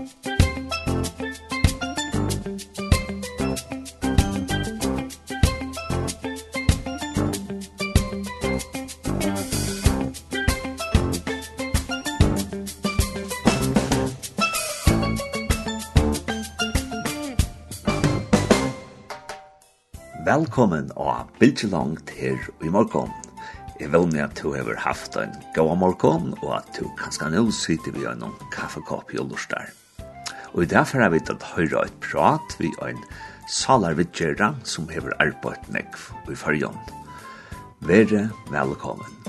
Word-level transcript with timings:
Velkommen 0.00 0.16
og 20.96 21.28
bildjelangt 21.36 22.08
her 22.16 22.40
i 22.64 22.72
morgen. 22.72 23.12
Jeg 23.80 23.92
vil 23.92 24.06
med 24.12 24.20
at 24.20 24.40
du 24.42 24.54
har 24.54 24.80
haft 24.80 25.16
en 25.20 25.34
god 25.54 25.76
morgen, 25.76 26.34
og 26.42 26.56
at 26.56 26.68
du 26.78 26.88
kanskje 26.96 27.28
nå 27.32 27.50
sitter 27.52 27.92
vi 27.92 28.06
gjennom 28.06 28.32
kaffekopp 28.52 29.12
i 29.12 29.20
Olorstad. 29.20 29.68
Og 30.54 30.64
i 30.64 30.70
dag 30.70 30.88
får 30.90 31.04
jeg 31.04 31.14
vite 31.14 31.36
høyre 31.54 31.84
et 31.86 32.00
prat 32.02 32.56
vi 32.58 32.72
en 32.82 32.98
salarvidgjera 33.50 34.52
som 34.66 34.90
hever 34.90 35.14
arbeidt 35.22 35.70
nekv 35.70 36.10
i 36.30 36.38
fargen. 36.38 36.76
Være 37.86 38.26
velkommen. 38.50 39.19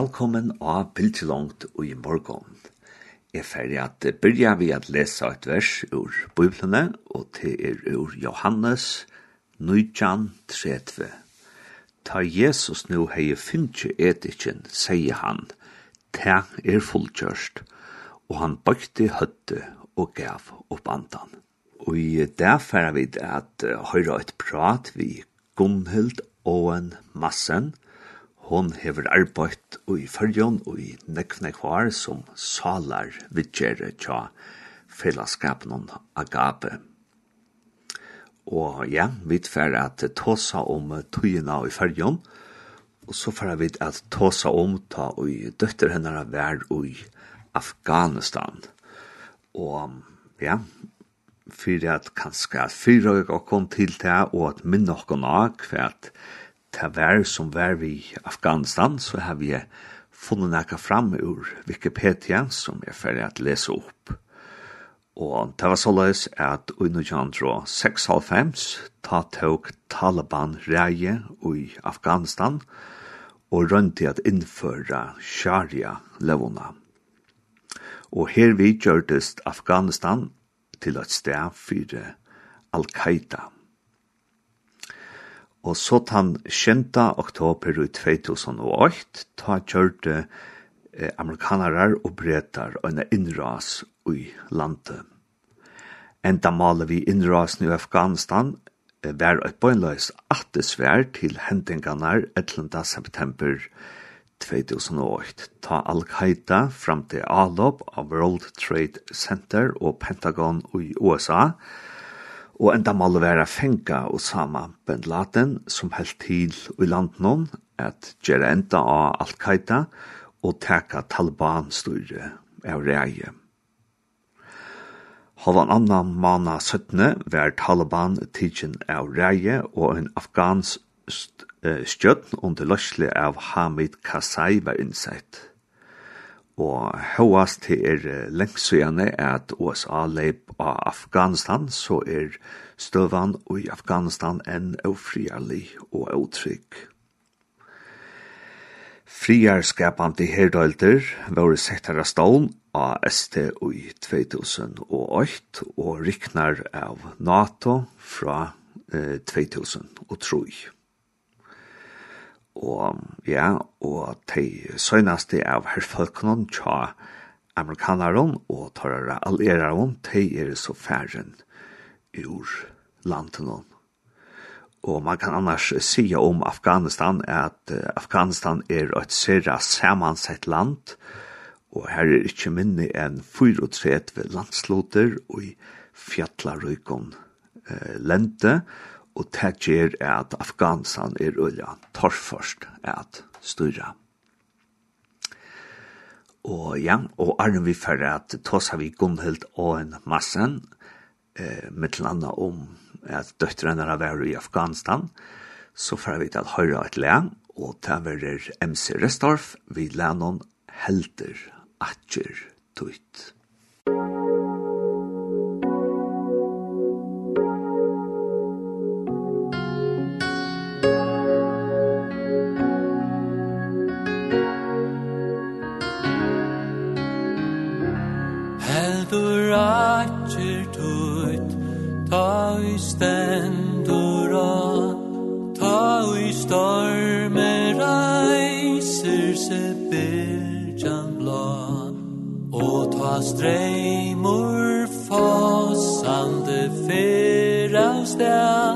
velkommen 0.00 0.54
av 0.64 0.94
Bildjelongt 0.96 1.66
og 1.74 1.82
i 1.84 1.92
morgon. 1.98 2.46
Jeg 3.34 3.44
ferdig 3.44 3.76
at 3.82 4.06
byrja 4.22 4.54
vi 4.56 4.70
at 4.72 4.86
lesa 4.88 5.28
et 5.34 5.48
vers 5.50 5.72
ur 5.92 6.14
Biblene, 6.38 6.94
og 7.12 7.26
det 7.36 7.50
er 7.68 7.82
ur 7.92 8.14
Johannes 8.16 9.04
9.30. 9.60 11.10
Ta 12.08 12.22
Jesus 12.24 12.86
nu 12.88 13.10
hei 13.12 13.34
finnje 13.36 13.92
etikken, 13.98 14.62
sier 14.72 15.20
han, 15.20 15.50
ta 16.16 16.38
er 16.64 16.80
fullkjørst, 16.80 17.60
og 18.30 18.40
han 18.40 18.56
bøkte 18.56 19.10
høtte 19.18 19.66
og 20.00 20.14
gav 20.16 20.48
opp 20.70 20.88
andan. 20.88 21.36
Og 21.84 22.00
i 22.00 22.24
det 22.24 22.56
ferdig 22.64 22.96
vi 22.96 23.26
at 23.26 23.68
høyra 23.92 24.22
et 24.22 24.32
prat 24.40 24.94
vi 24.96 25.26
Gunnhild 25.60 26.24
Owen 26.48 26.94
Massen, 27.12 27.74
Hon 28.50 28.72
hever 28.74 29.06
arbeidt 29.14 29.76
i 29.94 30.08
fyrjon 30.10 30.56
og 30.66 30.80
i 30.82 30.96
nekvne 31.06 31.52
kvar 31.54 31.92
som 31.94 32.24
salar 32.34 33.12
vidgjere 33.30 33.92
tja 33.94 34.24
fellesskapen 34.90 35.84
agape. 36.18 36.72
Og 38.50 38.82
ja, 38.90 39.06
vi 39.22 39.38
tfer 39.46 39.76
at 39.78 40.02
tåsa 40.18 40.64
om 40.66 40.90
tøyina 41.14 41.60
i 41.62 41.70
fyrjon, 41.70 42.18
og 43.06 43.14
så 43.14 43.30
fer 43.30 43.54
vi 43.60 43.70
at 43.78 44.02
tåsa 44.10 44.50
om 44.50 44.80
ta 44.90 45.12
og 45.14 45.30
døtter 45.62 45.94
henne 45.94 46.16
av 46.18 46.34
vær 46.34 46.66
i 46.74 46.96
Afghanistan. 47.54 48.64
Og 49.54 49.94
ja, 50.42 50.58
fyrir 51.54 51.94
at 52.00 52.10
kanskje 52.18 52.66
fyrir 52.74 53.30
og 53.30 53.46
kom 53.46 53.70
til 53.70 53.94
det 54.02 54.20
og 54.34 54.48
at 54.48 54.66
minn 54.66 54.90
okkon 54.90 55.22
av 55.22 55.54
kvært 55.62 56.10
ta 56.72 56.88
vær 56.88 57.24
som 57.24 57.50
vær 57.54 57.74
vi 57.80 58.14
Afghanistan, 58.24 58.98
så 58.98 59.20
har 59.20 59.38
vi 59.40 59.54
funnet 60.10 60.52
nekka 60.52 60.78
fram 60.78 61.14
ur 61.14 61.48
Wikipedia 61.66 62.46
som 62.50 62.82
er 62.86 62.96
ferdig 62.96 63.24
at 63.26 63.40
lese 63.40 63.72
opp. 63.72 64.12
Og 65.20 65.52
det 65.58 65.68
var 65.68 65.76
såleis 65.76 66.28
at 66.38 66.70
under 66.78 67.02
96 67.02 68.66
ta 69.02 69.22
tåg 69.32 69.72
Taliban 69.90 70.56
reie 70.68 71.18
i 71.44 71.70
Afghanistan 71.84 72.60
og 73.50 73.72
rønti 73.72 74.06
at 74.06 74.22
innføra 74.24 75.16
sharia-levona. 75.20 76.72
Og 78.12 78.30
her 78.34 78.54
vi 78.58 78.72
gjørtest 78.78 79.42
Afghanistan 79.46 80.30
til 80.80 80.96
et 80.96 81.10
sted 81.10 81.54
for 81.54 81.96
Al-Qaida. 82.72 83.50
Og 85.60 85.76
så 85.76 85.98
tann 86.08 86.38
7. 86.48 86.88
oktober 87.20 87.82
i 87.84 87.88
2008 87.92 89.26
ta 89.36 89.58
kjørte 89.60 90.22
eh, 90.22 91.10
amerikanarar 91.20 91.98
og 92.00 92.14
bretar 92.16 92.78
og 92.80 93.02
innras 93.12 93.82
i 94.08 94.30
landet. 94.50 95.04
Enda 96.24 96.50
maler 96.52 96.88
vi 96.88 97.02
innrasen 97.04 97.68
i 97.68 97.74
Afghanistan 97.76 98.54
eh, 99.04 99.12
var 99.12 99.44
et 99.44 99.60
bøgnløys 99.60 100.10
attesvær 100.32 101.04
til 101.12 101.36
hendingarnar 101.50 102.24
11. 102.40 102.72
september 102.84 103.60
2008 104.40 105.50
ta 105.60 105.82
Al-Qaida 105.84 106.70
fram 106.72 107.04
til 107.12 107.20
Alop 107.28 107.84
av 107.92 108.08
World 108.08 108.48
Trade 108.56 109.04
Center 109.12 109.74
og 109.76 110.00
Pentagon 110.00 110.64
i 110.80 110.94
USA 110.96 111.50
og 111.52 111.88
og 112.60 112.74
enda 112.74 112.92
mal 112.92 113.16
vera 113.22 113.46
fenga 113.48 114.04
og 114.12 114.20
sama 114.20 114.66
Ben 114.86 115.04
Laden 115.08 115.58
som 115.68 115.92
held 115.96 116.18
til 116.20 116.52
i 116.76 116.88
landet 116.88 117.56
at 117.80 118.14
gjere 118.20 118.52
enda 118.52 118.82
av 118.84 119.16
Al-Qaida 119.24 119.86
og 120.44 120.58
teka 120.60 121.06
Taliban-styre 121.08 122.32
av 122.68 122.84
reie. 122.84 123.32
Halvan 125.40 125.72
annan 125.72 126.12
mana 126.20 126.58
17 126.60 127.24
var 127.32 127.56
Taliban 127.56 128.18
tidsin 128.36 128.76
av 128.88 129.08
reie 129.16 129.62
og 129.72 129.96
en 129.96 130.10
afghansk 130.20 130.84
stjøtten 131.64 132.40
under 132.44 132.68
løsle 132.68 133.08
av 133.16 133.40
Hamid 133.52 134.02
Kassai 134.04 134.60
var 134.64 134.76
innsett. 134.80 135.49
Og 136.60 136.92
høyast 137.16 137.62
til 137.64 137.84
er 137.88 138.28
lengt 138.28 138.60
søgjane 138.60 139.08
at 139.16 139.54
USA 139.56 140.04
leip 140.10 140.52
av 140.60 140.76
Afghanistan, 140.90 141.70
så 141.72 142.02
er 142.04 142.36
støvan 142.76 143.38
i 143.56 143.68
Afghanistan 143.72 144.42
enn 144.44 144.74
eufriarlig 144.84 145.70
og 145.88 146.10
eutrygg. 146.12 146.82
Friarskapande 149.20 150.26
herdøylder 150.28 151.04
var 151.36 151.56
settar 151.60 151.98
av 152.00 152.08
stålen 152.08 152.50
av 152.76 153.08
ST 153.08 153.40
i 153.68 153.82
2008 154.04 155.66
og 155.76 156.04
riknar 156.06 156.62
av 156.76 157.08
NATO 157.18 157.80
fra 157.98 158.52
eh, 158.92 159.18
2003 159.28 160.79
og 162.60 163.00
ja, 163.26 163.56
og 163.80 164.20
de 164.34 164.76
søgnaste 164.76 165.40
av 165.48 165.68
herfølgene 165.72 166.48
tja 166.52 166.92
amerikaneren 167.58 168.36
og 168.52 168.74
tørre 168.76 169.18
alliereren, 169.26 169.96
de 170.10 170.26
er 170.40 170.54
så 170.54 170.76
færen 170.76 171.34
ur 172.26 172.48
landen. 173.04 173.64
Og 174.82 175.02
man 175.04 175.18
kan 175.18 175.34
annars 175.34 175.72
sige 175.84 176.18
om 176.18 176.42
Afghanistan 176.42 177.20
at 177.28 177.72
Afghanistan 177.96 178.62
er 178.68 178.92
et 179.00 179.12
sera 179.12 179.58
samansett 179.60 180.46
land, 180.46 180.96
og 181.72 181.88
her 181.88 182.08
er 182.08 182.24
ikkje 182.26 182.50
minne 182.50 182.88
enn 182.98 183.20
34 183.22 184.24
landsloter 184.32 185.18
og 185.28 185.44
i 185.44 185.52
fjallarøykon 185.94 187.12
eh, 187.70 188.00
lente, 188.00 188.60
og 188.60 188.89
og 189.14 189.30
det 189.34 189.56
gjør 189.64 189.96
at 190.00 190.34
Afghanistan 190.40 191.16
er 191.20 191.38
øyla 191.38 191.76
torrførst 191.94 192.66
at 192.84 193.24
styra. 193.40 193.94
Og 196.44 196.78
ja, 196.80 196.96
og 197.20 197.34
Arne 197.42 197.60
vi 197.64 197.74
fyrir 197.76 198.06
at 198.14 198.38
tås 198.44 198.70
har 198.72 198.80
vi 198.80 198.94
Gunnhild 198.96 199.44
og 199.60 199.80
en 199.80 199.94
massen, 200.08 200.62
eh, 201.36 201.68
med 201.70 201.92
til 201.92 202.06
anna 202.06 202.32
om 202.32 202.68
at 203.04 203.34
døttrene 203.40 203.84
har 203.84 204.00
vært 204.00 204.26
i 204.26 204.38
Afghanistan, 204.38 205.10
så 205.74 205.96
fyrir 205.96 206.24
vi 206.24 206.28
til 206.28 206.40
at 206.40 206.54
høyre 206.56 206.86
et 206.86 206.96
lean, 206.96 207.34
og 207.56 207.76
til 207.84 208.04
verer 208.04 208.48
MC 208.64 208.96
Restorff, 209.02 209.54
vi 209.68 209.88
leanon 209.92 210.40
helder 210.86 211.36
atjer 211.80 212.46
tøyt. 212.76 213.34
dreymur 243.40 244.86
fossande 245.08 246.68
fyra 246.84 247.84
av 247.96 248.04
stær 248.04 248.69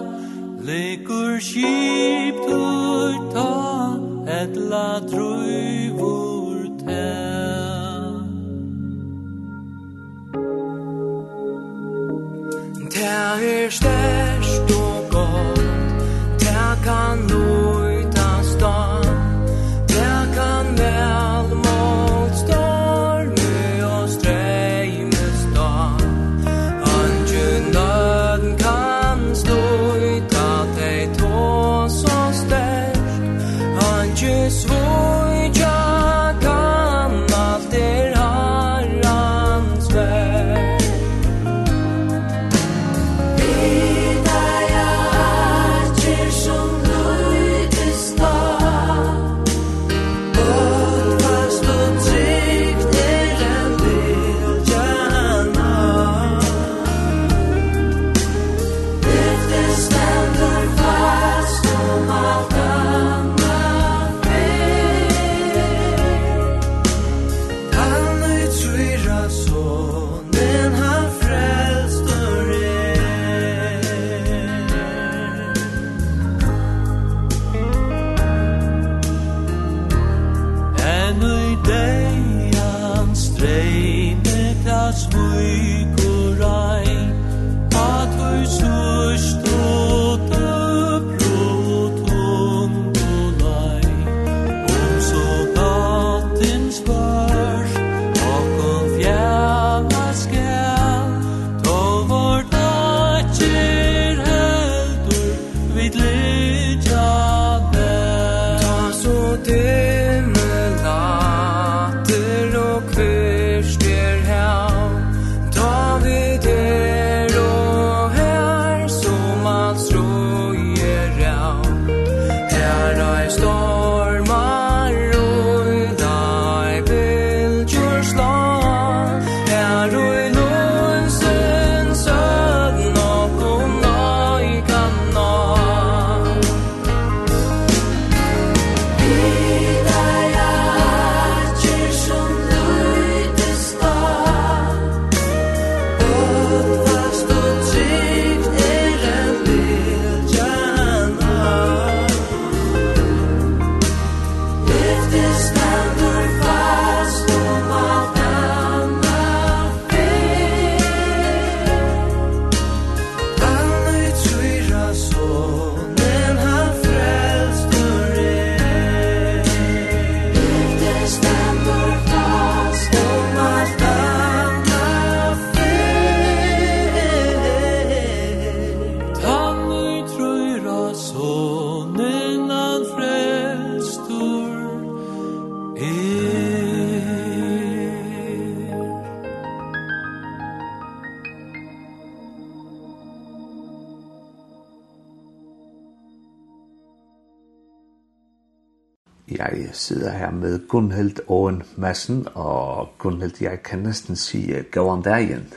Gunnhild 200.74 201.16
Åen 201.28 201.62
Madsen, 201.76 202.26
og 202.34 202.88
Gunnhild, 202.98 203.32
jeg 203.40 203.62
kan 203.62 203.78
næsten 203.78 204.16
sige, 204.16 204.62
gå 204.62 204.88
om 204.88 205.02
dagen. 205.02 205.52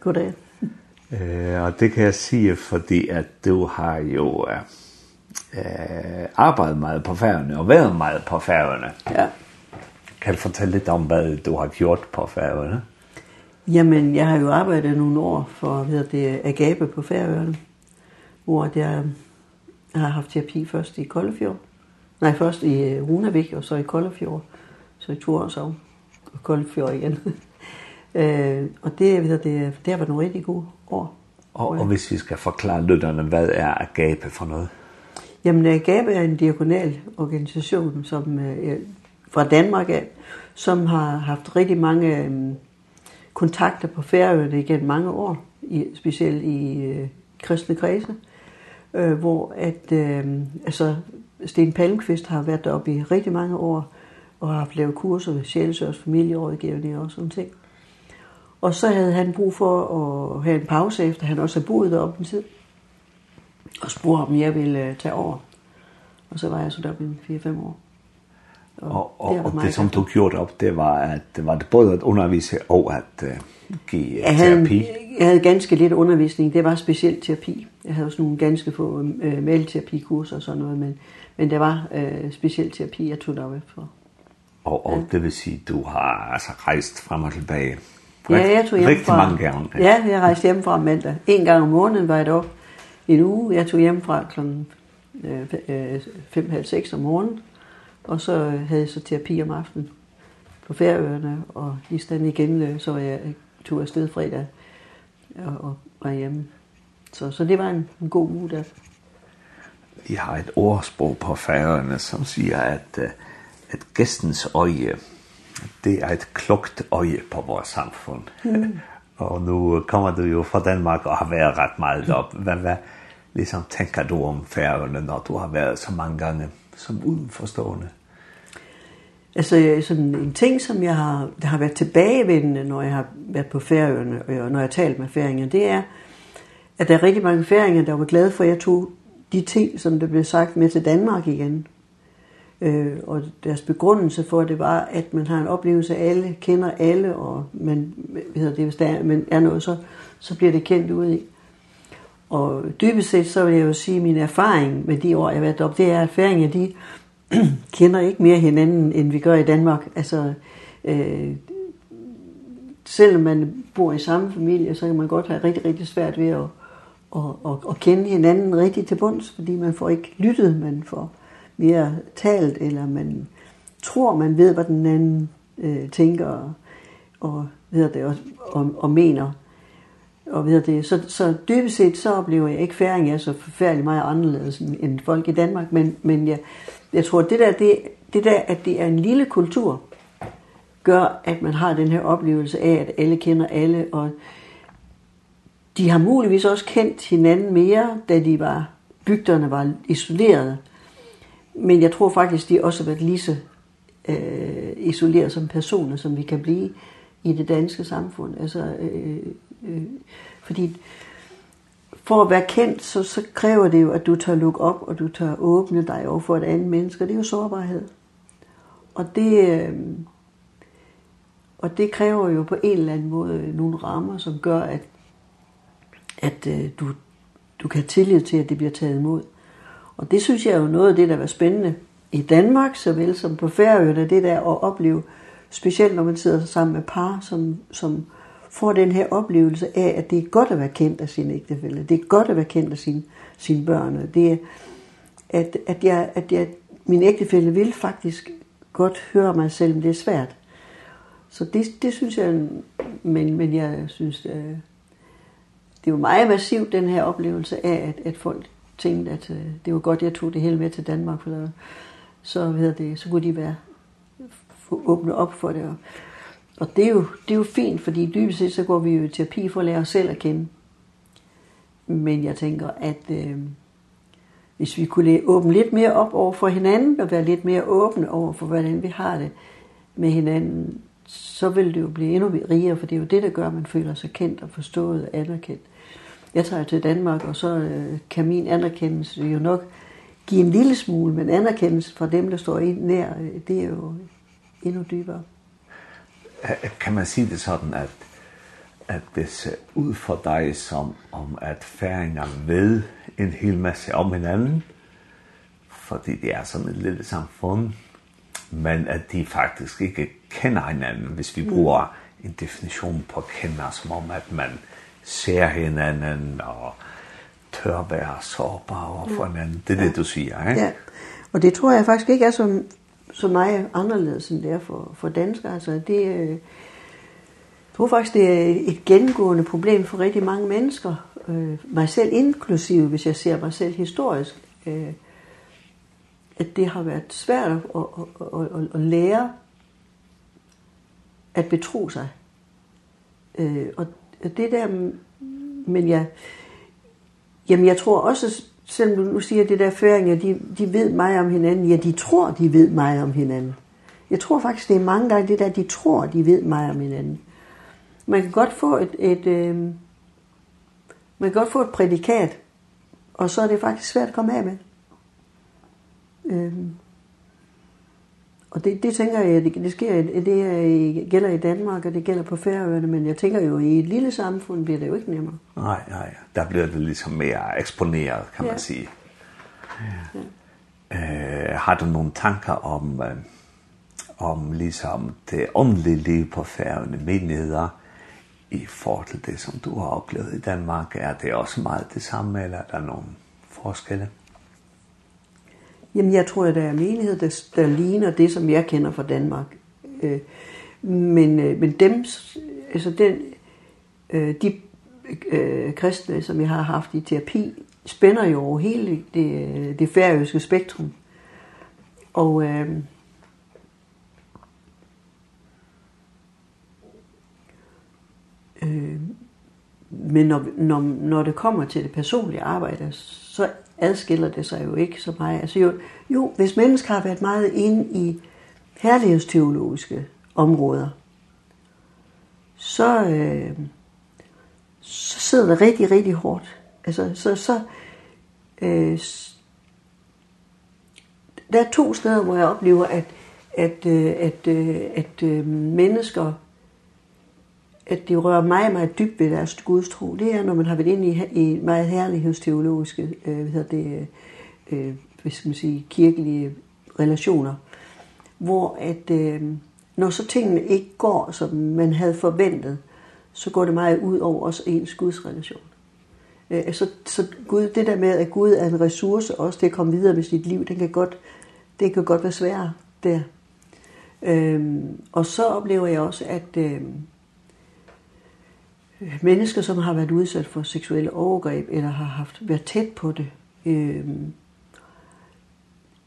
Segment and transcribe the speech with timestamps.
[0.00, 0.32] Goddag.
[1.12, 4.46] Øh, og det kan jeg sige, fordi at du har jo
[5.54, 8.92] øh, arbejdet meget på færgerne, og været meget på færgerne.
[9.10, 9.28] Ja.
[10.20, 12.82] Kan du fortælle lidt om, hvad du har gjort på færgerne?
[13.68, 17.56] Jamen, jeg har jo arbejdet nogle år for, hvad det, Agape på færgerne,
[18.44, 19.02] hvor jeg
[19.94, 21.54] har haft terapi først i Koldefjord.
[21.54, 21.73] Mm
[22.24, 24.42] Nej, først i Runavik og så i Koldefjord.
[24.98, 27.18] Så i Turen så og Koldefjord igen.
[28.20, 31.16] øh, og det, ved det, det har været nogle rigtig gode år.
[31.54, 34.68] Og, og hvis vi skal forklare lytterne, hvad er Agape for noget?
[35.44, 38.78] Jamen, Agape er en diakonal organisation som, øh,
[39.30, 40.06] fra Danmark af,
[40.54, 42.52] som har haft rigtig mange øh,
[43.34, 47.08] kontakter på Færøerne igennem mange år, i, specielt i øh,
[47.42, 48.14] kristne kredse,
[48.94, 50.24] øh, hvor at, øh,
[50.64, 50.96] altså,
[51.46, 53.92] Sten Palmqvist har været deroppe i rigtig mange år,
[54.40, 57.48] og har haft lavet kurser ved Sjælsørs familierådgivning og sådan ting.
[58.60, 59.82] Og så havde han brug for
[60.36, 62.42] at have en pause, efter han også havde boet deroppe en tid,
[63.82, 65.38] og spurgte, om jeg ville tage over.
[66.30, 67.76] Og så var jeg så deroppe i 4-5 år.
[68.76, 71.58] Og, og, og, det, og det som du gjorde op, det var, at det var
[71.58, 74.86] det både at undervise og at uh, give jeg havde, terapi?
[75.18, 76.52] Jeg havde ganske lidt undervisning.
[76.52, 77.66] Det var specielt terapi.
[77.84, 80.98] Jeg havde også nogle ganske få uh, malterapikurser og sådan noget, men
[81.36, 83.90] men det var øh, speciel terapi, jeg tog deroppe for.
[84.64, 85.04] Og, og ja.
[85.12, 87.78] det vil sige, du har altså rejst frem og tilbage?
[88.30, 89.68] Rigt, ja, jeg tog hjem rigtig fra, mange gange.
[89.78, 91.16] Ja, jeg rejste hjem fra mandag.
[91.26, 92.48] En gang om måneden var jeg deroppe
[93.08, 93.54] en uge.
[93.54, 94.40] Jeg tog hjem fra kl.
[96.36, 97.40] 5.30-6 om morgenen,
[98.04, 99.90] og så havde jeg så terapi om aftenen
[100.66, 103.20] på færøerne, og lige stand igen, så var jeg
[103.64, 104.46] tog afsted fredag
[105.36, 106.44] og, og var hjemme.
[107.12, 108.62] Så, så det var en, en god uge der
[110.08, 112.98] de har et ordsprog på færøerne, som siger, at,
[113.70, 114.96] at gæstens øje,
[115.84, 118.22] det er et klokt øje på vores samfund.
[118.44, 118.78] Mm.
[119.16, 122.34] og nu kommer du jo fra Danmark og har været ret meget op.
[122.34, 122.76] Hvad, hvad
[123.34, 127.88] liksom, tænker du om færøerne, når du har været så mange gange som udenforstående?
[129.36, 133.46] Altså sådan en ting, som jeg har, der har været tilbagevendende, når jeg har været
[133.46, 135.82] på færøerne, og når jeg har talt med færinger, det er,
[136.78, 138.90] at der er rigtig mange færinger, der var glade for, at jeg tog
[139.34, 141.66] de ting, som det blev sagt, med til Danmark igen.
[142.60, 146.70] Øh, og deres begrundelse for det var, at man har en oplevelse af alle, kender
[146.70, 147.94] alle, og man,
[148.34, 149.76] hvad det, hvis der er, men er noget, så,
[150.18, 151.22] så bliver det kendt ud i.
[152.30, 155.40] Og dybest set, så vil jeg jo sige, min erfaring med de år, jeg har
[155.40, 156.72] været op, det er, at færinger, de
[157.78, 159.88] kender ikke mere hinanden, end vi gør i Danmark.
[159.96, 160.32] Altså,
[160.84, 161.30] øh,
[162.84, 166.28] selvom man bor i samme familie, så kan man godt have rigtig, rigtig svært ved
[166.28, 166.44] at,
[167.14, 171.10] og, og, og kende hinanden rigtig til bunds, fordi man får ikke lyttet, man får
[171.56, 173.28] mere talt, eller man
[173.82, 176.52] tror, man ved, hvad den anden øh, tænker og,
[177.20, 179.32] og, ved det, og, og, og mener.
[180.26, 180.86] Og ved det.
[180.86, 184.58] Så, så dybest set så oplever jeg ikke færing, jeg er så forfærdelig meget anderledes
[184.58, 186.38] end folk i Danmark, men, men jeg,
[186.92, 187.78] jeg tror, det der, det,
[188.12, 189.80] det der, at det er en lille kultur,
[190.82, 194.10] gør, at man har den her oplevelse af, at alle kender alle, og
[195.76, 198.70] De har muligvis også kendt hinanden mere, da de var,
[199.04, 200.58] bygderne var isolerede.
[201.54, 203.36] Men jeg tror faktisk, de også har været lige så
[204.08, 206.70] øh, isoleret som personer, som vi kan blive
[207.24, 208.40] i det danske samfund.
[208.40, 209.18] Altså, øh,
[209.68, 209.82] øh,
[210.42, 210.76] fordi
[211.92, 214.98] for at være kendt, så, så kræver det jo, at du tør lukke op, og
[214.98, 217.04] du tør åbne dig over for et andet menneske.
[217.04, 217.82] Det er jo sårbarhed.
[218.94, 219.74] Og det, øh,
[221.58, 224.88] og det kræver jo på en eller anden måde nogle rammer, som gør, at
[226.24, 226.86] at øh, du,
[227.58, 229.22] du kan tillid til, at det bliver taget imod.
[229.96, 231.74] Og det synes jeg er jo noget af det, der var spændende
[232.12, 235.02] i Danmark, såvel som på Færøerne, det der at opleve,
[235.50, 238.06] specielt når man sidder sammen med par, som, som
[238.50, 241.86] får den her oplevelse af, at det er godt at være kendt af sin ægtefælle.
[241.88, 243.04] det er godt at være kendt af sin
[243.38, 244.36] sine børn, det er,
[245.28, 246.48] at, at, jeg, at jeg,
[246.84, 248.30] min ægtefælle vil faktisk
[248.72, 250.36] godt høre mig, selvom det er svært.
[251.30, 252.48] Så det, det synes jeg,
[253.02, 254.56] men, men jeg synes, øh,
[255.84, 258.46] det var meget massivt, den her oplevelse af, at, at folk
[258.78, 261.48] tænkte, at øh, det var godt, jeg tog det hele med til Danmark, for der,
[262.22, 263.56] så, ved det, så kunne de være
[264.48, 265.62] få åbne op for det.
[265.64, 265.74] Og,
[266.60, 269.04] og det, er jo, det er jo fint, fordi dybest set så går vi jo
[269.04, 270.46] i terapi for at lære os selv at kende.
[271.86, 273.36] Men jeg tænker, at øh,
[274.56, 278.10] hvis vi kunne åbne lidt mere op over for hinanden, og være lidt mere åbne
[278.10, 279.30] over for, hvordan vi har det
[279.96, 283.28] med hinanden, så vil det jo blive endnu rigere, for det er jo det, der
[283.28, 285.62] gør, at man føler sig kendt og forstået og anerkendt
[286.34, 289.64] jeg tager til Danmark, og så øh, kan min anerkendelse jo nok
[290.26, 293.12] give en lille smule, men anerkendelse fra dem, der står ind nær,
[293.48, 293.94] det er jo
[294.62, 295.22] endnu dybere.
[296.80, 297.90] Kan man sige det sådan, at,
[298.88, 302.82] at det ser ud for dig som om, at færinger ved
[303.18, 304.62] en hel masse om hinanden,
[305.68, 307.72] fordi det er sådan et lille samfund,
[308.50, 313.92] men at de faktisk ikke kender hinanden, hvis vi bruger en definition på kender, som
[313.92, 314.50] om at man
[315.04, 316.72] ser hinanden og
[317.52, 319.62] tør være sårbare for hinanden.
[319.68, 319.88] Det er ja.
[319.88, 320.60] det, du siger, ikke?
[320.60, 320.72] Ja,
[321.32, 322.62] og det tror jeg faktisk ikke er så,
[323.12, 325.54] så meget anderledes end det er for, for danskere.
[325.54, 326.38] Altså, det, øh, jeg
[327.76, 330.94] tror faktisk, det er et gennemgående problem for rigtig mange mennesker,
[331.28, 334.34] øh, mig selv inklusive, hvis jeg ser mig selv historisk,
[334.66, 334.92] øh,
[336.36, 337.84] at det har været svært at, at,
[338.20, 339.32] at, at, at lære
[341.34, 342.08] at betro sig.
[343.38, 343.86] Øh, og
[344.28, 344.90] det der,
[345.66, 346.06] men jeg,
[347.48, 351.20] jamen jeg tror også, selvom du nu siger det der føringer, de, de ved meget
[351.20, 351.68] om hinanden.
[351.68, 353.54] Ja, de tror, de ved meget om hinanden.
[354.10, 356.80] Jeg tror faktisk, det er mange gange det der, de tror, de ved meget om
[356.80, 357.20] hinanden.
[358.06, 359.56] Man kan godt få et, et øh,
[361.18, 362.38] man kan godt få et prædikat,
[363.14, 364.56] og så er det faktisk svært at komme af med.
[366.24, 366.70] Øhm.
[368.54, 372.04] Og det, det tænker jeg, det, det sker, det er, gælder i Danmark, og det
[372.04, 375.10] gælder på Færøerne, men jeg tænker jo, i et lille samfund bliver det jo ikke
[375.10, 375.34] nemmere.
[375.56, 378.50] Nej, nej, der bliver det ligesom mere eksponeret, kan ja.
[378.50, 378.88] man sige.
[380.14, 380.18] Ja.
[380.18, 380.24] Eh,
[380.94, 383.16] Øh, har du nogle tanker om, øh,
[384.18, 387.68] om ligesom det åndelige liv på Færøerne, menigheder,
[388.50, 390.96] i forhold til det, som du har oplevet i Danmark?
[390.96, 393.04] Er det også meget det samme, eller er der nogle
[393.48, 394.08] forskelle?
[395.94, 399.02] Jamen, jeg tror, at der er menighed, der, der ligner det, som jeg kender fra
[399.02, 399.56] Danmark.
[400.02, 400.18] Øh,
[400.82, 402.04] men, øh, men dem,
[402.72, 403.18] altså den,
[404.10, 404.60] øh, de
[405.30, 407.52] øh, kristne, som jeg har haft i terapi,
[407.86, 410.92] spænder jo over hele det, det færøske spektrum.
[412.12, 412.68] Og øh,
[418.62, 419.00] øh,
[419.90, 424.74] men når, når, når det kommer til det personlige arbejde, så adskiller det sig jo
[424.74, 425.40] ikke så meget.
[425.40, 425.72] Altså jo,
[426.10, 428.20] jo hvis mennesker har været meget inde i
[428.76, 430.88] herlighedsteologiske områder,
[432.56, 433.58] så, øh,
[434.80, 436.58] så sidder det rigtig, rigtig hårdt.
[436.84, 437.60] Altså, så, så,
[438.62, 438.98] øh,
[441.52, 443.04] der er to steder, hvor jeg oplever, at,
[443.58, 446.32] at, at, at, at mennesker
[447.86, 450.88] at det rører mig meget dybt ved deres gudstro, det er, når man har været
[450.88, 454.06] inde i, i meget herlighedsteologiske, øh, hvad hedder det,
[454.72, 456.54] øh, hvad skal man sige, kirkelige
[457.00, 457.54] relationer,
[458.38, 459.42] hvor at, øh,
[459.96, 462.78] når så tingene ikke går, som man havde forventet,
[463.32, 465.60] så går det meget ud over også ens gudsrelation.
[466.50, 469.72] Øh, så, så Gud, det der med, at Gud er en ressource også til at
[469.72, 471.18] komme videre med sit liv, den kan godt,
[471.80, 473.20] det kan godt være sværere der.
[474.22, 476.80] Øh, og så oplever jeg også, at, Øh,
[479.22, 483.26] mennesker, som har været udsat for seksuelle overgreb, eller har haft været tæt på det.
[483.64, 484.34] Ehm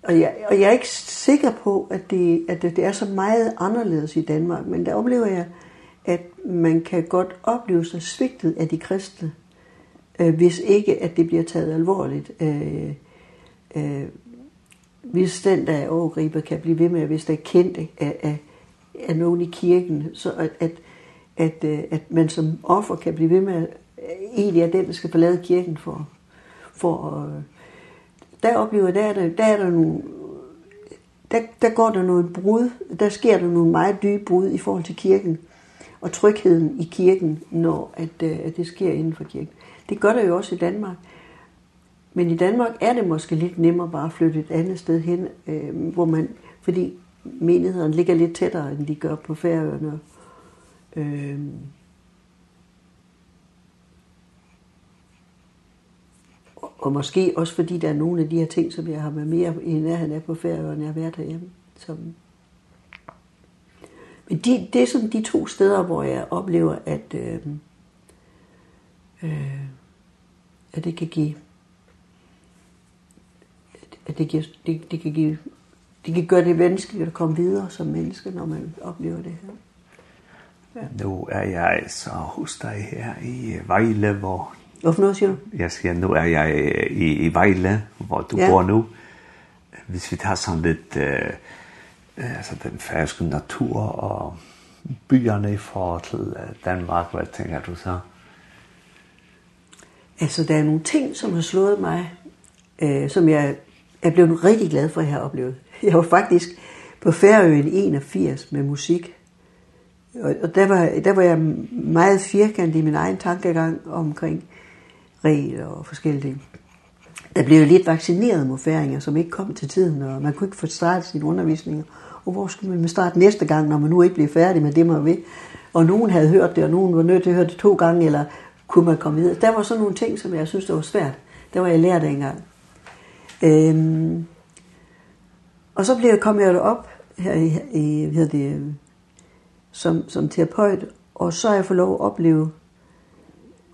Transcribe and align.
og, 0.08 0.20
jeg, 0.20 0.36
og 0.50 0.60
jeg 0.60 0.68
er 0.68 0.72
ikke 0.72 0.90
sikker 0.90 1.52
på, 1.52 1.88
at, 1.92 2.12
det, 2.12 2.46
at 2.50 2.62
det, 2.62 2.76
det 2.76 2.84
er 2.84 2.92
så 2.92 3.06
meget 3.06 3.54
anderledes 3.58 4.16
i 4.16 4.22
Danmark, 4.22 4.68
men 4.68 4.86
der 4.86 4.94
oplever 4.94 5.26
jeg, 5.26 5.46
at 6.06 6.22
man 6.46 6.82
kan 6.82 7.04
godt 7.04 7.36
opleve 7.44 7.86
sig 7.86 8.02
svigtet 8.02 8.56
af 8.58 8.68
de 8.68 8.78
kristne, 8.78 9.32
øh, 10.20 10.36
hvis 10.36 10.60
ikke 10.60 11.04
at 11.04 11.18
det 11.18 11.28
bliver 11.28 11.44
taget 11.44 11.74
alvorligt. 11.74 12.32
Øh, 12.42 12.94
øh, 13.76 14.04
hvis 15.02 15.42
den, 15.42 15.68
der 15.68 15.74
er 15.74 15.90
overgriber, 15.90 16.42
kan 16.42 16.60
blive 16.60 16.80
ved 16.80 16.90
med, 16.90 17.06
hvis 17.08 17.26
der 17.26 17.34
er 17.34 17.38
kendt 17.38 17.78
af, 17.78 18.20
af, 18.24 18.38
af 19.08 19.16
nogen 19.18 19.42
i 19.42 19.50
kirken, 19.52 20.08
så 20.14 20.32
at, 20.32 20.52
at 20.60 20.72
at, 21.38 21.64
at 21.64 22.12
man 22.12 22.30
som 22.30 22.60
offer 22.64 22.96
kan 22.96 23.16
blive 23.16 23.30
ved 23.30 23.42
med, 23.42 23.68
egentlig 24.38 24.62
er 24.62 24.72
den, 24.72 24.86
der 24.86 24.92
skal 24.92 25.12
forlade 25.12 25.42
kirken 25.44 25.78
for. 25.78 26.08
for 26.74 27.30
der 28.44 28.56
oplever 28.56 28.92
der, 28.92 29.14
der, 29.14 29.30
der 29.30 29.44
er 29.44 29.58
der 29.58 29.70
nogle 29.70 30.02
der, 31.32 31.42
der 31.62 31.70
går 31.70 31.90
der 31.90 32.04
noget 32.04 32.34
brud, 32.34 32.70
der 33.00 33.10
sker 33.10 33.38
der 33.38 33.48
nogle 33.48 33.72
meget 33.72 34.04
dybe 34.04 34.26
brud 34.26 34.50
i 34.50 34.58
forhold 34.58 34.84
til 34.84 34.96
kirken 34.96 35.38
og 36.02 36.12
trygheden 36.12 36.80
i 36.80 36.84
kirken, 36.92 37.44
når 37.52 37.94
at, 37.94 38.24
at 38.24 38.58
det 38.58 38.68
sker 38.68 38.92
inden 38.92 39.14
for 39.14 39.24
kirken. 39.24 39.50
Det 39.90 40.00
gør 40.00 40.14
der 40.14 40.26
jo 40.26 40.36
også 40.36 40.56
i 40.56 40.58
Danmark. 40.58 40.96
Men 42.14 42.30
i 42.32 42.38
Danmark 42.38 42.72
er 42.82 42.94
det 42.94 43.08
måske 43.08 43.36
lidt 43.36 43.60
nemmere 43.60 43.90
bare 43.90 44.06
at 44.06 44.14
flytte 44.14 44.40
et 44.40 44.52
andet 44.52 44.80
sted 44.80 45.00
hen, 45.00 45.28
øh, 45.48 45.94
hvor 45.94 46.06
man, 46.06 46.30
fordi 46.62 46.94
menighederne 47.24 47.94
ligger 47.94 48.16
lidt 48.16 48.36
tættere, 48.36 48.72
end 48.72 48.88
de 48.88 48.96
gør 48.96 49.16
på 49.16 49.36
Færøerne 49.36 50.00
Ehm 50.98 51.60
og, 56.78 56.94
måske 56.94 57.34
også 57.38 57.56
fordi 57.56 57.78
der 57.78 57.90
er 57.90 57.94
nogle 57.94 58.22
af 58.22 58.30
de 58.30 58.40
her 58.40 58.46
ting, 58.46 58.74
som 58.74 58.88
jeg 58.88 59.02
har 59.02 59.10
med 59.10 59.26
mere 59.26 59.64
i 59.64 59.74
nærheden 59.74 60.12
af 60.12 60.24
på 60.24 60.36
ferie, 60.36 60.62
når 60.62 60.74
jeg 60.74 60.86
har 60.86 60.94
været 60.94 61.18
derhjemme. 61.18 61.50
Som... 61.76 61.98
Men 64.30 64.38
de, 64.38 64.68
det 64.74 64.82
er 64.82 64.88
sådan 64.88 65.10
de 65.10 65.24
to 65.24 65.48
steder, 65.48 65.84
hvor 65.84 66.04
jeg 66.04 66.28
oplever, 66.32 66.78
at, 66.86 67.14
øh, 67.14 67.40
øh, 69.24 69.62
at 70.74 70.84
det 70.84 70.96
kan 70.96 71.08
give 71.08 71.36
at 74.08 74.18
det, 74.18 74.28
giver, 74.28 74.44
det, 74.66 74.92
det 74.92 75.02
kan 75.02 75.14
give 75.14 75.38
det 76.06 76.16
kan 76.16 76.26
gøre 76.26 76.46
det 76.46 76.58
vanskeligt 76.58 77.08
at 77.08 77.14
komme 77.14 77.36
videre 77.36 77.70
som 77.70 77.88
menneske, 77.88 78.32
når 78.32 78.46
man 78.46 78.76
oplever 78.82 79.18
det 79.18 79.32
her. 79.42 79.50
Nu 81.00 81.28
er 81.32 81.44
jeg 81.44 81.84
så 81.88 82.10
hos 82.10 82.60
dig 82.60 82.88
her 82.92 83.14
i 83.22 83.60
Vejle, 83.68 84.14
hvor... 84.14 84.56
Hvorfor 84.82 85.02
noget 85.02 85.18
siger 85.18 85.30
du? 85.30 85.38
Jeg 85.54 85.72
siger, 85.72 85.94
nu 85.94 86.12
er 86.12 86.24
jeg 86.24 86.72
i, 86.92 87.14
i 87.14 87.34
Vejle, 87.34 87.84
hvor 87.98 88.22
du 88.22 88.38
ja. 88.38 88.50
bor 88.50 88.64
nu. 88.64 88.86
Hvis 89.88 90.12
vi 90.12 90.18
tager 90.18 90.36
sådan 90.36 90.62
lidt... 90.62 90.98
Øh, 90.98 91.30
altså 92.18 92.56
den 92.64 92.80
færske 92.80 93.24
natur 93.26 93.80
og 93.82 94.38
byerne 95.08 95.54
i 95.54 95.58
forhold 95.58 96.02
til 96.02 96.36
Danmark, 96.66 97.12
hvad 97.12 97.26
tænker 97.34 97.62
du 97.62 97.76
så? 97.76 98.00
Altså, 100.20 100.44
der 100.44 100.58
er 100.58 100.64
nogle 100.64 100.84
ting, 100.84 101.16
som 101.16 101.34
har 101.34 101.42
slået 101.42 101.80
mig, 101.80 102.12
øh, 102.82 103.10
som 103.10 103.30
jeg 103.30 103.56
er 104.02 104.10
blevet 104.10 104.44
rigtig 104.44 104.70
glad 104.70 104.90
for, 104.90 105.02
at 105.02 105.08
jeg 105.08 105.14
har 105.14 105.22
oplevet. 105.22 105.56
Jeg 105.84 105.94
var 105.94 106.02
faktisk 106.02 106.50
på 107.02 107.12
Færøen 107.12 107.68
81 107.68 108.52
med 108.52 108.64
musik, 108.64 109.17
Og 110.44 110.56
der 110.56 110.68
var, 110.68 110.90
der 111.04 111.14
var 111.14 111.22
jeg 111.22 111.38
meget 111.72 112.22
firkant 112.22 112.76
i 112.76 112.82
min 112.82 112.96
egen 112.96 113.18
tankegang 113.18 113.80
omkring 113.90 114.44
regler 115.26 115.66
og 115.66 115.86
forskellige 115.86 116.22
ting. 116.22 116.44
Der 117.36 117.44
blev 117.44 117.60
jo 117.60 117.66
lidt 117.66 117.88
vaccineret 117.88 118.48
mod 118.48 118.58
færinger, 118.58 119.00
som 119.00 119.18
ikke 119.18 119.30
kom 119.30 119.54
til 119.54 119.70
tiden, 119.70 120.02
og 120.02 120.22
man 120.22 120.34
kunne 120.34 120.48
ikke 120.48 120.58
få 120.58 120.68
startet 120.68 121.06
sin 121.06 121.24
undervisning. 121.24 121.86
Og 122.26 122.32
hvor 122.32 122.48
skulle 122.48 122.80
man 122.80 122.88
starte 122.88 123.20
næste 123.20 123.46
gang, 123.46 123.70
når 123.70 123.78
man 123.78 123.90
nu 123.90 124.02
ikke 124.02 124.16
blev 124.16 124.28
færdig 124.28 124.62
med 124.62 124.74
det, 124.74 124.86
man 124.86 125.06
ved? 125.06 125.18
Og 125.74 125.86
nogen 125.86 126.10
havde 126.10 126.30
hørt 126.30 126.56
det, 126.56 126.64
og 126.64 126.70
nogen 126.70 126.96
var 126.96 127.04
nødt 127.04 127.24
til 127.24 127.30
at 127.30 127.36
høre 127.36 127.48
det 127.48 127.58
to 127.58 127.76
gange, 127.76 128.06
eller 128.06 128.26
kunne 128.68 128.86
man 128.86 128.98
komme 128.98 129.20
videre? 129.20 129.36
Der 129.42 129.56
var 129.56 129.64
sådan 129.64 129.82
nogle 129.82 129.96
ting, 129.96 130.20
som 130.20 130.34
jeg 130.34 130.48
synes, 130.48 130.66
det 130.66 130.76
var 130.76 130.82
svært. 130.82 131.14
Det 131.54 131.62
var 131.62 131.68
jeg 131.68 131.80
lært 131.80 132.04
engang. 132.04 132.44
Øhm, 133.44 134.26
og 135.76 135.86
så 135.86 135.98
blev 135.98 136.10
jeg, 136.10 136.20
kom 136.20 136.40
jeg 136.40 136.60
op 136.60 136.88
her 137.18 137.34
i, 137.34 137.60
i, 137.72 138.10
hedder 138.10 138.30
det, 138.30 138.76
som, 139.78 140.10
som 140.10 140.30
terapeut, 140.30 140.86
og 141.16 141.34
så 141.34 141.48
har 141.48 141.56
jeg 141.56 141.66
fået 141.66 141.78
lov 141.78 141.94
at 141.94 142.00
opleve 142.00 142.52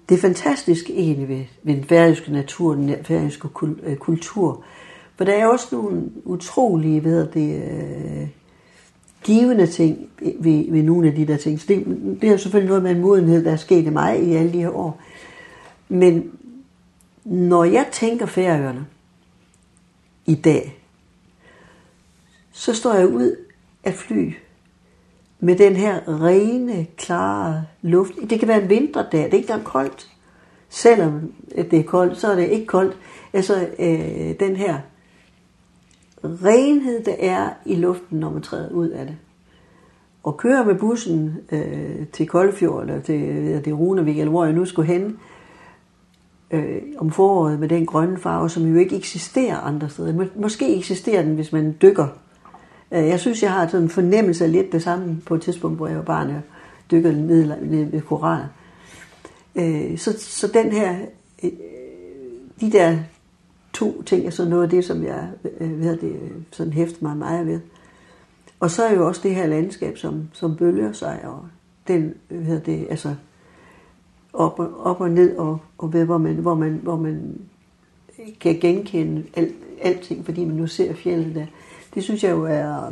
det 0.09 0.19
fantastiske 0.19 0.93
egentlig 0.93 1.27
ved, 1.27 1.43
ved 1.63 1.75
den 1.75 1.83
færøske 1.83 2.31
natur, 2.31 2.73
den 2.73 2.95
færøske 3.03 3.47
kul, 3.47 3.79
øh, 3.83 3.97
kultur. 3.97 4.63
For 5.15 5.25
der 5.25 5.33
er 5.33 5.47
også 5.47 5.67
nogle 5.71 6.11
utrolige, 6.25 6.99
hvad 6.99 7.11
hedder 7.11 7.31
det, 7.31 7.63
øh, 7.63 8.27
givende 9.23 9.67
ting 9.67 10.09
ved, 10.19 10.71
ved 10.71 10.83
nogle 10.83 11.07
af 11.07 11.15
de 11.15 11.27
der 11.27 11.37
ting. 11.37 11.59
Så 11.59 11.65
det, 11.67 11.85
det 12.21 12.29
er 12.29 12.37
selvfølgelig 12.37 12.69
noget 12.69 12.83
med 12.83 12.91
en 12.91 13.01
modenhed, 13.01 13.45
der 13.45 13.51
er 13.51 13.55
sket 13.55 13.85
i 13.85 13.89
mig 13.89 14.23
i 14.23 14.33
alle 14.33 14.53
de 14.53 14.59
her 14.59 14.75
år. 14.75 15.01
Men 15.89 16.31
når 17.25 17.63
jeg 17.63 17.87
tænker 17.91 18.25
færøerne 18.25 18.85
i 20.25 20.35
dag, 20.35 20.83
så 22.51 22.73
står 22.73 22.93
jeg 22.93 23.07
ud 23.07 23.35
af 23.83 23.93
fly 23.93 24.33
med 25.43 25.55
den 25.55 25.75
her 25.75 26.21
rene, 26.23 26.87
klare 26.97 27.65
luft. 27.81 28.13
Det 28.29 28.39
kan 28.39 28.47
være 28.47 28.63
en 28.63 28.69
vinterdag, 28.69 29.11
det 29.11 29.19
er 29.19 29.25
ikke 29.25 29.37
engang 29.37 29.63
koldt. 29.63 30.07
Selvom 30.69 31.31
det 31.55 31.73
er 31.73 31.83
koldt, 31.83 32.17
så 32.17 32.31
er 32.31 32.35
det 32.35 32.49
ikke 32.49 32.65
koldt. 32.65 32.97
Altså 33.33 33.67
øh, 33.79 34.39
den 34.39 34.55
her 34.55 34.79
renhed, 36.23 37.03
der 37.03 37.15
er 37.19 37.49
i 37.65 37.75
luften, 37.75 38.19
når 38.19 38.29
man 38.29 38.41
træder 38.41 38.69
ud 38.69 38.89
af 38.89 39.05
det. 39.05 39.17
Og 40.23 40.37
kører 40.37 40.65
med 40.65 40.75
bussen 40.75 41.37
øh, 41.51 42.07
til 42.13 42.27
Koldfjord, 42.27 42.81
eller 42.81 43.01
til, 43.01 43.21
øh, 43.21 43.65
det 43.65 43.79
Runevik, 43.79 44.19
eller 44.19 44.31
hvor 44.31 44.45
jeg 44.45 44.53
nu 44.53 44.65
skulle 44.65 44.93
hen, 44.93 45.17
øh, 46.51 46.81
om 46.97 47.11
foråret 47.11 47.59
med 47.59 47.69
den 47.69 47.85
grønne 47.85 48.17
farve, 48.17 48.49
som 48.49 48.73
jo 48.73 48.79
ikke 48.79 48.95
eksisterer 48.95 49.57
andre 49.57 49.89
steder. 49.89 50.25
Måske 50.35 50.77
eksisterer 50.77 51.23
den, 51.23 51.35
hvis 51.35 51.51
man 51.51 51.75
dykker 51.81 52.07
Jeg 52.93 53.19
synes, 53.19 53.43
jeg 53.43 53.51
har 53.51 53.67
sådan 53.67 53.83
en 53.83 53.89
fornemmelse 53.89 54.43
af 54.43 54.51
lidt 54.51 54.71
det 54.71 54.83
samme 54.83 55.21
på 55.25 55.35
et 55.35 55.41
tidspunkt, 55.41 55.77
hvor 55.77 55.87
jeg 55.87 55.97
var 55.97 56.03
barn 56.03 56.29
og 56.29 56.41
dykkede 56.91 57.27
ned 57.27 57.85
ved 57.91 58.01
koraller. 58.01 58.47
Så, 59.97 60.15
så 60.19 60.47
den 60.47 60.71
her, 60.71 60.95
de 62.61 62.71
der 62.71 62.97
to 63.73 64.01
ting 64.01 64.25
er 64.25 64.29
så 64.29 64.45
noget 64.45 64.63
af 64.63 64.69
det, 64.69 64.85
som 64.85 65.03
jeg 65.03 65.27
ved, 65.59 65.97
det, 65.97 66.15
sådan 66.51 66.73
hæfter 66.73 66.97
mig 67.01 67.17
meget 67.17 67.47
ved. 67.47 67.59
Og 68.59 68.71
så 68.71 68.83
er 68.83 68.93
jo 68.93 69.07
også 69.07 69.21
det 69.23 69.35
her 69.35 69.47
landskab, 69.47 69.97
som, 69.97 70.29
som 70.33 70.55
bølger 70.55 70.91
sig, 70.91 71.19
og 71.23 71.45
den, 71.87 72.13
hvad 72.27 72.59
det, 72.59 72.87
altså, 72.89 73.15
op 74.33 74.59
og, 74.59 74.85
op 74.85 75.01
og 75.01 75.09
ned, 75.09 75.37
og, 75.37 75.59
og 75.77 75.93
ved, 75.93 76.05
hvor 76.05 76.17
man, 76.17 76.35
hvor 76.35 76.55
man, 76.55 76.79
hvor 76.83 76.95
man 76.95 77.39
kan 78.39 78.59
genkende 78.59 79.23
alt, 79.33 79.55
alting, 79.81 80.25
fordi 80.25 80.45
man 80.45 80.55
nu 80.55 80.67
ser 80.67 80.93
fjellet 80.93 81.35
der 81.35 81.45
det 81.95 82.03
synes 82.03 82.23
jeg 82.23 82.31
jo 82.31 82.45
er... 82.45 82.91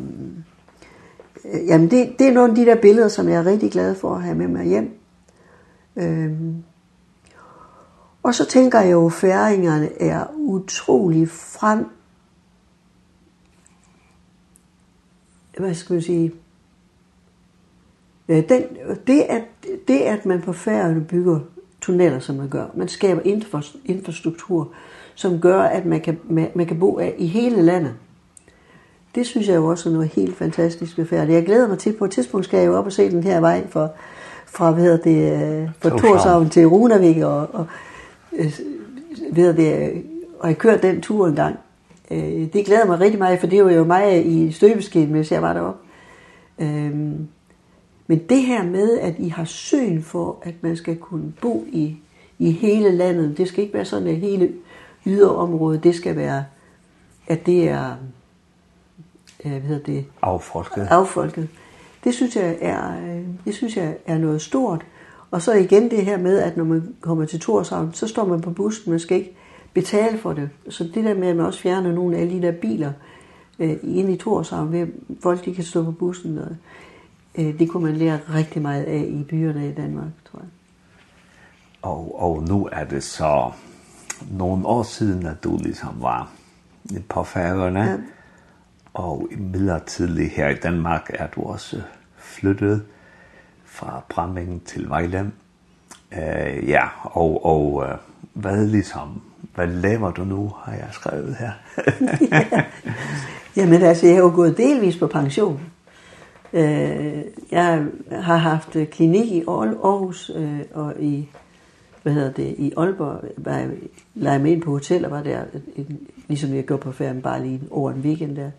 Øh, 1.45 1.67
jamen, 1.67 1.91
det, 1.91 2.15
det 2.19 2.27
er 2.27 2.33
nogle 2.33 2.49
af 2.49 2.55
de 2.55 2.65
der 2.65 2.81
billeder, 2.81 3.07
som 3.07 3.29
jeg 3.29 3.35
er 3.35 3.45
rigtig 3.45 3.71
glad 3.71 3.95
for 3.95 4.15
at 4.15 4.23
have 4.23 4.35
med 4.35 4.47
mig 4.47 4.65
hjem. 4.65 4.97
Øhm, 5.95 6.63
og 8.23 8.35
så 8.35 8.45
tænker 8.45 8.79
jeg 8.79 8.91
jo, 8.91 9.05
at 9.05 9.13
færingerne 9.13 10.01
er 10.01 10.25
utrolig 10.35 11.29
frem... 11.29 11.85
Hvad 15.57 15.73
skal 15.73 15.93
man 15.93 16.01
sige? 16.01 16.33
Ja, 18.27 18.41
den, 18.49 18.63
det, 19.07 19.21
at, 19.21 19.43
det, 19.87 19.99
at 19.99 20.25
man 20.25 20.41
på 20.41 20.53
færgerne 20.53 21.05
bygger 21.05 21.39
tunneller, 21.81 22.19
som 22.19 22.35
man 22.35 22.49
gør, 22.49 22.65
man 22.75 22.87
skaber 22.87 23.21
infrastruktur, 23.85 24.73
som 25.15 25.39
gør, 25.39 25.61
at 25.61 25.85
man 25.85 26.01
kan, 26.01 26.19
man, 26.29 26.51
man 26.55 26.65
kan 26.65 26.79
bo 26.79 26.99
i 26.99 27.27
hele 27.27 27.61
landet 27.61 27.95
det 29.15 29.25
synes 29.25 29.47
jeg 29.47 29.55
jo 29.55 29.65
også 29.65 29.89
er 29.89 29.93
noget 29.93 30.09
helt 30.09 30.37
fantastisk 30.37 30.97
ved 30.97 31.05
færdigt. 31.05 31.35
Jeg 31.35 31.45
glæder 31.45 31.67
mig 31.67 31.79
til, 31.79 31.93
på 31.93 32.05
et 32.05 32.11
tidspunkt 32.11 32.45
skal 32.45 32.57
jeg 32.57 32.67
jo 32.67 32.77
op 32.77 32.85
og 32.85 32.91
se 32.91 33.11
den 33.11 33.23
her 33.23 33.39
vej 33.39 33.67
fra, 33.67 33.87
fra 34.45 34.71
hvad 34.71 34.83
hedder 34.83 34.97
det, 34.97 35.71
fra 35.79 35.89
Torshavn 35.89 36.49
til 36.49 36.67
Runavik, 36.67 37.17
og, 37.17 37.47
og 37.53 37.65
ved 39.31 39.53
det, 39.53 40.03
og 40.39 40.47
jeg 40.47 40.57
kørte 40.57 40.87
den 40.87 41.01
tur 41.01 41.27
en 41.27 41.35
gang. 41.35 41.59
Det 42.53 42.65
glæder 42.65 42.85
mig 42.85 42.99
rigtig 42.99 43.19
meget, 43.19 43.39
for 43.39 43.47
det 43.47 43.65
var 43.65 43.71
jo 43.71 43.83
mig 43.83 44.25
i 44.25 44.51
støbeskin, 44.51 45.11
mens 45.11 45.31
jeg 45.31 45.41
var 45.41 45.53
deroppe. 45.53 45.79
Øhm, 46.59 47.27
men 48.07 48.21
det 48.29 48.41
her 48.41 48.63
med, 48.63 48.99
at 48.99 49.13
I 49.17 49.27
har 49.27 49.45
syn 49.45 50.01
for, 50.01 50.37
at 50.43 50.53
man 50.61 50.77
skal 50.77 50.97
kunne 50.97 51.33
bo 51.41 51.65
i, 51.71 51.97
i 52.39 52.51
hele 52.51 52.91
landet, 52.91 53.37
det 53.37 53.47
skal 53.47 53.63
ikke 53.63 53.73
være 53.73 53.85
sådan, 53.85 54.07
at 54.07 54.15
hele 54.15 54.51
yderområdet, 55.05 55.83
det 55.83 55.95
skal 55.95 56.15
være, 56.15 56.45
at 57.27 57.45
det 57.45 57.69
er 57.69 57.95
øh, 59.45 59.51
hvad 59.51 59.61
hedder 59.61 59.83
det? 59.83 60.05
Affolket. 60.21 60.87
Affolket. 60.91 61.49
Det 62.03 62.13
synes 62.13 62.35
jeg 62.35 62.57
er, 62.61 62.93
det 63.45 63.55
synes 63.55 63.77
jeg 63.77 63.97
er 64.05 64.17
noget 64.17 64.41
stort. 64.41 64.85
Og 65.31 65.41
så 65.41 65.53
igen 65.53 65.91
det 65.91 66.05
her 66.05 66.17
med, 66.17 66.37
at 66.37 66.57
når 66.57 66.63
man 66.63 66.95
kommer 67.01 67.25
til 67.25 67.39
Torshavn, 67.39 67.93
så 67.93 68.07
står 68.07 68.25
man 68.25 68.41
på 68.41 68.51
bussen, 68.51 68.91
man 68.91 68.99
skal 68.99 69.17
ikke 69.17 69.35
betale 69.73 70.17
for 70.17 70.33
det. 70.33 70.49
Så 70.69 70.83
det 70.83 71.03
der 71.03 71.13
med, 71.13 71.27
at 71.27 71.35
man 71.35 71.45
også 71.45 71.59
fjerner 71.59 71.91
nogle 71.91 72.17
af 72.17 72.29
de 72.29 72.41
der 72.41 72.51
biler 72.51 72.91
eh 73.59 73.77
ind 73.83 74.09
i 74.11 74.15
Torshavn, 74.15 74.71
ved 74.71 74.87
folk 75.23 75.45
de 75.45 75.55
kan 75.55 75.63
stå 75.63 75.83
på 75.83 75.91
bussen, 75.91 76.37
og, 76.37 76.47
eh 77.35 77.59
det 77.59 77.69
kunne 77.69 77.83
man 77.83 77.95
lære 77.95 78.19
rigtig 78.33 78.61
meget 78.61 78.83
af 78.83 79.05
i 79.09 79.23
byerne 79.23 79.69
i 79.69 79.71
Danmark, 79.71 80.11
tror 80.31 80.39
jeg. 80.39 80.49
Og, 81.81 82.21
og 82.21 82.43
nu 82.43 82.69
er 82.71 82.83
det 82.83 83.03
så 83.03 83.51
nogle 84.31 84.65
år 84.65 84.83
siden, 84.83 85.25
at 85.25 85.43
du 85.43 85.57
ligesom 85.57 85.95
var 85.99 86.31
på 87.09 87.23
færgerne. 87.23 87.79
Ja 87.79 87.97
Og 88.93 89.27
midlertidlig 89.37 90.31
her 90.31 90.49
i 90.49 90.55
Danmark 90.55 91.09
er 91.13 91.27
du 91.27 91.41
også 91.41 91.81
flyttet 92.17 92.85
fra 93.65 94.03
Brammingen 94.09 94.59
til 94.59 94.89
Vejle. 94.89 95.31
Uh, 96.11 96.69
ja, 96.69 96.87
og, 97.03 97.45
og 97.45 97.73
uh, 97.73 97.85
hvad 98.33 98.67
ligesom, 98.67 99.21
hvad 99.55 99.67
laver 99.67 100.11
du 100.11 100.23
nu, 100.23 100.53
har 100.63 100.73
jeg 100.73 100.87
skrevet 100.91 101.35
her? 101.39 101.51
ja. 102.31 102.63
Jamen 103.61 103.81
altså, 103.81 104.07
jeg 104.07 104.15
har 104.15 104.23
jo 104.23 104.31
gået 104.35 104.57
delvis 104.57 104.97
på 104.97 105.07
pension. 105.07 105.61
Uh, 106.53 106.61
jeg 107.51 107.85
har 108.11 108.37
haft 108.37 108.77
klinik 108.91 109.31
i 109.31 109.43
Aarhus 109.47 110.29
uh, 110.29 110.59
og 110.73 110.93
i 110.99 111.29
hvad 112.03 112.13
hedder 112.13 112.31
det, 112.31 112.55
i 112.57 112.73
Aalborg, 112.77 113.23
var 113.37 113.57
jeg, 113.57 113.69
lagde 114.15 114.39
mig 114.39 114.51
ind 114.51 114.61
på 114.61 114.71
hotel 114.71 115.05
og 115.05 115.11
var 115.11 115.23
der, 115.23 115.43
en, 115.75 116.07
ligesom 116.27 116.55
jeg 116.55 116.63
gjorde 116.63 116.81
på 116.81 116.91
ferien, 116.91 117.21
bare 117.21 117.43
lige 117.43 117.61
over 117.71 117.91
en 117.91 118.01
weekend 118.01 118.35
der 118.35 118.51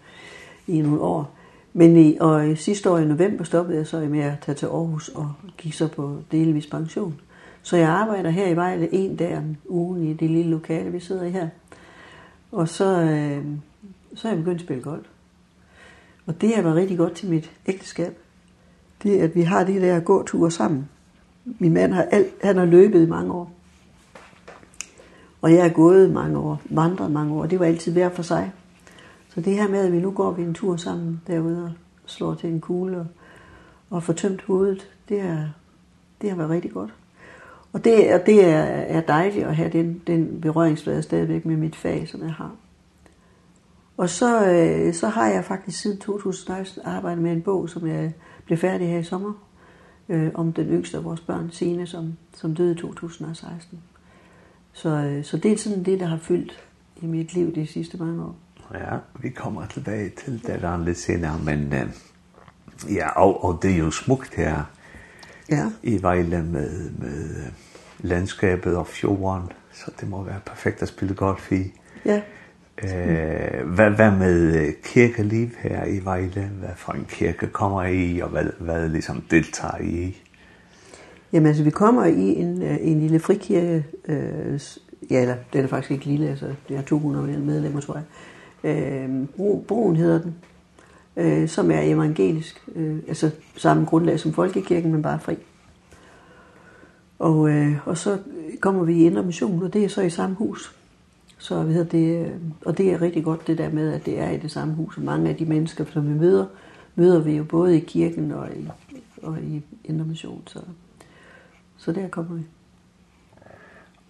i 0.66 0.80
nogle 0.80 1.00
år. 1.00 1.34
Men 1.72 1.96
i, 1.96 2.16
og 2.20 2.50
i 2.50 2.56
sidste 2.56 2.90
år 2.90 2.98
i 2.98 3.04
november 3.04 3.44
stoppede 3.44 3.78
jeg 3.78 3.86
så 3.86 4.00
med 4.00 4.20
at 4.20 4.34
tage 4.42 4.54
til 4.54 4.66
Aarhus 4.66 5.08
og 5.08 5.32
gik 5.58 5.72
så 5.72 5.88
på 5.88 6.18
delvis 6.32 6.66
pension. 6.66 7.20
Så 7.62 7.76
jeg 7.76 7.88
arbejder 7.88 8.30
her 8.30 8.48
i 8.48 8.56
Vejle 8.56 8.94
en 8.94 9.16
dag 9.16 9.38
om 9.38 9.56
ugen 9.68 10.02
i 10.08 10.12
det 10.12 10.30
lille 10.30 10.50
lokale, 10.50 10.92
vi 10.92 11.00
sidder 11.00 11.24
i 11.24 11.30
her. 11.30 11.48
Og 12.52 12.68
så, 12.68 13.00
øh, 13.00 13.44
så 14.14 14.28
er 14.28 14.32
jeg 14.32 14.38
begyndt 14.38 14.60
at 14.60 14.64
spille 14.64 14.82
golf. 14.82 15.06
Og 16.26 16.40
det 16.40 16.54
har 16.54 16.62
været 16.62 16.76
rigtig 16.76 16.98
godt 16.98 17.12
til 17.12 17.30
mit 17.30 17.50
ægteskab. 17.66 18.18
Det 19.02 19.20
er, 19.20 19.24
at 19.24 19.34
vi 19.34 19.42
har 19.42 19.64
de 19.64 19.80
der 19.80 20.00
gåture 20.00 20.50
sammen. 20.50 20.88
Min 21.44 21.72
mand 21.72 21.92
har, 21.92 22.02
alt, 22.02 22.26
han 22.42 22.56
har 22.56 22.64
løbet 22.64 23.06
i 23.06 23.08
mange 23.08 23.32
år. 23.32 23.52
Og 25.42 25.52
jeg 25.52 25.62
har 25.62 25.70
gået 25.70 26.10
mange 26.10 26.38
år, 26.38 26.62
vandret 26.64 27.10
mange 27.10 27.34
år. 27.34 27.46
Det 27.46 27.58
var 27.58 27.66
altid 27.66 27.92
hver 27.92 28.08
for 28.08 28.22
sig. 28.22 28.52
Så 29.34 29.40
det 29.40 29.54
her 29.54 29.68
med, 29.68 29.86
at 29.86 29.92
vi 29.92 30.00
nu 30.00 30.10
går 30.10 30.30
vi 30.30 30.42
en 30.42 30.54
tur 30.54 30.76
sammen 30.76 31.20
derude 31.26 31.64
og 31.64 31.72
slår 32.06 32.34
til 32.34 32.50
en 32.50 32.60
kugle 32.60 32.98
og, 32.98 33.06
og 33.90 34.02
får 34.02 34.12
tømt 34.12 34.42
hovedet, 34.42 34.90
det, 35.08 35.20
er, 35.20 35.48
det 36.20 36.30
har 36.30 36.36
været 36.36 36.50
rigtig 36.50 36.70
godt. 36.70 36.94
Og 37.72 37.84
det, 37.84 38.14
og 38.14 38.26
det 38.26 38.44
er, 38.44 38.62
er 38.64 39.00
dejligt 39.00 39.46
at 39.46 39.56
have 39.56 39.70
den, 39.70 40.02
den 40.06 40.40
berøringsflade 40.40 41.02
stadigvæk 41.02 41.44
med 41.44 41.56
mit 41.56 41.76
fag, 41.76 42.08
som 42.08 42.22
jeg 42.22 42.32
har. 42.32 42.50
Og 43.96 44.08
så, 44.08 44.46
øh, 44.46 44.94
så 44.94 45.08
har 45.08 45.28
jeg 45.28 45.44
faktisk 45.44 45.80
siden 45.80 45.98
2016 45.98 46.82
arbejdet 46.84 47.22
med 47.22 47.32
en 47.32 47.42
bog, 47.42 47.68
som 47.68 47.86
jeg 47.86 48.12
blev 48.44 48.58
færdig 48.58 48.88
her 48.88 48.98
i 48.98 49.04
sommer, 49.04 49.32
øh, 50.08 50.30
om 50.34 50.52
den 50.52 50.66
yngste 50.66 50.96
af 50.96 51.04
vores 51.04 51.20
børn, 51.20 51.50
Sine, 51.50 51.86
som, 51.86 52.12
som 52.34 52.54
døde 52.54 52.72
i 52.72 52.78
2016. 52.78 53.78
Så, 54.72 54.88
øh, 54.88 55.24
så 55.24 55.36
det 55.36 55.52
er 55.52 55.56
sådan 55.56 55.84
det, 55.84 56.00
der 56.00 56.06
har 56.06 56.18
fyldt 56.18 56.64
i 57.02 57.06
mit 57.06 57.34
liv 57.34 57.54
de 57.54 57.66
sidste 57.66 57.98
mange 57.98 58.22
år 58.22 58.36
ja, 58.74 58.96
vi 59.20 59.28
kommer 59.28 59.66
tilbage 59.66 60.08
til 60.24 60.42
det 60.46 60.62
der 60.62 60.84
lidt 60.84 60.98
senere, 60.98 61.38
men 61.44 61.74
ja, 62.90 63.08
og, 63.08 63.44
og 63.44 63.58
det 63.62 63.70
er 63.70 63.76
jo 63.76 63.90
smukt 63.90 64.34
her 64.34 64.62
ja. 65.50 65.70
i 65.82 66.02
Vejle 66.02 66.42
med, 66.42 66.90
med 66.90 67.44
landskabet 68.00 68.76
og 68.76 68.86
fjorden, 68.86 69.48
så 69.72 69.90
det 70.00 70.10
må 70.10 70.22
være 70.22 70.40
perfekt 70.46 70.82
at 70.82 70.88
spille 70.88 71.14
golf 71.14 71.52
i. 71.52 71.72
Ja. 72.04 72.20
Eh, 72.78 73.66
hvad, 73.66 73.90
hvad 73.90 74.10
med 74.10 74.72
kirkeliv 74.82 75.48
her 75.58 75.84
i 75.84 76.04
Vejle? 76.04 76.50
Hvad 76.58 76.76
for 76.76 76.92
en 76.92 77.06
kirke 77.08 77.46
kommer 77.46 77.84
I 77.84 78.20
og 78.20 78.28
hvad, 78.28 78.44
hvad 78.58 78.88
ligesom 78.88 79.22
deltager 79.30 79.78
I 79.78 79.88
i? 79.88 80.22
Jamen 81.32 81.46
altså, 81.46 81.62
vi 81.62 81.70
kommer 81.70 82.04
i 82.04 82.34
en, 82.36 82.62
en 82.62 83.00
lille 83.00 83.20
frikirke, 83.20 83.86
øh, 84.08 84.60
ja, 85.10 85.20
eller 85.20 85.36
den 85.52 85.64
er 85.64 85.68
faktisk 85.68 85.90
ikke 85.90 86.04
lille, 86.04 86.28
altså, 86.28 86.54
det 86.68 86.76
er 86.76 86.82
200 86.82 87.38
medlemmer, 87.38 87.80
tror 87.80 87.94
jeg. 87.94 88.02
Øh, 88.02 88.31
øh, 88.64 89.26
broen 89.68 89.96
hedder 89.96 90.20
den, 90.22 90.34
øh, 91.16 91.48
som 91.48 91.70
er 91.70 91.80
evangelisk, 91.80 92.68
øh, 92.74 92.98
altså 93.08 93.30
samme 93.56 93.84
grundlag 93.84 94.20
som 94.20 94.32
folkekirken, 94.32 94.92
men 94.92 95.02
bare 95.02 95.20
fri. 95.20 95.36
Og, 97.18 97.50
øh, 97.50 97.88
og 97.88 97.98
så 97.98 98.18
kommer 98.60 98.84
vi 98.84 98.94
i 98.94 99.06
Indre 99.06 99.22
Mission, 99.22 99.62
og 99.62 99.72
det 99.72 99.84
er 99.84 99.88
så 99.88 100.02
i 100.02 100.10
samme 100.10 100.36
hus. 100.36 100.76
Så 101.38 101.62
vi 101.62 101.72
hedder 101.72 101.90
det, 101.90 102.32
og 102.64 102.78
det 102.78 102.92
er 102.92 103.02
rigtig 103.02 103.24
godt 103.24 103.46
det 103.46 103.58
der 103.58 103.70
med, 103.70 103.92
at 103.92 104.06
det 104.06 104.18
er 104.18 104.30
i 104.30 104.36
det 104.36 104.50
samme 104.50 104.74
hus, 104.74 104.96
og 104.96 105.02
mange 105.02 105.30
af 105.30 105.36
de 105.36 105.44
mennesker, 105.44 105.84
som 105.92 106.08
vi 106.08 106.18
møder, 106.18 106.46
møder 106.94 107.20
vi 107.20 107.36
jo 107.36 107.44
både 107.44 107.76
i 107.76 107.80
kirken 107.80 108.32
og 108.32 108.48
i, 108.56 108.68
og 109.22 109.38
i 109.42 109.62
Indre 109.84 110.04
Mission, 110.04 110.42
så, 110.46 110.58
så 111.76 111.92
der 111.92 112.08
kommer 112.08 112.34
vi 112.34 112.42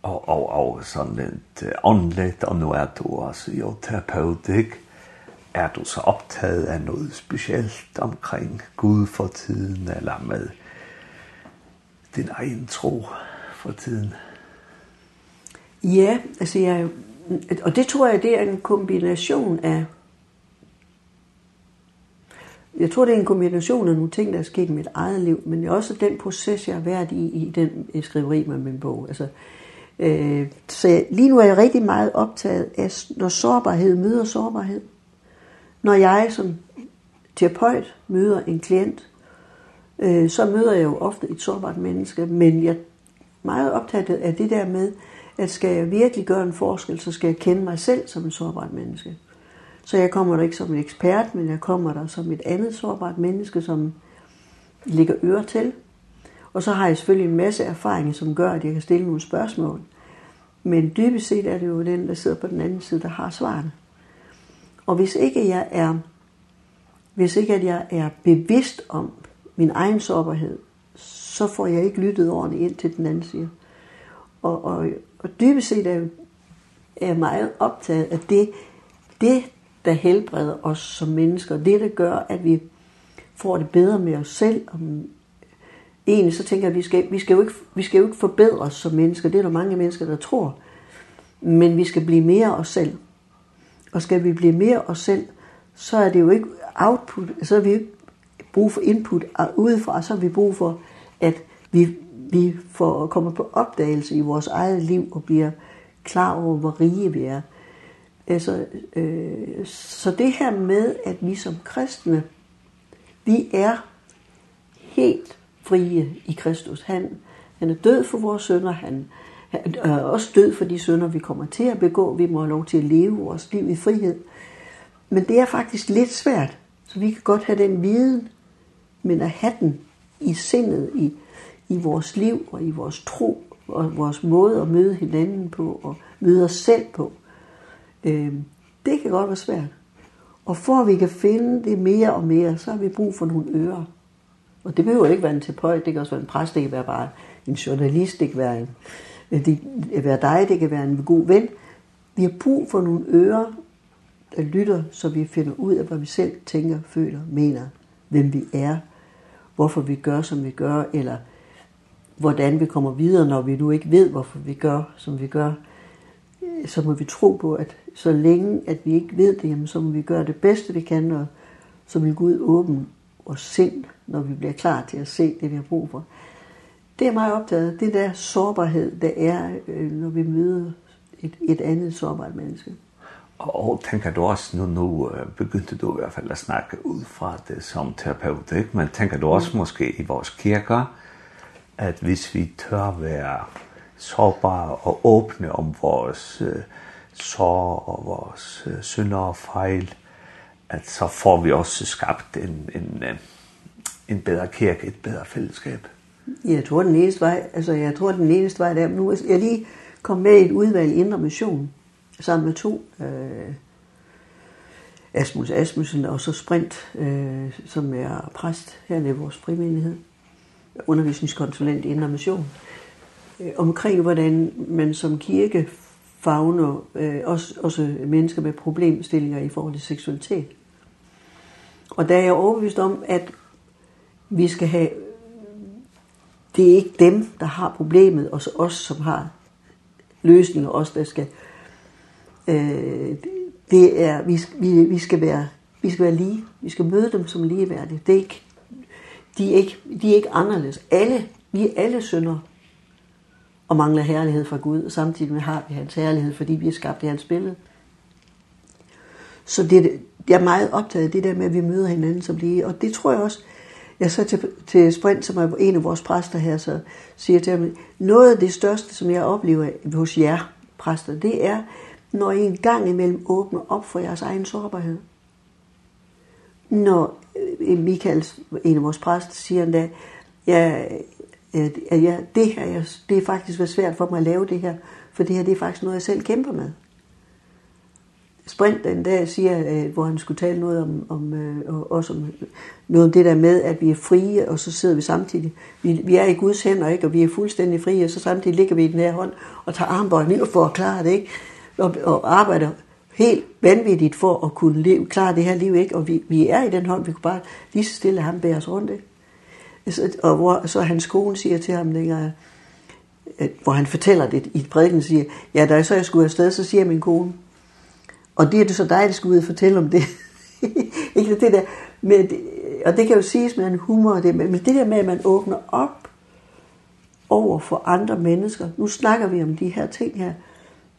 och 0.02 0.28
och 0.28 0.72
och 0.72 0.84
sånt 0.84 1.62
åndeligt, 1.82 2.44
og 2.44 2.56
nu 2.56 2.66
är 2.66 2.86
det 2.98 3.26
alltså 3.26 3.50
jag 3.52 3.74
terapeutik 3.82 4.66
er 5.54 5.68
du 5.68 5.84
så 5.84 6.00
optaget 6.00 6.64
af 6.64 6.80
noget 6.80 7.14
specielt 7.14 7.98
omkring 7.98 8.62
Gud 8.76 9.06
for 9.06 9.26
tiden, 9.26 9.90
eller 9.96 10.14
med 10.26 10.48
din 12.16 12.28
egen 12.32 12.66
tro 12.66 13.06
for 13.54 13.72
tiden? 13.72 14.14
Ja, 15.82 16.18
altså 16.40 16.58
jeg, 16.58 16.88
og 17.62 17.76
det 17.76 17.86
tror 17.86 18.06
jeg, 18.08 18.22
det 18.22 18.38
er 18.38 18.42
en 18.42 18.60
kombination 18.60 19.58
af, 19.64 19.84
jeg 22.78 22.90
tror, 22.90 23.04
det 23.04 23.14
er 23.14 23.18
en 23.18 23.24
kombination 23.24 23.88
af 23.88 23.94
nogle 23.94 24.10
ting, 24.10 24.32
der 24.32 24.38
er 24.38 24.42
sket 24.42 24.68
i 24.68 24.72
mit 24.72 24.88
eget 24.94 25.20
liv, 25.20 25.42
men 25.46 25.68
også 25.68 25.94
den 25.94 26.18
proces, 26.18 26.68
jeg 26.68 26.76
har 26.76 26.82
været 26.82 27.12
i, 27.12 27.26
i 27.26 27.50
den 27.50 28.02
skriveri 28.02 28.44
med 28.46 28.58
min 28.58 28.80
bog. 28.80 29.04
Altså, 29.08 29.28
Øh, 29.98 30.46
så 30.68 31.04
lige 31.10 31.28
nu 31.28 31.38
er 31.38 31.44
jeg 31.44 31.56
rigtig 31.56 31.82
meget 31.82 32.12
optaget 32.12 32.70
af, 32.78 33.06
når 33.16 33.28
sårbarhed 33.28 33.96
møder 33.96 34.24
sårbarhed. 34.24 34.80
Når 35.82 35.92
jeg 35.92 36.26
som 36.30 36.54
terapeut 37.36 37.94
møder 38.08 38.40
en 38.46 38.60
klient, 38.60 39.08
øh, 39.98 40.30
så 40.30 40.46
møder 40.46 40.72
jeg 40.72 40.84
jo 40.84 40.96
ofte 40.96 41.30
et 41.30 41.40
sårbart 41.40 41.76
menneske, 41.76 42.26
men 42.26 42.64
jeg 42.64 42.70
er 42.70 42.76
meget 43.42 43.72
optaget 43.72 44.14
af 44.14 44.34
det 44.34 44.50
der 44.50 44.66
med, 44.66 44.92
at 45.38 45.50
skal 45.50 45.76
jeg 45.76 45.90
virkelig 45.90 46.26
gøre 46.26 46.42
en 46.42 46.52
forskel, 46.52 47.00
så 47.00 47.12
skal 47.12 47.28
jeg 47.28 47.36
kende 47.36 47.62
mig 47.62 47.78
selv 47.78 48.08
som 48.08 48.26
et 48.26 48.32
sårbart 48.32 48.72
menneske. 48.72 49.16
Så 49.84 49.96
jeg 49.96 50.10
kommer 50.10 50.36
der 50.36 50.42
ikke 50.42 50.56
som 50.56 50.74
en 50.74 50.80
ekspert, 50.80 51.34
men 51.34 51.48
jeg 51.48 51.60
kommer 51.60 51.92
der 51.92 52.06
som 52.06 52.32
et 52.32 52.42
andet 52.44 52.74
sårbart 52.74 53.18
menneske, 53.18 53.62
som 53.62 53.92
ligger 54.84 55.14
øre 55.22 55.44
til, 55.44 55.72
Og 56.52 56.62
så 56.62 56.72
har 56.72 56.86
jeg 56.86 56.96
selvfølgelig 56.96 57.30
en 57.30 57.36
masse 57.36 57.64
erfaringer, 57.64 58.12
som 58.12 58.34
gør, 58.34 58.52
at 58.52 58.64
jeg 58.64 58.72
kan 58.72 58.82
stille 58.82 59.06
nogle 59.06 59.20
spørgsmål. 59.20 59.80
Men 60.62 60.92
dybest 60.96 61.26
set 61.26 61.46
er 61.46 61.58
det 61.58 61.66
jo 61.66 61.82
den, 61.82 62.08
der 62.08 62.14
sidder 62.14 62.36
på 62.36 62.46
den 62.46 62.60
anden 62.60 62.80
side, 62.80 63.00
der 63.00 63.08
har 63.08 63.30
svarene. 63.30 63.72
Og 64.86 64.94
hvis 64.94 65.14
ikke 65.14 65.48
jeg 65.48 65.68
er, 65.70 65.98
hvis 67.14 67.36
ikke 67.36 67.54
at 67.54 67.64
jeg 67.64 67.86
er 67.90 68.08
bevidst 68.22 68.82
om 68.88 69.10
min 69.56 69.70
egen 69.74 70.00
sårbarhed, 70.00 70.58
så 70.94 71.46
får 71.46 71.66
jeg 71.66 71.84
ikke 71.84 72.00
lyttet 72.00 72.30
ordentligt 72.30 72.70
ind 72.70 72.78
til 72.78 72.96
den 72.96 73.06
anden 73.06 73.22
side. 73.22 73.50
Og, 74.42 74.64
og, 74.64 74.88
og 75.18 75.40
dybest 75.40 75.68
set 75.68 75.86
er, 75.86 76.00
er 76.96 77.06
jeg 77.06 77.16
meget 77.16 77.52
optaget 77.58 78.04
af 78.04 78.18
det, 78.18 78.50
det, 79.20 79.42
der 79.84 79.92
helbreder 79.92 80.56
os 80.62 80.78
som 80.78 81.08
mennesker. 81.08 81.56
Det, 81.56 81.80
der 81.80 81.88
gør, 81.88 82.26
at 82.28 82.44
vi 82.44 82.62
får 83.34 83.56
det 83.56 83.70
bedre 83.70 83.98
med 83.98 84.16
os 84.16 84.28
selv 84.28 84.66
og 84.66 84.78
egentlig 86.06 86.34
så 86.34 86.44
tænker 86.44 86.66
jeg, 86.66 86.70
at 86.70 86.76
vi 86.76 86.82
skal, 86.82 87.06
vi, 87.10 87.18
skal 87.18 87.34
jo 87.34 87.40
ikke, 87.40 87.52
vi 87.74 87.82
skal 87.82 87.98
jo 87.98 88.04
ikke 88.04 88.16
forbedre 88.16 88.58
os 88.58 88.74
som 88.74 88.92
mennesker. 88.92 89.28
Det 89.28 89.38
er 89.38 89.42
der 89.42 89.50
mange 89.50 89.76
mennesker, 89.76 90.06
der 90.06 90.16
tror. 90.16 90.58
Men 91.40 91.76
vi 91.76 91.84
skal 91.84 92.04
blive 92.04 92.20
mere 92.20 92.56
os 92.56 92.68
selv. 92.68 92.96
Og 93.92 94.02
skal 94.02 94.24
vi 94.24 94.32
blive 94.32 94.52
mere 94.52 94.80
os 94.80 94.98
selv, 94.98 95.26
så 95.74 95.96
er 95.96 96.12
det 96.12 96.20
jo 96.20 96.30
ikke 96.30 96.46
output, 96.74 97.28
så 97.42 97.56
er 97.56 97.60
vi 97.60 97.72
ikke 97.72 97.86
brug 98.52 98.72
for 98.72 98.80
input 98.80 99.24
udefra, 99.56 100.02
så 100.02 100.14
har 100.14 100.20
vi 100.20 100.28
brug 100.28 100.56
for, 100.56 100.80
at 101.20 101.34
vi, 101.72 101.96
vi 102.30 102.54
får, 102.70 103.06
kommer 103.06 103.30
på 103.30 103.50
opdagelse 103.52 104.14
i 104.14 104.20
vores 104.20 104.46
eget 104.46 104.82
liv 104.82 105.08
og 105.10 105.24
bliver 105.24 105.50
klar 106.04 106.34
over, 106.34 106.56
hvor 106.56 106.80
rige 106.80 107.12
vi 107.12 107.24
er. 107.24 107.40
Altså, 108.26 108.66
øh, 108.96 109.66
så 109.66 110.10
det 110.10 110.32
her 110.32 110.50
med, 110.50 110.96
at 111.04 111.16
vi 111.20 111.34
som 111.34 111.54
kristne, 111.64 112.22
vi 113.24 113.48
er 113.52 113.86
helt 114.76 115.38
frie 115.62 116.16
i 116.26 116.32
Kristus. 116.32 116.82
Han, 116.82 117.10
han 117.58 117.70
er 117.70 117.74
død 117.74 118.04
for 118.04 118.18
vores 118.18 118.42
sønner, 118.42 118.70
han, 118.70 119.06
han 119.50 119.74
er 119.82 119.98
også 119.98 120.32
død 120.34 120.54
for 120.54 120.64
de 120.64 120.78
sønner, 120.78 121.06
vi 121.06 121.18
kommer 121.18 121.46
til 121.46 121.64
at 121.64 121.78
begå. 121.78 122.14
Vi 122.14 122.26
må 122.26 122.40
have 122.40 122.48
lov 122.48 122.64
til 122.64 122.78
at 122.78 122.84
leve 122.84 123.16
vores 123.16 123.52
liv 123.52 123.68
i 123.68 123.76
frihed. 123.76 124.18
Men 125.10 125.24
det 125.24 125.40
er 125.40 125.46
faktisk 125.46 125.88
lidt 125.88 126.10
svært, 126.10 126.58
så 126.86 127.00
vi 127.00 127.10
kan 127.10 127.22
godt 127.24 127.44
have 127.44 127.58
den 127.58 127.82
viden, 127.82 128.28
men 129.02 129.20
at 129.20 129.30
have 129.30 129.52
den 129.60 129.80
i 130.20 130.34
sindet, 130.34 130.90
i, 130.94 131.12
i 131.68 131.76
vores 131.76 132.16
liv 132.16 132.46
og 132.52 132.62
i 132.62 132.70
vores 132.70 133.02
tro 133.06 133.44
og 133.68 133.96
vores 133.96 134.22
måde 134.22 134.62
at 134.62 134.68
møde 134.68 134.94
hinanden 134.94 135.50
på 135.50 135.80
og 135.82 135.96
møde 136.20 136.44
os 136.44 136.52
selv 136.52 136.84
på. 136.94 137.12
Øh, 138.04 138.32
det 138.86 139.00
kan 139.00 139.10
godt 139.10 139.26
være 139.26 139.36
svært. 139.36 139.68
Og 140.44 140.56
for 140.56 140.80
at 140.80 140.86
vi 140.86 140.96
kan 140.96 141.08
finde 141.08 141.64
det 141.70 141.78
mere 141.78 142.14
og 142.14 142.24
mere, 142.24 142.58
så 142.58 142.70
har 142.70 142.78
vi 142.78 142.88
brug 142.88 143.14
for 143.14 143.26
nogle 143.26 143.50
ører. 143.54 143.84
Og 144.64 144.76
det 144.76 144.84
behøver 144.84 145.06
ikke 145.06 145.22
være 145.22 145.34
en 145.34 145.40
terapeut, 145.40 145.84
det 145.84 145.92
kan 145.92 146.00
også 146.00 146.10
være 146.10 146.20
en 146.20 146.26
præst, 146.26 146.54
det 146.54 146.62
kan 146.62 146.72
være 146.72 146.84
bare 146.84 147.08
en 147.46 147.54
journalist, 147.54 148.20
det 148.20 148.28
kan 148.30 148.38
være, 148.38 148.60
en, 148.60 148.68
det 149.30 149.60
kan 149.94 150.04
være 150.04 150.20
dig, 150.22 150.48
det 150.48 150.58
kan 150.58 150.70
være 150.70 150.84
en 150.84 151.02
god 151.06 151.26
ven. 151.26 151.48
Vi 152.16 152.22
har 152.22 152.32
brug 152.40 152.70
for 152.70 152.80
nogle 152.80 153.04
ører, 153.08 153.44
der 154.36 154.42
lytter, 154.42 154.82
så 154.90 155.08
vi 155.08 155.24
finder 155.24 155.52
ud 155.56 155.74
af, 155.74 155.84
hvad 155.84 155.98
vi 155.98 156.06
selv 156.06 156.32
tænker, 156.46 156.78
føler, 156.86 157.20
mener, 157.30 157.62
hvem 158.08 158.32
vi 158.32 158.44
er, 158.52 158.76
hvorfor 159.56 159.80
vi 159.80 159.94
gør, 159.94 160.22
som 160.22 160.44
vi 160.44 160.50
gør, 160.50 160.84
eller 160.92 161.16
hvordan 162.16 162.60
vi 162.60 162.66
kommer 162.66 162.90
videre, 162.90 163.28
når 163.28 163.42
vi 163.42 163.56
nu 163.56 163.70
ikke 163.70 163.90
ved, 163.90 164.10
hvorfor 164.10 164.38
vi 164.38 164.54
gør, 164.54 164.82
som 164.96 165.20
vi 165.20 165.26
gør. 165.26 165.52
Så 166.66 166.82
må 166.82 166.92
vi 166.92 167.04
tro 167.04 167.36
på, 167.40 167.54
at 167.54 167.76
så 167.94 168.12
længe 168.12 168.60
at 168.66 168.78
vi 168.84 168.94
ikke 168.94 169.16
ved 169.16 169.36
det, 169.36 169.48
jamen, 169.48 169.66
så 169.66 169.80
må 169.80 169.90
vi 169.90 170.02
gøre 170.02 170.24
det 170.24 170.36
bedste, 170.36 170.74
vi 170.74 170.80
kan, 170.80 171.10
og 171.10 171.26
så 171.86 171.98
vil 171.98 172.14
Gud 172.14 172.38
åbne 172.40 172.86
og 173.24 173.38
sind, 173.38 173.84
når 174.06 174.20
vi 174.20 174.34
bliver 174.34 174.52
klar 174.52 174.84
til 174.88 174.96
at 174.96 175.08
se 175.08 175.36
det, 175.40 175.50
vi 175.50 175.56
har 175.56 175.62
brug 175.62 175.90
for. 175.90 176.04
Det 176.98 177.06
er 177.06 177.12
meget 177.12 177.32
optaget. 177.32 177.80
Det 177.80 177.94
der 177.94 178.12
sårbarhed, 178.12 179.00
det 179.00 179.26
er, 179.26 179.50
når 179.90 180.08
vi 180.08 180.22
møder 180.22 180.72
et, 181.20 181.36
et 181.48 181.60
andet 181.60 181.94
sårbart 181.94 182.34
menneske. 182.34 182.74
Og 183.38 183.82
tænker 183.90 184.10
du 184.10 184.24
også, 184.24 184.56
nu, 184.56 184.66
nu 184.66 185.10
begyndte 185.36 185.76
du 185.76 185.96
i 185.96 186.00
hvert 186.00 186.12
fald 186.12 186.30
at 186.30 186.38
snakke 186.38 186.86
ud 186.86 187.04
fra 187.04 187.36
det 187.48 187.64
som 187.64 187.94
terapeut, 187.94 188.52
ikke? 188.52 188.68
men 188.72 188.88
tænker 188.88 189.18
du 189.18 189.28
også 189.28 189.50
mm. 189.52 189.58
måske 189.58 190.00
i 190.00 190.04
vores 190.04 190.30
kirker, 190.30 190.94
at 191.78 191.98
hvis 192.00 192.34
vi 192.34 192.52
tør 192.58 192.90
være 192.90 193.44
sårbare 193.96 194.74
og 194.74 195.00
åbne 195.04 195.52
om 195.52 195.74
vores 195.82 196.42
øh, 196.46 196.62
sår 197.12 197.78
og 197.78 198.06
vores 198.06 198.64
øh, 198.66 198.82
synder 198.82 199.18
og 199.18 199.36
fejl, 199.36 199.94
at 200.72 200.88
så 200.88 201.08
får 201.08 201.40
vi 201.40 201.52
også 201.52 201.86
skabt 201.86 202.36
en, 202.36 202.70
en, 202.74 203.04
en 204.08 204.20
bedre 204.20 204.48
kirke, 204.48 204.86
et 204.86 204.94
bedre 205.02 205.24
fællesskab. 205.24 205.86
Jeg 206.44 206.64
tror, 206.64 206.82
den 206.82 206.94
eneste 206.94 207.20
vej, 207.20 207.46
altså 207.52 207.72
jeg 207.72 207.94
tror, 207.94 208.12
den 208.12 208.30
eneste 208.30 208.58
vej, 208.58 208.74
der, 208.74 208.88
nu, 208.88 209.16
jeg 209.28 209.38
lige 209.38 209.66
kom 210.02 210.18
med 210.18 210.40
i 210.40 210.44
et 210.44 210.52
udvalg 210.52 210.92
i 210.92 210.94
Indre 210.94 211.18
Mission, 211.18 211.70
sammen 212.20 212.46
med 212.46 212.54
to, 212.54 212.84
øh, 213.00 213.54
Asmus 215.14 215.50
Asmussen 215.50 216.04
og 216.04 216.20
så 216.20 216.32
Sprint, 216.32 216.90
øh, 216.94 217.60
som 217.66 217.94
er 217.94 218.30
præst 218.34 218.78
her 218.86 218.98
i 218.98 219.12
vores 219.12 219.36
frimenighed, 219.36 219.96
undervisningskonsulent 220.86 221.84
i 221.84 221.88
Indre 221.88 222.08
Mission, 222.08 222.46
øh, 223.40 223.50
omkring 223.56 224.00
hvordan 224.00 224.52
man 224.68 224.94
som 224.94 225.18
kirke 225.18 225.68
favner 226.20 226.86
øh, 226.94 227.20
også, 227.24 227.54
også 227.62 227.94
mennesker 228.06 228.42
med 228.42 228.52
problemstillinger 228.52 229.38
i 229.38 229.48
forhold 229.48 229.72
til 229.72 229.82
seksualitet. 229.82 230.46
Og 231.96 232.08
der 232.08 232.16
er 232.16 232.22
jeg 232.22 232.32
overbevist 232.32 232.78
om, 232.78 233.04
at 233.06 233.32
vi 234.30 234.48
skal 234.48 234.68
have, 234.68 234.88
det 236.56 236.70
er 236.70 236.76
ikke 236.76 236.94
dem, 236.98 237.28
der 237.40 237.46
har 237.46 237.74
problemet, 237.76 238.30
og 238.30 238.42
så 238.42 238.50
os, 238.54 238.74
som 238.74 239.00
har 239.00 239.30
løsninger, 240.22 240.70
os, 240.70 240.90
der 240.90 241.04
skal, 241.04 241.26
øh, 242.48 243.16
det 243.70 244.02
er, 244.02 244.22
vi, 244.22 244.40
vi, 244.58 244.84
vi 244.84 244.98
skal 244.98 245.20
være, 245.20 245.48
vi 245.82 245.90
skal 245.90 246.04
være 246.04 246.14
lige, 246.14 246.44
vi 246.60 246.70
skal 246.70 246.84
møde 246.84 247.12
dem 247.12 247.26
som 247.26 247.42
ligeværdige. 247.42 248.00
Det 248.06 248.12
er 248.12 248.18
ikke, 248.18 248.42
de 249.38 249.52
er 249.52 249.56
ikke, 249.56 249.76
de 250.02 250.10
er 250.10 250.16
ikke 250.16 250.30
anderledes. 250.30 250.80
Alle, 250.90 251.28
vi 251.52 251.68
er 251.68 251.72
alle 251.76 252.02
syndere 252.02 252.40
og 253.68 253.76
mangler 253.76 254.02
herlighed 254.02 254.44
fra 254.44 254.56
Gud, 254.56 254.82
og 254.82 254.92
samtidig 254.92 255.32
med 255.32 255.40
har 255.40 255.64
vi 255.68 255.74
hans 255.74 255.94
herlighed, 255.94 256.34
fordi 256.34 256.52
vi 256.52 256.68
er 256.68 256.72
skabt 256.72 257.02
i 257.02 257.06
hans 257.06 257.24
billede. 257.24 257.54
Så 259.44 259.62
det, 259.62 260.00
jeg 260.28 260.40
er 260.40 260.44
meget 260.44 260.70
optaget 260.72 261.04
af 261.04 261.10
det 261.10 261.24
der 261.24 261.34
med, 261.34 261.46
at 261.46 261.54
vi 261.54 261.60
møder 261.60 261.88
hinanden 261.88 262.22
som 262.22 262.36
lige. 262.36 262.66
Og 262.66 262.82
det 262.82 262.92
tror 262.92 263.12
jeg 263.12 263.20
også, 263.20 263.38
jeg 264.00 264.10
så 264.10 264.24
til, 264.24 264.48
til 264.66 264.92
Sprint, 264.92 265.24
som 265.24 265.36
er 265.36 265.56
en 265.58 265.76
af 265.76 265.84
vores 265.84 266.02
præster 266.02 266.38
her, 266.38 266.56
så 266.56 266.78
siger 267.16 267.40
til 267.40 267.50
ham, 267.50 267.76
noget 267.98 268.32
af 268.32 268.38
det 268.38 268.52
største, 268.52 268.94
som 268.94 269.10
jeg 269.10 269.22
oplever 269.22 269.68
hos 269.94 270.18
jer 270.18 270.52
præster, 270.78 271.20
det 271.20 271.46
er, 271.46 271.62
når 272.12 272.30
I 272.30 272.40
en 272.40 272.56
gang 272.56 272.88
imellem 272.88 273.24
åbner 273.26 273.60
op 273.68 273.84
for 273.84 273.98
jeres 273.98 274.22
egen 274.22 274.44
sårbarhed. 274.44 274.98
Når 276.70 277.20
Michael, 277.60 278.26
en 278.64 278.76
af 278.76 278.82
vores 278.82 278.98
præster, 278.98 279.32
siger 279.32 279.62
endda, 279.62 279.88
ja, 280.46 280.84
at 281.54 282.02
ja, 282.02 282.18
det, 282.34 282.46
her, 282.46 282.82
det 283.08 283.18
er 283.18 283.24
faktisk 283.24 283.58
været 283.58 283.70
svært 283.70 283.96
for 283.96 284.08
mig 284.10 284.18
at 284.18 284.24
lave 284.24 284.46
det 284.46 284.60
her, 284.60 284.74
for 285.12 285.22
det 285.22 285.36
her 285.36 285.42
det 285.42 285.52
er 285.52 285.56
faktisk 285.56 285.82
noget, 285.82 285.94
jeg 285.94 286.02
selv 286.02 286.22
kæmper 286.22 286.52
med. 286.52 286.70
Sprint 288.46 288.84
den 288.84 289.02
dag 289.02 289.28
siger, 289.28 289.58
øh, 289.58 289.92
hvor 289.92 290.04
han 290.04 290.18
skulle 290.18 290.38
tale 290.38 290.60
noget 290.60 290.82
om, 290.82 291.06
om 291.08 291.34
øh, 291.34 291.80
også 291.90 292.12
om 292.12 292.26
noget 292.88 293.04
om 293.04 293.12
det 293.12 293.24
der 293.24 293.34
med, 293.34 293.62
at 293.62 293.80
vi 293.80 293.90
er 293.90 293.94
frie, 293.94 294.48
og 294.48 294.58
så 294.58 294.72
sidder 294.72 294.94
vi 294.94 295.02
samtidig. 295.02 295.52
Vi, 295.82 296.00
vi 296.04 296.16
er 296.16 296.24
i 296.24 296.34
Guds 296.34 296.62
hænder, 296.62 296.88
ikke? 296.88 297.06
og 297.06 297.12
vi 297.12 297.22
er 297.22 297.28
fuldstændig 297.34 297.82
frie, 297.82 298.04
og 298.04 298.10
så 298.10 298.20
samtidig 298.20 298.56
ligger 298.56 298.74
vi 298.74 298.84
i 298.84 298.88
den 298.88 299.00
her 299.00 299.12
hånd 299.12 299.32
og 299.64 299.74
tager 299.74 299.88
armbøjning 299.88 300.48
for 300.48 300.64
at 300.64 300.72
klare 300.72 301.04
det, 301.04 301.10
ikke? 301.10 301.28
Og, 301.78 301.96
og 302.04 302.40
arbejder 302.40 302.70
helt 303.14 303.44
vanvittigt 303.60 304.14
for 304.14 304.44
at 304.46 304.54
kunne 304.54 304.82
leve, 304.82 305.06
klare 305.06 305.34
det 305.34 305.44
her 305.44 305.54
liv, 305.54 305.74
ikke? 305.74 305.96
og 305.96 306.08
vi, 306.08 306.22
vi 306.28 306.48
er 306.48 306.62
i 306.62 306.70
den 306.70 306.86
hånd, 306.86 307.04
vi 307.04 307.12
kunne 307.12 307.22
bare 307.22 307.40
lige 307.72 307.84
så 307.84 307.94
stille 307.94 308.20
ham 308.20 308.40
bære 308.40 308.56
os 308.56 308.68
rundt. 308.68 308.90
Ikke? 308.90 309.04
Så, 309.90 310.16
og 310.22 310.36
hvor, 310.36 310.66
så 310.66 310.80
hans 310.80 311.06
kone 311.06 311.36
siger 311.36 311.58
til 311.58 311.74
ham 311.74 311.92
længere, 311.92 312.32
at, 313.38 313.50
hvor 313.62 313.72
han 313.72 313.86
fortæller 313.86 314.30
det 314.30 314.50
i 314.54 314.66
prædiken, 314.70 315.02
siger, 315.02 315.24
ja, 315.54 315.66
da 315.66 315.74
jeg 315.74 315.86
så 315.86 315.94
jeg 315.94 316.04
skulle 316.04 316.24
afsted, 316.24 316.50
så 316.50 316.64
siger 316.64 316.84
min 316.84 317.00
kone, 317.00 317.32
Og 318.36 318.52
det 318.52 318.60
er 318.60 318.64
det 318.64 318.76
så 318.76 318.84
dig, 318.84 319.02
der 319.06 319.12
skulle 319.12 319.32
ud 319.32 319.38
og 319.38 319.44
fortælle 319.44 319.78
om 319.78 319.88
det. 319.90 320.02
ikke 321.16 321.40
det 321.40 321.52
der, 321.52 321.62
men 322.00 322.30
det, 322.30 322.40
og 322.86 322.96
det 322.96 323.06
kan 323.06 323.16
jo 323.16 323.22
siges 323.22 323.56
med 323.56 323.66
en 323.66 323.78
humor, 323.78 324.14
det, 324.14 324.34
men 324.34 324.52
det 324.52 324.74
der 324.74 324.84
med, 324.84 324.98
at 324.98 325.06
man 325.06 325.20
åbner 325.24 325.56
op 325.68 326.08
over 327.28 327.58
for 327.58 327.82
andre 327.84 328.18
mennesker. 328.18 328.68
Nu 328.76 328.86
snakker 328.86 329.26
vi 329.26 329.42
om 329.42 329.56
de 329.56 329.68
her 329.68 329.86
ting 329.86 330.16
her, 330.16 330.32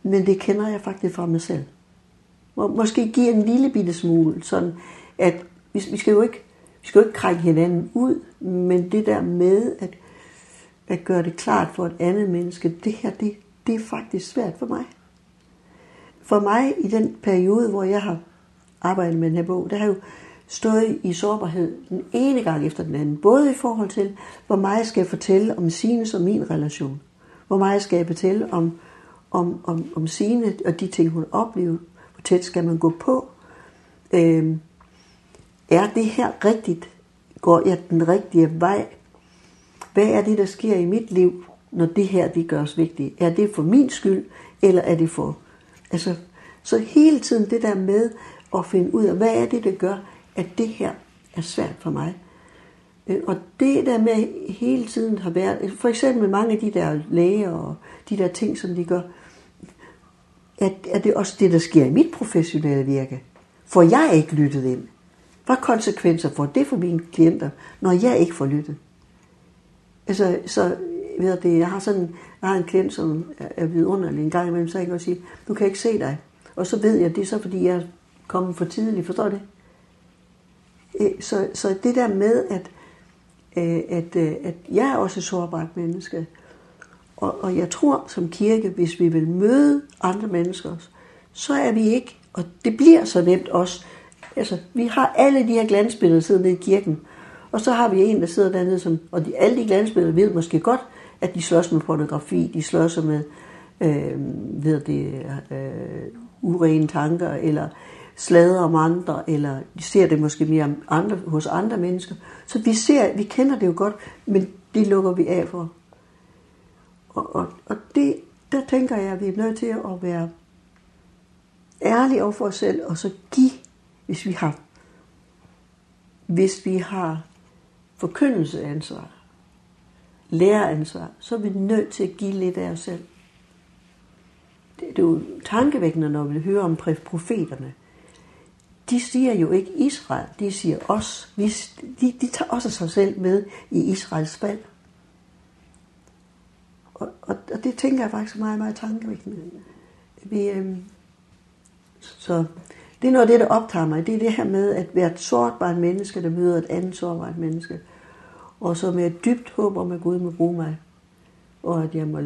men 0.04 0.26
det 0.26 0.40
kender 0.40 0.70
jeg 0.70 0.82
faktisk 0.82 1.16
fra 1.16 1.26
mig 1.26 1.42
selv. 1.42 1.64
Må, 2.56 2.68
måske 2.68 3.12
give 3.12 3.34
en 3.34 3.42
lille 3.42 3.70
bitte 3.70 3.94
smule, 3.94 4.44
sådan 4.44 4.74
at 5.18 5.34
vi, 5.74 5.84
vi 5.92 5.98
skal 5.98 6.12
jo 6.12 6.22
ikke 6.22 6.44
vi 6.82 6.88
skal 6.88 7.00
jo 7.00 7.06
ikke 7.06 7.18
krænke 7.18 7.42
hinanden 7.42 7.92
ud, 7.94 8.20
men 8.40 8.92
det 8.92 9.06
der 9.06 9.22
med 9.22 9.76
at, 9.80 9.98
at 10.88 11.04
gøre 11.04 11.24
det 11.24 11.36
klart 11.36 11.68
for 11.74 11.86
et 11.86 11.96
andet 12.00 12.30
menneske, 12.30 12.76
det 12.84 12.94
her, 12.94 13.12
det, 13.12 13.34
det 13.68 13.76
er 13.76 13.80
faktisk 13.80 14.28
svært 14.28 14.54
for 14.60 14.66
mig 14.66 14.86
for 16.24 16.40
mig 16.40 16.74
i 16.80 16.88
den 16.88 17.16
periode, 17.24 17.70
hvor 17.70 17.84
jeg 17.84 18.02
har 18.02 18.20
arbejdet 18.82 19.20
med 19.20 19.28
den 19.28 19.38
her 19.38 19.44
bog, 19.44 19.70
der 19.70 19.78
har 19.78 19.86
jo 19.86 19.96
stået 20.48 21.00
i 21.04 21.14
sårbarhed 21.14 21.78
den 21.90 22.04
ene 22.12 22.44
gang 22.44 22.66
efter 22.66 22.84
den 22.84 22.96
anden. 22.96 23.18
Både 23.18 23.52
i 23.52 23.54
forhold 23.54 23.90
til, 23.90 24.18
hvor 24.48 24.56
meget 24.56 24.78
jeg 24.78 24.88
skal 24.88 25.06
fortælle 25.06 25.58
om 25.58 25.70
sine 25.70 26.06
og 26.14 26.22
min 26.22 26.50
relation. 26.50 27.02
Hvor 27.48 27.58
meget 27.58 27.74
jeg 27.74 27.82
skal 27.82 28.08
fortælle 28.08 28.54
om, 28.54 28.80
om, 29.32 29.60
om, 29.64 29.86
om 29.96 30.08
sine 30.08 30.54
og 30.66 30.80
de 30.80 30.88
ting, 30.88 31.10
hun 31.10 31.26
oplever. 31.32 31.78
Hvor 32.14 32.22
tæt 32.24 32.46
skal 32.46 32.66
man 32.66 32.78
gå 32.78 32.94
på. 33.00 33.28
Øhm, 34.14 34.60
er 35.70 35.88
det 35.96 36.06
her 36.06 36.46
rigtigt? 36.46 36.90
Går 37.42 37.68
jeg 37.68 37.80
den 37.90 38.08
rigtige 38.08 38.62
vej? 38.62 38.88
Hvad 39.94 40.08
er 40.08 40.22
det, 40.22 40.38
der 40.38 40.46
sker 40.46 40.76
i 40.76 40.86
mit 40.86 41.12
liv, 41.12 41.46
når 41.72 41.86
det 41.86 42.08
her 42.08 42.28
det 42.28 42.48
gørs 42.48 42.78
vigtigt? 42.78 43.22
Er 43.22 43.36
det 43.36 43.52
for 43.56 43.62
min 43.62 43.90
skyld, 43.90 44.26
eller 44.62 44.82
er 44.82 44.96
det 44.96 45.10
for 45.10 45.38
Altså, 45.94 46.16
så 46.64 46.78
hele 46.78 47.20
tiden 47.20 47.50
det 47.50 47.62
der 47.62 47.76
med 47.76 48.12
at 48.56 48.66
finde 48.66 48.96
ud 48.96 49.06
af, 49.06 49.16
hvad 49.16 49.36
er 49.36 49.46
det, 49.46 49.64
der 49.64 49.72
gør, 49.72 49.98
at 50.36 50.46
det 50.58 50.68
her 50.68 50.92
er 51.36 51.42
svært 51.42 51.76
for 51.80 51.92
mig. 51.92 52.16
Og 53.28 53.36
det 53.60 53.86
der 53.86 53.98
med 53.98 54.50
hele 54.50 54.86
tiden 54.86 55.18
har 55.18 55.30
været, 55.30 55.74
for 55.78 55.90
eksempel 55.90 56.22
med 56.22 56.30
mange 56.30 56.54
af 56.54 56.60
de 56.60 56.72
der 56.72 57.00
læger 57.10 57.52
og 57.52 57.76
de 58.10 58.18
der 58.18 58.28
ting, 58.28 58.58
som 58.58 58.76
de 58.76 58.86
gør, 58.86 59.02
at, 60.58 60.74
er 60.90 61.00
det 61.00 61.14
også 61.14 61.36
det, 61.40 61.52
der 61.52 61.60
sker 61.60 61.86
i 61.86 61.90
mit 61.90 62.12
professionelle 62.14 62.84
virke. 62.84 63.24
For 63.66 63.82
jeg 63.82 64.08
er 64.08 64.12
ikke 64.12 64.36
lyttet 64.36 64.64
ind. 64.64 64.88
Hvad 65.46 65.56
konsekvenser 65.62 66.30
får 66.30 66.46
det 66.46 66.68
for 66.68 66.78
mine 66.78 67.00
klienter, 67.00 67.50
når 67.82 67.92
jeg 67.92 68.18
ikke 68.18 68.36
får 68.36 68.46
lyttet? 68.46 68.76
Altså, 70.08 70.40
så 70.46 70.76
ved 71.20 71.38
det, 71.38 71.60
jeg 71.60 71.68
har 71.68 71.80
sådan 71.80 72.16
Jeg 72.44 72.52
har 72.52 72.58
en 72.58 72.64
klient, 72.64 72.94
som 72.94 73.34
er 73.40 73.66
vidunderlig 73.66 74.24
en 74.24 74.30
gang 74.30 74.48
imellem, 74.48 74.68
så 74.68 74.78
jeg 74.78 74.88
kan 74.88 75.00
sige, 75.00 75.22
du 75.48 75.54
kan 75.54 75.68
ikke 75.68 75.80
se 75.80 76.00
dig. 76.00 76.18
Og 76.56 76.68
så 76.68 76.78
ved 76.78 76.98
jeg, 76.98 77.16
det 77.16 77.22
er 77.22 77.26
så, 77.26 77.42
fordi 77.42 77.66
jeg 77.66 77.76
er 77.76 77.82
kommet 78.28 78.56
for 78.56 78.66
tidligt, 78.66 79.06
forstår 79.06 79.30
det? 79.30 79.42
Så, 81.20 81.48
så 81.54 81.76
det 81.84 81.96
der 81.96 82.08
med, 82.08 82.46
at, 82.50 82.72
at, 83.90 84.16
at 84.44 84.56
jeg 84.72 84.88
er 84.88 84.96
også 84.96 85.20
et 85.20 85.24
sårbart 85.24 85.68
menneske, 85.76 86.28
og, 87.18 87.44
og 87.44 87.58
jeg 87.58 87.70
tror 87.70 88.04
som 88.08 88.30
kirke, 88.30 88.70
hvis 88.70 89.00
vi 89.00 89.08
vil 89.08 89.28
møde 89.28 89.82
andre 90.02 90.28
mennesker, 90.28 90.76
så 91.34 91.54
er 91.54 91.72
vi 91.72 91.90
ikke, 91.90 92.18
og 92.34 92.44
det 92.66 92.78
bliver 92.78 93.06
så 93.06 93.22
nemt 93.22 93.50
også, 93.50 93.86
altså, 94.36 94.58
vi 94.74 94.86
har 94.86 95.14
alle 95.18 95.40
de 95.40 95.54
her 95.54 95.68
glansbilleder 95.68 96.22
siddende 96.22 96.52
i 96.52 96.56
kirken, 96.56 97.00
og 97.52 97.62
så 97.62 97.72
har 97.72 97.90
vi 97.90 98.04
en, 98.04 98.22
der 98.22 98.28
sidder 98.28 98.52
dernede, 98.52 98.80
som, 98.80 99.00
og 99.12 99.26
de, 99.26 99.38
alle 99.38 99.58
de 99.58 99.68
glansbilleder 99.68 100.14
ved 100.14 100.34
måske 100.34 100.60
godt, 100.60 100.82
at 101.24 101.36
de 101.36 101.42
slås 101.42 101.72
med 101.72 101.82
pornografi, 101.82 102.52
de 102.54 102.64
slås 102.64 102.98
med 103.04 103.24
øh, 103.82 104.14
ved 104.64 104.82
det, 104.82 105.26
øh, 105.52 106.20
urene 106.42 106.88
tanker, 106.88 107.34
eller 107.34 107.70
slader 108.16 108.62
om 108.62 108.76
andre, 108.76 109.30
eller 109.30 109.60
de 109.78 109.84
ser 109.84 110.08
det 110.08 110.20
måske 110.20 110.46
mere 110.46 110.76
andre, 110.88 111.18
hos 111.28 111.46
andre 111.48 111.78
mennesker. 111.78 112.16
Så 112.48 112.60
vi 112.60 112.74
ser, 112.74 113.18
vi 113.18 113.24
kender 113.24 113.60
det 113.60 113.68
jo 113.68 113.74
godt, 113.76 113.96
men 114.26 114.50
det 114.74 114.88
lukker 114.88 115.12
vi 115.12 115.28
af 115.28 115.48
for. 115.48 115.72
Og, 117.10 117.36
og, 117.36 117.48
og 117.66 117.76
det, 117.96 118.16
der 118.52 118.62
tænker 118.70 118.98
jeg, 118.98 119.14
at 119.14 119.22
vi 119.22 119.28
er 119.28 119.38
nødt 119.38 119.58
til 119.58 119.66
at 119.66 120.02
være 120.02 120.30
ærlige 121.82 122.24
over 122.24 122.32
for 122.32 122.46
os 122.46 122.56
selv, 122.56 122.82
og 122.86 122.98
så 122.98 123.10
give, 123.32 123.52
hvis 124.06 124.26
vi 124.26 124.32
har, 124.32 124.60
hvis 126.28 126.66
vi 126.66 126.78
har 126.78 127.26
forkyndelse 127.98 128.64
ansvar 128.64 129.13
læreransvar, 130.34 131.12
så 131.20 131.36
er 131.36 131.40
vi 131.40 131.50
nødt 131.50 131.90
til 131.90 132.04
at 132.04 132.18
give 132.18 132.32
lidt 132.32 132.58
af 132.58 132.70
os 132.70 132.80
selv. 132.80 133.04
Det 134.80 134.88
er 135.00 135.04
jo 135.04 135.22
tankevækkende, 135.46 136.10
når 136.10 136.24
vi 136.24 136.40
hører 136.40 136.64
om 136.64 136.78
profeterne. 137.06 137.74
De 138.90 139.00
siger 139.00 139.34
jo 139.34 139.52
ikke 139.52 139.72
Israel, 139.78 140.28
de 140.40 140.52
siger 140.52 140.78
os. 140.88 141.34
Vi, 141.36 141.54
de, 142.02 142.14
de 142.22 142.28
tager 142.28 142.52
også 142.52 142.70
sig 142.70 142.90
selv 142.90 143.20
med 143.20 143.46
i 143.72 143.82
Israels 143.92 144.38
fald. 144.38 144.60
Og, 146.94 147.10
og, 147.22 147.36
og 147.54 147.64
det 147.64 147.76
tænker 147.76 148.04
jeg 148.04 148.12
faktisk 148.12 148.38
meget, 148.38 148.58
meget 148.58 148.76
tankevækkende. 148.76 149.38
Vi, 150.24 150.50
øhm, 150.50 150.84
så 152.00 152.46
det 153.02 153.08
er 153.08 153.12
noget 153.12 153.22
af 153.22 153.28
det, 153.28 153.40
der 153.40 153.48
optager 153.48 153.86
mig. 153.86 154.08
Det 154.08 154.16
er 154.16 154.20
det 154.20 154.34
her 154.34 154.44
med 154.44 154.76
at 154.76 154.96
være 154.96 155.12
et 155.12 155.20
sårbart 155.20 155.78
menneske, 155.78 156.24
der 156.24 156.30
møder 156.30 156.58
et 156.58 156.66
andet 156.70 156.96
sårbart 156.96 157.38
menneske. 157.38 157.74
Mm 157.74 157.93
og 158.60 158.78
som 158.78 159.00
jeg 159.00 159.26
dybt 159.26 159.52
håber 159.56 159.82
om, 159.82 159.92
at 159.92 160.02
Gud 160.02 160.20
må 160.20 160.32
bruge 160.32 160.56
mig, 160.56 160.80
og 161.64 161.84
at 161.84 161.96
jeg 161.96 162.08
må 162.08 162.20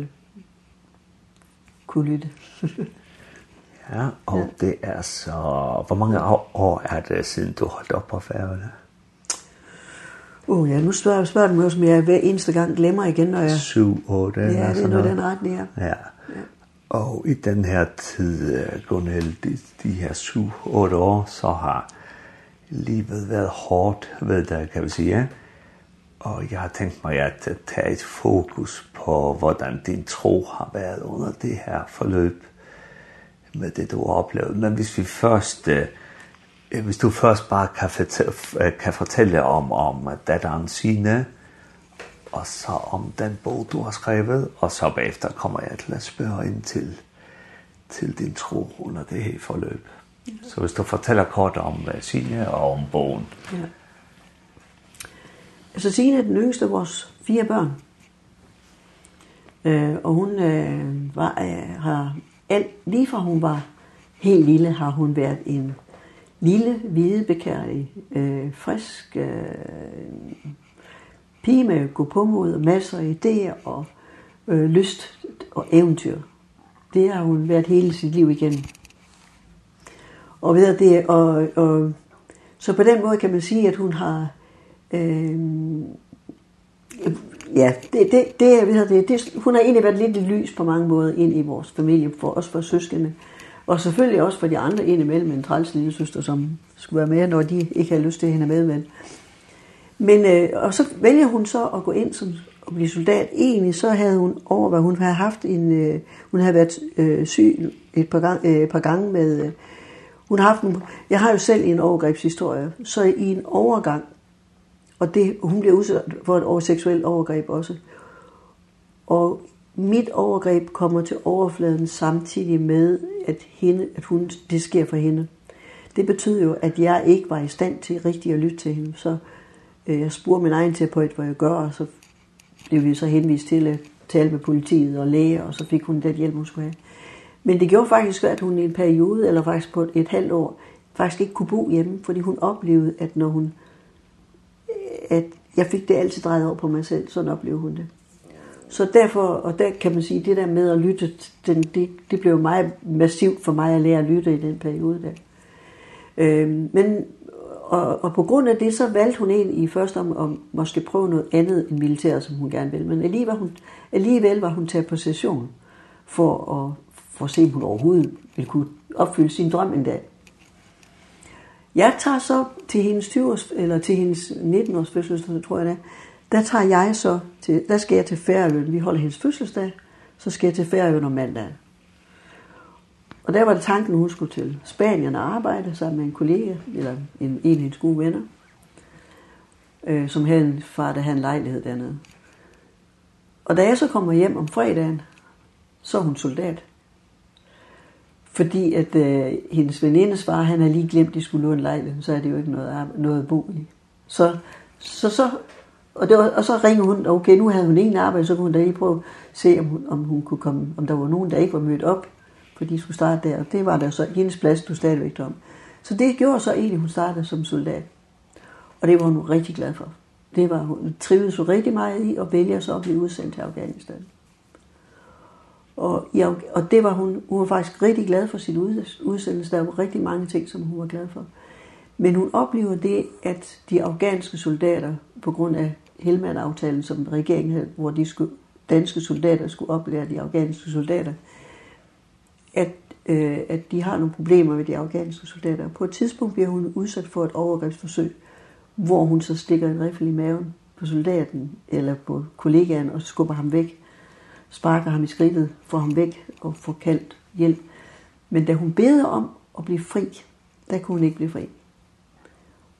kunne 1.87 2.09
lytte. 2.09 2.29
ja, 3.93 4.07
og 4.25 4.37
ja. 4.37 4.65
det 4.67 4.75
er 4.81 5.01
så... 5.01 5.31
Hvor 5.87 5.95
mange 5.95 6.21
år 6.53 6.81
er 6.85 7.01
det, 7.01 7.25
siden 7.25 7.53
du 7.53 7.65
holdt 7.65 7.91
op 7.91 8.07
på 8.07 8.19
færgerne? 8.19 8.71
Åh 10.47 10.59
oh, 10.59 10.69
ja, 10.69 10.79
nu 10.79 10.91
spørger, 10.91 11.23
spørger 11.23 11.47
du 11.47 11.53
mig, 11.53 11.71
som 11.71 11.83
jeg 11.83 12.01
hver 12.01 12.17
eneste 12.17 12.53
gang 12.53 12.75
glemmer 12.75 13.05
igen, 13.05 13.27
når 13.27 13.39
jeg... 13.39 13.51
7, 13.51 14.03
8, 14.07 14.41
ja, 14.41 14.47
det 14.47 14.83
er 14.83 14.87
noget. 14.87 15.05
den 15.05 15.21
retning. 15.23 15.55
Ja. 15.55 15.85
ja. 15.85 15.93
Og 16.89 17.23
i 17.27 17.33
den 17.33 17.65
her 17.65 17.85
tid, 17.97 18.65
Gunnel, 18.87 19.35
de, 19.43 19.57
de 19.83 19.89
her 19.89 20.11
7-8 20.11 20.95
år, 20.95 21.25
så 21.27 21.47
har 21.47 21.89
livet 22.69 23.29
været 23.29 23.49
hårdt 23.49 24.15
ved 24.21 24.45
dig, 24.45 24.69
kan 24.73 24.83
vi 24.83 24.89
sige, 24.89 25.09
ja? 25.09 25.25
Og 26.19 26.51
jeg 26.51 26.61
har 26.61 26.67
tænkt 26.67 27.03
mig 27.03 27.19
at 27.19 27.49
tage 27.67 27.91
et 27.91 28.03
fokus 28.03 28.89
på, 28.93 29.33
hvordan 29.33 29.81
din 29.85 30.03
tro 30.03 30.45
har 30.51 30.69
været 30.73 31.01
under 31.01 31.31
det 31.31 31.59
her 31.65 31.83
forløb 31.87 32.43
med 33.53 33.71
det, 33.71 33.91
du 33.91 33.97
har 34.07 34.13
oplevet. 34.13 34.57
Men 34.57 34.73
hvis 34.73 34.97
vi 34.97 35.03
først... 35.03 35.67
Øh, 35.67 35.87
hvis 36.83 36.97
du 36.97 37.09
først 37.09 37.49
bare 37.49 37.67
kan 37.79 37.89
fortælle, 37.89 38.33
kan 38.79 38.93
fortælle 38.93 39.43
om, 39.43 39.71
om 39.71 40.09
datteren 40.27 40.67
Signe, 40.67 41.25
og 42.31 42.47
så 42.47 42.71
om 42.71 43.13
den 43.19 43.39
bog, 43.43 43.67
du 43.71 43.81
har 43.81 43.91
skrevet, 43.91 44.51
og 44.57 44.71
så 44.71 44.91
bagefter 44.95 45.31
kommer 45.31 45.59
jeg 45.69 45.77
til 45.77 45.93
at 45.93 46.03
spørge 46.03 46.45
ind 46.45 46.61
til, 46.61 46.97
til 47.89 48.19
din 48.19 48.33
tro 48.33 48.75
under 48.79 49.03
det 49.03 49.23
her 49.23 49.39
forløb. 49.39 49.87
Ja. 50.27 50.31
Så 50.43 50.59
hvis 50.59 50.71
du 50.71 50.83
fortæller 50.83 51.23
kort 51.23 51.57
om 51.57 51.87
Signe 51.99 52.51
og 52.51 52.71
om 52.71 52.83
bogen, 52.91 53.27
ja. 53.53 53.57
Cecilia 55.79 56.17
er 56.17 56.21
den 56.21 56.37
yngste 56.37 56.65
af 56.65 56.71
vores 56.71 57.13
fire 57.21 57.45
børn. 57.45 57.71
Øh, 59.65 59.95
og 60.03 60.13
hun 60.13 60.29
øh, 60.29 61.15
var, 61.15 61.37
øh, 61.41 61.81
har 61.81 62.15
alt, 62.49 62.67
lige 62.85 63.07
fra 63.07 63.19
hun 63.19 63.41
var 63.41 63.65
helt 64.15 64.45
lille, 64.45 64.71
har 64.71 64.89
hun 64.89 65.15
været 65.15 65.37
en 65.45 65.75
lille, 66.39 66.81
hvide, 66.83 67.23
bekærlig, 67.23 67.91
øh, 68.11 68.53
frisk 68.53 69.17
øh, 69.17 69.27
pige 71.43 71.63
med 71.63 71.93
gå 71.93 72.03
på 72.03 72.23
mod 72.23 72.53
og 72.53 72.61
masser 72.61 72.97
af 72.97 73.15
idéer 73.15 73.67
og 73.67 73.85
øh, 74.47 74.69
lyst 74.69 75.19
og 75.51 75.65
eventyr. 75.71 76.17
Det 76.93 77.13
har 77.13 77.23
hun 77.23 77.49
været 77.49 77.67
hele 77.67 77.93
sit 77.93 78.15
liv 78.15 78.29
igen. 78.29 78.65
Og 80.41 80.55
ved 80.55 80.77
det, 80.77 81.07
og, 81.07 81.47
og, 81.55 81.93
så 82.57 82.73
på 82.73 82.83
den 82.83 83.01
måde 83.01 83.17
kan 83.17 83.31
man 83.31 83.41
sige, 83.41 83.67
at 83.67 83.75
hun 83.75 83.93
har 83.93 84.36
Øh, 84.93 85.39
ja, 87.55 87.73
det, 87.93 88.11
det, 88.11 88.39
det, 88.39 88.57
jeg 88.57 88.67
ved, 88.67 88.87
det, 88.87 89.07
det, 89.07 89.33
hun 89.35 89.55
har 89.55 89.61
egentlig 89.61 89.83
været 89.83 89.97
lidt 89.97 90.17
i 90.17 90.19
lys 90.19 90.53
på 90.55 90.63
mange 90.63 90.87
måder 90.87 91.13
ind 91.13 91.37
i 91.37 91.41
vores 91.41 91.71
familie, 91.71 92.11
for 92.19 92.37
os 92.37 92.47
for 92.47 92.61
søskende. 92.61 93.13
Og 93.67 93.81
selvfølgelig 93.81 94.21
også 94.21 94.39
for 94.39 94.47
de 94.47 94.57
andre 94.57 94.85
indimellem, 94.85 95.31
en 95.31 95.43
træls 95.43 95.75
lille 95.75 95.91
søster, 95.91 96.21
som 96.21 96.49
skulle 96.75 96.99
være 96.99 97.19
med, 97.19 97.27
når 97.27 97.41
de 97.41 97.67
ikke 97.71 97.95
har 97.95 98.01
lyst 98.01 98.19
til 98.19 98.27
at 98.27 98.33
hende 98.33 98.47
med. 98.47 98.65
Men, 98.65 98.85
men 99.97 100.25
øh, 100.25 100.49
og 100.53 100.73
så 100.73 100.83
vælger 101.01 101.25
hun 101.25 101.45
så 101.45 101.65
at 101.65 101.83
gå 101.83 101.91
ind 101.91 102.13
som, 102.13 102.33
at 102.67 102.75
blive 102.75 102.89
soldat. 102.89 103.29
Egentlig 103.33 103.75
så 103.75 103.89
havde 103.89 104.17
hun 104.17 104.37
over, 104.45 104.69
hvad 104.69 104.79
hun 104.79 104.95
havde 104.95 105.13
haft 105.13 105.45
en... 105.45 105.71
Øh, 105.71 105.99
hun 106.31 106.39
havde 106.39 106.53
været 106.53 106.79
øh, 106.97 107.25
syg 107.25 107.73
et 107.93 108.09
par, 108.09 108.19
gang, 108.19 108.45
øh, 108.45 108.55
et 108.55 108.69
par 108.69 108.79
gange 108.79 109.11
med... 109.11 109.45
Øh, 109.45 109.51
hun 110.29 110.39
har 110.39 110.47
haft 110.47 110.61
en, 110.61 110.77
jeg 111.09 111.19
har 111.19 111.31
jo 111.31 111.37
selv 111.37 111.65
en 111.65 111.79
overgrebshistorie, 111.79 112.71
så 112.83 113.03
i 113.03 113.25
en 113.25 113.41
overgang 113.45 114.03
Og 114.99 115.13
det, 115.13 115.37
hun 115.43 115.59
blev 115.59 115.73
udsat 115.73 116.13
for 116.23 116.37
et 116.37 116.43
over 116.43 116.59
seksuelt 116.59 117.05
overgreb 117.05 117.49
også. 117.49 117.75
Og 119.07 119.41
mit 119.75 120.09
overgreb 120.09 120.69
kommer 120.69 121.01
til 121.01 121.17
overfladen 121.25 121.87
samtidig 121.87 122.61
med, 122.61 122.99
at, 123.25 123.37
hende, 123.49 123.87
at 123.95 124.03
hun, 124.03 124.29
det 124.49 124.61
sker 124.61 124.85
for 124.85 124.97
hende. 124.97 125.27
Det 125.95 126.05
betyder 126.05 126.43
jo, 126.43 126.55
at 126.61 126.79
jeg 126.79 127.03
ikke 127.07 127.29
var 127.29 127.39
i 127.39 127.47
stand 127.47 127.79
til 127.79 128.01
rigtig 128.01 128.33
at 128.33 128.39
lytte 128.39 128.57
til 128.57 128.73
hende. 128.73 128.93
Så 128.95 129.17
øh, 129.87 129.99
jeg 129.99 130.11
spurgte 130.11 130.43
min 130.43 130.53
egen 130.53 130.73
terapeut, 130.73 131.11
hvad 131.15 131.25
jeg 131.25 131.35
gør, 131.35 131.53
og 131.53 131.73
så 131.73 131.85
blev 132.69 132.83
vi 132.83 132.95
så 132.95 133.05
henvist 133.05 133.47
til 133.47 133.67
at 133.67 133.79
tale 134.07 134.31
med 134.31 134.39
politiet 134.39 134.99
og 134.99 135.07
læge, 135.07 135.43
og 135.43 135.53
så 135.53 135.65
fik 135.65 135.83
hun 135.83 135.99
den 135.99 136.15
hjælp, 136.15 136.33
hun 136.33 136.45
skulle 136.45 136.63
have. 136.65 136.75
Men 137.43 137.59
det 137.59 137.69
gjorde 137.69 137.89
faktisk, 137.89 138.23
at 138.23 138.39
hun 138.39 138.59
i 138.59 138.63
en 138.63 138.73
periode, 138.73 139.27
eller 139.27 139.43
faktisk 139.43 139.73
på 139.73 139.87
et 139.93 140.07
halvt 140.07 140.31
år, 140.31 140.59
faktisk 140.93 141.21
ikke 141.21 141.33
kunne 141.33 141.47
bo 141.47 141.69
hjemme, 141.69 141.99
fordi 142.03 142.19
hun 142.19 142.39
oplevede, 142.41 142.93
at 142.99 143.15
når 143.15 143.27
hun 143.27 143.53
at 145.09 145.23
jeg 145.57 145.65
fik 145.65 145.87
det 145.87 145.95
altid 145.95 146.21
drejet 146.21 146.45
over 146.45 146.55
på 146.55 146.67
mig 146.67 146.85
selv, 146.85 147.07
sådan 147.07 147.31
oplevede 147.31 147.61
hun 147.61 147.75
det. 147.75 147.85
Så 148.69 148.87
derfor, 148.93 149.21
og 149.21 149.59
der 149.59 149.71
kan 149.81 149.93
man 149.93 150.01
sige, 150.01 150.23
det 150.23 150.37
der 150.37 150.45
med 150.47 150.69
at 150.69 150.77
lytte, 150.77 151.11
den, 151.47 151.63
det, 151.63 151.89
det 152.11 152.19
blev 152.19 152.39
meget 152.39 152.71
massivt 152.81 153.43
for 153.43 153.51
mig 153.51 153.75
at 153.75 153.81
lære 153.81 153.99
at 153.99 154.05
lytte 154.05 154.33
i 154.33 154.41
den 154.41 154.59
periode 154.59 155.01
der. 155.03 155.11
Øhm, 156.17 156.69
men, 156.73 157.05
og, 157.63 158.03
og 158.03 158.13
på 158.13 158.23
grund 158.23 158.49
af 158.49 158.57
det, 158.57 158.73
så 158.73 158.89
valgte 158.89 159.19
hun 159.19 159.31
en 159.31 159.53
i 159.53 159.67
første 159.67 159.97
om, 159.97 160.17
om 160.17 160.39
måske 160.51 160.81
prøve 160.81 161.09
noget 161.09 161.25
andet 161.31 161.67
end 161.69 161.79
militæret, 161.79 162.23
som 162.23 162.35
hun 162.35 162.49
gerne 162.49 162.71
ville. 162.71 162.87
Men 162.87 163.01
alligevel, 163.01 163.35
hun, 163.35 163.57
alligevel 163.91 164.39
var 164.39 164.49
hun 164.49 164.67
taget 164.67 164.87
på 164.87 164.95
session 164.95 165.49
for 166.05 166.53
at, 166.53 166.73
for 167.11 167.25
at 167.25 167.31
se, 167.31 167.43
om 167.43 167.49
hun 167.49 167.63
overhovedet 167.63 168.11
ville 168.35 168.49
kunne 168.49 168.67
opfylde 168.95 169.29
sin 169.29 169.49
drøm 169.49 169.73
en 169.73 169.83
dag. 169.83 170.09
Jeg 171.77 171.95
tager 171.99 172.19
så 172.19 172.45
til 172.67 172.81
hendes 172.81 173.09
20 173.09 173.31
års, 173.31 173.53
eller 173.55 173.79
til 173.79 173.95
hendes 173.95 174.33
19 174.41 174.75
års 174.75 174.91
fødselsdag, 174.91 175.43
tror 175.43 175.57
jeg 175.57 175.67
det, 175.67 175.77
der 176.31 176.43
tager 176.43 176.63
jeg 176.63 176.95
så 176.95 177.19
til, 177.41 177.65
der 177.67 177.77
skal 177.77 177.95
jeg 177.95 178.05
til 178.05 178.17
Færøen. 178.17 178.71
Vi 178.71 178.79
holder 178.79 178.99
hendes 178.99 179.17
fødselsdag, 179.17 179.73
så 180.17 180.29
skal 180.29 180.47
jeg 180.47 180.55
til 180.55 180.65
Færøen 180.65 181.03
om 181.03 181.11
mandag. 181.11 181.47
Og 183.23 183.33
der 183.33 183.43
var 183.43 183.53
det 183.53 183.63
tanken, 183.63 183.95
hun 183.95 184.09
skulle 184.09 184.31
til 184.31 184.59
Spanien 184.63 185.15
og 185.15 185.35
arbejde 185.35 185.75
sammen 185.75 185.97
med 185.97 186.05
en 186.05 186.11
kollega, 186.11 186.55
eller 186.75 186.95
en, 187.19 187.41
en 187.43 187.55
af 187.55 187.61
hendes 187.61 187.77
gode 187.77 187.97
venner, 187.97 188.21
øh, 189.87 190.09
som 190.09 190.25
havde 190.25 190.41
en 190.41 190.61
far, 190.61 190.93
der 190.93 191.01
havde 191.01 191.15
en 191.15 191.21
lejlighed 191.21 191.63
dernede. 191.63 191.99
Og 193.45 193.57
da 193.57 193.63
jeg 193.67 193.77
så 193.77 193.87
kommer 193.87 194.13
hjem 194.13 194.37
om 194.37 194.47
fredagen, 194.47 195.01
så 195.81 195.97
er 195.97 196.01
hun 196.01 196.15
soldat. 196.15 196.63
Fordi 198.37 198.73
at 198.73 198.95
øh, 198.95 199.33
hendes 199.51 199.83
veninde 199.83 200.17
svarer, 200.17 200.43
han 200.43 200.61
har 200.61 200.69
lige 200.69 200.87
glemt, 200.87 201.07
at 201.07 201.13
de 201.13 201.21
skulle 201.21 201.47
låne 201.47 201.61
lejligheden, 201.61 202.01
så 202.01 202.13
er 202.13 202.19
det 202.19 202.31
jo 202.31 202.37
ikke 202.37 202.51
noget, 202.51 202.87
noget 202.97 203.19
at 203.19 203.27
bo 203.27 203.49
i. 203.53 203.67
Så, 204.07 204.37
så, 204.79 205.09
så, 205.09 205.29
og, 205.95 206.09
det 206.09 206.17
var, 206.17 206.29
og 206.29 206.43
så 206.43 206.59
ringer 206.63 206.83
hun, 206.83 207.07
okay, 207.07 207.37
nu 207.37 207.49
havde 207.49 207.65
hun 207.65 207.77
ingen 207.77 207.97
arbejde, 207.97 208.25
så 208.25 208.35
kunne 208.35 208.43
hun 208.43 208.51
da 208.51 208.63
lige 208.63 208.73
prøve 208.73 208.95
at 208.95 209.37
se, 209.37 209.59
om 209.59 209.65
hun, 209.65 209.85
om 209.89 210.03
hun 210.03 210.21
kunne 210.21 210.37
komme, 210.37 210.67
om 210.77 210.87
der 210.87 210.93
var 210.93 211.07
nogen, 211.07 211.31
der 211.31 211.37
ikke 211.37 211.53
var 211.53 211.59
mødt 211.59 211.83
op, 211.83 212.07
for 212.57 212.65
de 212.65 212.79
skulle 212.79 212.95
starte 212.95 213.29
der, 213.29 213.39
og 213.39 213.45
det 213.51 213.65
var 213.65 213.77
der 213.77 213.89
så 213.89 214.07
hendes 214.15 214.37
plads, 214.37 214.63
du 214.63 214.75
stadigvæk 214.75 215.19
om. 215.19 215.33
Så 215.83 215.93
det 215.93 216.17
gjorde 216.17 216.39
så 216.39 216.53
egentlig, 216.53 216.79
hun 216.79 216.89
startede 216.89 217.25
som 217.25 217.43
soldat. 217.43 217.83
Og 218.81 218.87
det 218.87 218.99
var 218.99 219.05
hun 219.05 219.17
rigtig 219.17 219.55
glad 219.55 219.73
for. 219.73 219.89
Det 220.35 220.49
var 220.49 220.57
hun 220.57 220.95
trivedes 220.99 221.33
så 221.33 221.43
rigtig 221.43 221.73
meget 221.73 222.05
i, 222.05 222.15
og 222.17 222.31
vælger 222.31 222.59
så 222.59 222.75
at 222.75 222.81
blive 222.81 222.99
udsendt 222.99 223.33
til 223.33 223.41
Afghanistan. 223.41 224.05
Og, 225.77 226.07
ja, 226.13 226.33
og 226.53 226.71
det 226.71 226.83
var 226.83 226.93
hun, 226.93 227.23
hun 227.29 227.39
var 227.39 227.45
faktisk 227.45 227.81
rigtig 227.81 228.07
glad 228.07 228.27
for 228.27 228.37
sin 228.37 228.57
udsendelse. 229.03 229.51
Der 229.51 229.61
var 229.61 229.79
rigtig 229.79 230.01
mange 230.01 230.25
ting, 230.25 230.49
som 230.49 230.61
hun 230.61 230.79
var 230.79 230.85
glad 230.85 231.07
for. 231.07 231.25
Men 231.97 232.15
hun 232.15 232.29
oplever 232.33 232.75
det, 232.75 233.05
at 233.23 233.59
de 233.69 233.83
afghanske 233.83 234.37
soldater, 234.37 234.95
på 235.21 235.31
grund 235.31 235.55
af 235.55 235.75
Helmand-aftalen, 235.99 236.83
som 236.83 237.07
regeringen 237.11 237.53
havde, 237.53 237.67
hvor 237.75 237.91
de 237.91 238.05
skulle, 238.05 238.31
danske 238.69 239.01
soldater 239.01 239.47
skulle 239.47 239.71
oplære 239.71 240.09
de 240.09 240.21
afghanske 240.21 240.71
soldater, 240.71 241.13
at, 242.53 242.71
øh, 243.05 243.39
at 243.49 243.71
de 243.71 243.83
har 243.83 243.97
nogle 243.97 244.13
problemer 244.13 244.55
med 244.55 244.65
de 244.65 244.77
afghanske 244.77 245.27
soldater. 245.27 245.67
På 245.67 245.83
et 245.83 245.91
tidspunkt 245.91 246.33
bliver 246.33 246.49
hun 246.49 246.71
udsat 246.75 247.07
for 247.07 247.25
et 247.25 247.31
overgrebsforsøg, 247.31 248.15
hvor 248.75 249.05
hun 249.05 249.21
så 249.21 249.37
stikker 249.37 249.67
en 249.67 249.81
riffel 249.81 250.07
i 250.07 250.11
maven 250.11 250.53
på 250.75 250.85
soldaten 250.85 251.51
eller 251.67 251.95
på 251.95 252.25
kollegaen 252.37 252.89
og 252.89 253.01
skubber 253.01 253.33
ham 253.33 253.51
væk 253.51 253.79
sparker 254.49 254.91
ham 254.91 255.03
i 255.03 255.07
skridtet, 255.07 255.49
får 255.67 255.77
ham 255.77 255.95
væk 255.95 256.25
og 256.41 256.55
får 256.55 256.73
kaldt 256.81 257.17
hjælp. 257.33 257.59
Men 258.29 258.45
da 258.45 258.53
hun 258.53 258.73
beder 258.73 259.05
om 259.05 259.29
at 259.57 259.65
blive 259.65 259.79
fri, 259.79 260.21
der 260.69 260.79
kunne 260.79 260.97
hun 260.97 261.03
ikke 261.03 261.15
blive 261.15 261.29
fri. 261.29 261.49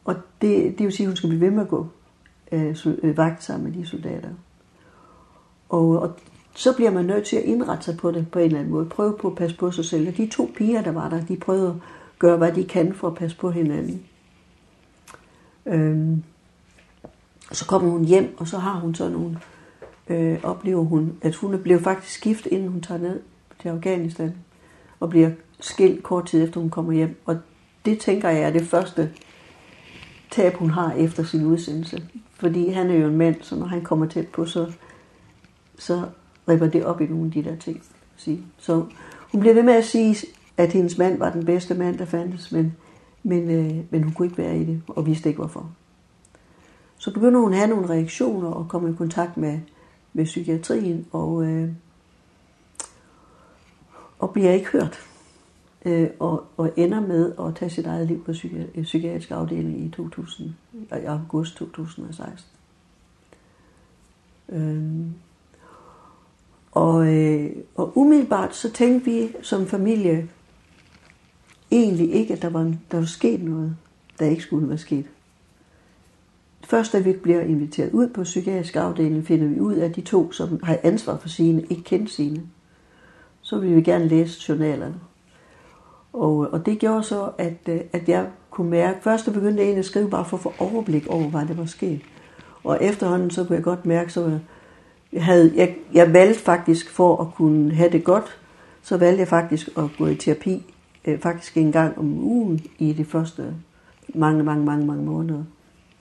Og 0.05 0.15
det, 0.41 0.77
det 0.77 0.85
vil 0.85 0.93
sige, 0.93 1.05
at 1.05 1.09
hun 1.09 1.15
skal 1.15 1.29
blive 1.29 1.41
ved 1.41 1.51
med 1.51 1.61
at 1.61 1.69
gå 1.69 1.87
øh, 2.51 3.17
vagt 3.17 3.43
sammen 3.43 3.71
med 3.71 3.81
de 3.81 3.87
soldater. 3.87 4.29
Og, 5.69 5.89
og 5.89 6.15
så 6.55 6.75
bliver 6.75 6.91
man 6.91 7.05
nødt 7.05 7.25
til 7.25 7.35
at 7.35 7.43
indrette 7.43 7.85
sig 7.85 7.97
på 7.97 8.11
det 8.11 8.31
på 8.31 8.39
en 8.39 8.45
eller 8.45 8.59
anden 8.59 8.73
måde. 8.73 8.85
Prøve 8.85 9.17
på 9.17 9.27
at 9.27 9.35
passe 9.35 9.57
på 9.57 9.71
sig 9.71 9.85
selv. 9.85 10.07
Og 10.07 10.17
de 10.17 10.27
to 10.27 10.51
piger, 10.55 10.81
der 10.81 10.91
var 10.91 11.09
der, 11.09 11.25
de 11.25 11.37
prøvede 11.37 11.67
at 11.67 11.75
gøre, 12.19 12.37
hvad 12.37 12.51
de 12.51 12.63
kan 12.63 12.93
for 12.93 13.07
at 13.07 13.15
passe 13.15 13.37
på 13.37 13.51
hinanden. 13.51 14.03
Øhm, 15.65 16.23
så 17.51 17.65
kommer 17.65 17.89
hun 17.89 18.05
hjem, 18.05 18.35
og 18.37 18.47
så 18.47 18.57
har 18.57 18.79
hun 18.79 18.95
så 18.95 19.09
nogle 19.09 19.39
øh, 20.09 20.39
oplever 20.43 20.83
hun, 20.83 21.17
at 21.21 21.35
hun 21.35 21.59
blev 21.63 21.79
faktisk 21.79 22.23
gift, 22.23 22.45
inden 22.45 22.67
hun 22.67 22.81
tager 22.81 23.01
ned 23.01 23.19
til 23.61 23.69
Afghanistan, 23.69 24.35
og 24.99 25.09
bliver 25.09 25.31
skilt 25.59 26.03
kort 26.03 26.25
tid 26.25 26.43
efter, 26.43 26.59
hun 26.59 26.69
kommer 26.69 26.93
hjem. 26.93 27.21
Og 27.25 27.37
det 27.85 27.99
tænker 27.99 28.29
jeg 28.29 28.41
er 28.41 28.49
det 28.49 28.63
første 28.63 29.11
tab, 30.31 30.53
hun 30.53 30.69
har 30.69 30.91
efter 30.91 31.23
sin 31.23 31.45
udsendelse. 31.45 32.03
Fordi 32.33 32.69
han 32.69 32.89
er 32.89 32.95
jo 32.95 33.07
en 33.07 33.17
mand, 33.17 33.35
så 33.41 33.55
når 33.55 33.65
han 33.65 33.81
kommer 33.81 34.05
tæt 34.05 34.27
på, 34.27 34.45
så, 34.45 34.71
så 35.77 36.01
ripper 36.49 36.67
det 36.67 36.85
op 36.85 37.01
i 37.01 37.05
nogle 37.07 37.25
af 37.25 37.31
de 37.31 37.43
der 37.43 37.55
ting. 37.55 37.83
Så 38.57 38.85
hun 39.31 39.41
blev 39.41 39.55
ved 39.55 39.63
med 39.63 39.73
at 39.73 39.85
sige, 39.85 40.27
at 40.57 40.73
hendes 40.73 40.97
mand 40.97 41.17
var 41.17 41.31
den 41.31 41.45
bedste 41.45 41.73
mand, 41.73 41.97
der 41.97 42.05
fandtes, 42.05 42.51
men, 42.51 42.75
men, 43.23 43.51
øh, 43.51 43.83
men 43.89 44.03
hun 44.03 44.13
kunne 44.13 44.25
ikke 44.25 44.37
være 44.37 44.57
i 44.57 44.65
det, 44.65 44.81
og 44.87 45.05
vidste 45.05 45.29
ikke 45.29 45.37
hvorfor. 45.37 45.71
Så 46.97 47.13
begynder 47.13 47.39
hun 47.39 47.51
at 47.53 47.57
have 47.57 47.69
nogle 47.69 47.89
reaktioner 47.89 48.49
og 48.49 48.67
komme 48.67 48.89
i 48.89 48.93
kontakt 48.93 49.37
med 49.37 49.59
med 50.17 50.25
psykiatrien, 50.25 51.07
og, 51.11 51.45
øh, 51.45 51.69
og 54.19 54.33
bliver 54.33 54.51
ikke 54.51 54.67
hørt. 54.67 54.99
Øh, 55.85 56.09
og, 56.19 56.43
og 56.57 56.71
ender 56.75 56.99
med 56.99 57.33
at 57.39 57.55
tage 57.55 57.69
sit 57.69 57.85
eget 57.85 58.07
liv 58.07 58.23
på 58.23 58.31
psyki 58.31 58.81
psykiatrisk 58.81 59.31
afdeling 59.31 59.85
i 59.85 59.89
2000, 59.89 60.55
i 60.73 61.05
august 61.05 61.55
2016. 61.55 62.45
Ehm 64.49 65.13
og, 66.77 67.07
øh, 67.07 67.51
og 67.75 67.97
umiddelbart 67.97 68.55
så 68.55 68.71
tænkte 68.71 69.11
vi 69.11 69.29
som 69.41 69.67
familie 69.67 70.29
egentlig 71.71 72.13
ikke, 72.13 72.33
at 72.33 72.41
der 72.41 72.49
var, 72.49 72.73
der 72.91 72.97
var 72.97 73.05
sket 73.05 73.43
noget, 73.43 73.75
der 74.19 74.25
ikke 74.25 74.43
skulle 74.43 74.69
være 74.69 74.77
sket. 74.77 75.05
Først 76.67 76.93
da 76.93 76.99
vi 76.99 77.13
bliver 77.13 77.41
inviteret 77.41 77.91
ud 77.91 78.09
på 78.09 78.23
psykiatrisk 78.23 78.75
afdeling, 78.75 79.27
finder 79.27 79.47
vi 79.47 79.59
ud 79.59 79.73
af 79.73 79.93
de 79.93 80.01
to, 80.01 80.31
som 80.31 80.59
har 80.63 80.77
ansvar 80.83 81.17
for 81.17 81.29
sine, 81.29 81.61
ikke 81.69 81.83
kendt 81.83 82.09
sine. 82.09 82.41
Så 83.41 83.59
vil 83.59 83.75
vi 83.75 83.81
gerne 83.81 84.07
læse 84.07 84.49
journalerne. 84.49 84.95
Og, 86.13 86.37
og 86.37 86.65
det 86.65 86.79
gjorde 86.79 87.03
så, 87.03 87.29
at, 87.37 87.69
at 87.93 88.09
jeg 88.09 88.27
kunne 88.49 88.69
mærke, 88.69 88.99
først 89.01 89.27
jeg 89.27 89.33
begyndte 89.33 89.63
jeg 89.63 89.77
at 89.77 89.85
skrive 89.85 90.09
bare 90.09 90.25
for 90.25 90.37
at 90.37 90.43
få 90.43 90.53
overblik 90.59 91.07
over, 91.07 91.29
hvad 91.29 91.45
det 91.45 91.57
var 91.57 91.65
sket. 91.65 92.01
Og 92.63 92.77
efterhånden 92.81 93.29
så 93.29 93.43
kunne 93.43 93.55
jeg 93.55 93.63
godt 93.63 93.85
mærke, 93.85 94.13
så 94.13 94.39
jeg, 95.13 95.25
havde, 95.25 95.53
jeg, 95.55 95.75
jeg 95.93 96.13
valgte 96.13 96.39
faktisk 96.39 96.89
for 96.89 97.21
at 97.21 97.33
kunne 97.35 97.73
have 97.73 97.91
det 97.91 98.03
godt, 98.03 98.39
så 98.81 98.97
valgte 98.97 99.19
jeg 99.19 99.27
faktisk 99.27 99.69
at 99.77 99.83
gå 99.97 100.07
i 100.07 100.15
terapi, 100.15 100.73
faktisk 101.19 101.57
en 101.57 101.71
gang 101.71 101.97
om 101.97 102.23
ugen 102.23 102.61
i 102.77 102.93
de 102.93 103.05
første 103.05 103.55
mange, 104.15 104.43
mange, 104.43 104.65
mange, 104.65 104.85
mange 104.85 105.03
måneder 105.03 105.43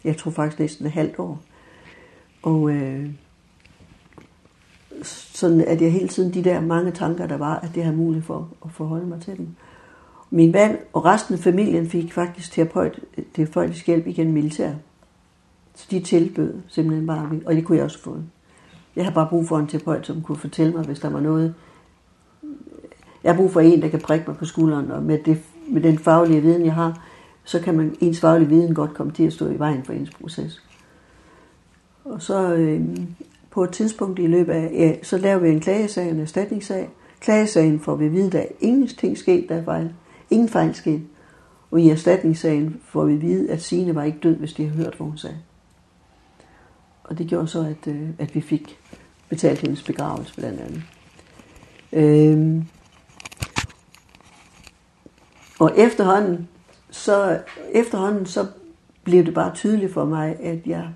jeg 0.07 0.17
tror 0.17 0.31
faktisk 0.31 0.61
næsten 0.61 0.87
et 0.87 0.93
halvt 0.93 1.19
år. 1.19 1.41
Og 2.43 2.71
øh, 2.71 3.11
sådan 5.03 5.61
at 5.61 5.83
jeg 5.83 5.93
hele 5.93 6.09
tiden 6.09 6.35
de 6.35 6.45
der 6.45 6.61
mange 6.61 6.91
tanker, 6.91 7.27
der 7.27 7.37
var, 7.37 7.57
at 7.57 7.71
det 7.75 7.85
har 7.85 7.93
mulighed 7.93 8.23
for 8.23 8.49
at 8.65 8.71
forholde 8.73 9.07
mig 9.07 9.21
til 9.21 9.37
dem. 9.37 9.49
Min 10.31 10.53
mand 10.53 10.79
og 10.93 11.05
resten 11.05 11.35
af 11.35 11.41
familien 11.41 11.91
fik 11.91 12.13
faktisk 12.13 12.53
terapeut, 12.53 13.01
terapeutisk 13.35 13.87
hjælp 13.87 14.07
igen 14.07 14.33
militær. 14.33 14.73
Så 15.75 15.87
de 15.91 16.01
tilbød 16.01 16.55
simpelthen 16.69 17.07
bare, 17.07 17.31
og 17.47 17.55
det 17.55 17.65
kunne 17.65 17.77
jeg 17.77 17.85
også 17.85 18.03
få. 18.03 18.17
Jeg 18.97 19.05
har 19.05 19.13
bare 19.13 19.27
brug 19.29 19.49
for 19.49 19.59
en 19.59 19.67
terapeut, 19.67 20.07
som 20.07 20.23
kunne 20.23 20.39
fortælle 20.39 20.73
mig, 20.73 20.85
hvis 20.85 21.01
der 21.01 21.11
var 21.11 21.21
noget. 21.21 21.55
Jeg 23.25 23.33
har 23.33 23.37
brug 23.37 23.53
for 23.53 23.61
en, 23.61 23.83
der 23.83 23.89
kan 23.89 24.01
prikke 24.01 24.25
mig 24.29 24.37
på 24.37 24.45
skulderen, 24.45 24.91
og 24.91 25.03
med, 25.03 25.19
det, 25.19 25.39
med 25.69 25.83
den 25.83 25.99
faglige 25.99 26.41
viden, 26.41 26.65
jeg 26.65 26.75
har, 26.75 27.03
så 27.47 27.61
kan 27.61 27.77
man 27.77 27.97
ens 28.01 28.21
faglige 28.21 28.49
viden 28.49 28.75
godt 28.75 28.95
komme 28.95 29.13
til 29.13 29.23
at 29.23 29.33
stå 29.33 29.49
i 29.49 29.59
vejen 29.59 29.85
for 29.85 29.93
ens 29.93 30.11
proces. 30.11 30.63
Og 32.05 32.23
så 32.23 32.55
øh, 32.55 32.81
på 33.51 33.65
et 33.65 33.71
tidspunkt 33.71 34.19
i 34.19 34.27
løbet 34.27 34.53
af, 34.53 34.71
ja, 34.73 34.95
så 35.03 35.19
laver 35.19 35.39
vi 35.39 35.51
en 35.51 35.61
klagesag, 35.61 36.11
en 36.11 36.21
erstatningssag. 36.21 36.91
Klagesagen 37.21 37.81
får 37.81 37.97
vi 37.97 38.07
at 38.07 38.13
vide, 38.13 38.27
at 38.27 38.33
der 38.33 38.39
er 38.39 38.47
ingenting 38.61 39.19
sket, 39.19 39.49
der 39.49 39.55
er 39.55 39.65
fejl. 39.65 39.93
Ingen 40.31 40.49
fejl 40.49 40.75
sket. 40.75 41.03
Og 41.71 41.81
i 41.81 41.91
erstatningssagen 41.91 42.81
får 42.85 43.05
vi 43.05 43.15
at 43.15 43.23
vide, 43.23 43.51
at 43.51 43.63
Signe 43.63 43.95
var 43.95 44.03
ikke 44.03 44.19
død, 44.23 44.37
hvis 44.37 44.53
de 44.53 44.65
har 44.65 44.75
hørt, 44.75 44.95
hvad 44.95 45.07
hun 45.07 45.19
sagde. 45.19 45.39
Og 47.05 47.19
det 47.19 47.27
gjorde 47.27 47.49
så, 47.49 47.61
at, 47.61 47.93
øh, 47.93 48.09
at 48.19 48.35
vi 48.35 48.41
fik 48.41 48.79
betalt 49.29 49.61
hendes 49.61 49.83
begravelse 49.83 50.35
blandt 50.35 50.61
andet. 50.61 50.83
Øhm. 51.93 52.65
Og 55.59 55.73
efterhånden, 55.77 56.49
så 56.97 57.41
efterhånden 57.73 58.27
så 58.27 58.47
blev 59.05 59.27
det 59.27 59.35
bare 59.35 59.55
tydeligt 59.55 59.93
for 59.93 60.05
mig, 60.05 60.37
at 60.41 60.67
jeg 60.67 60.89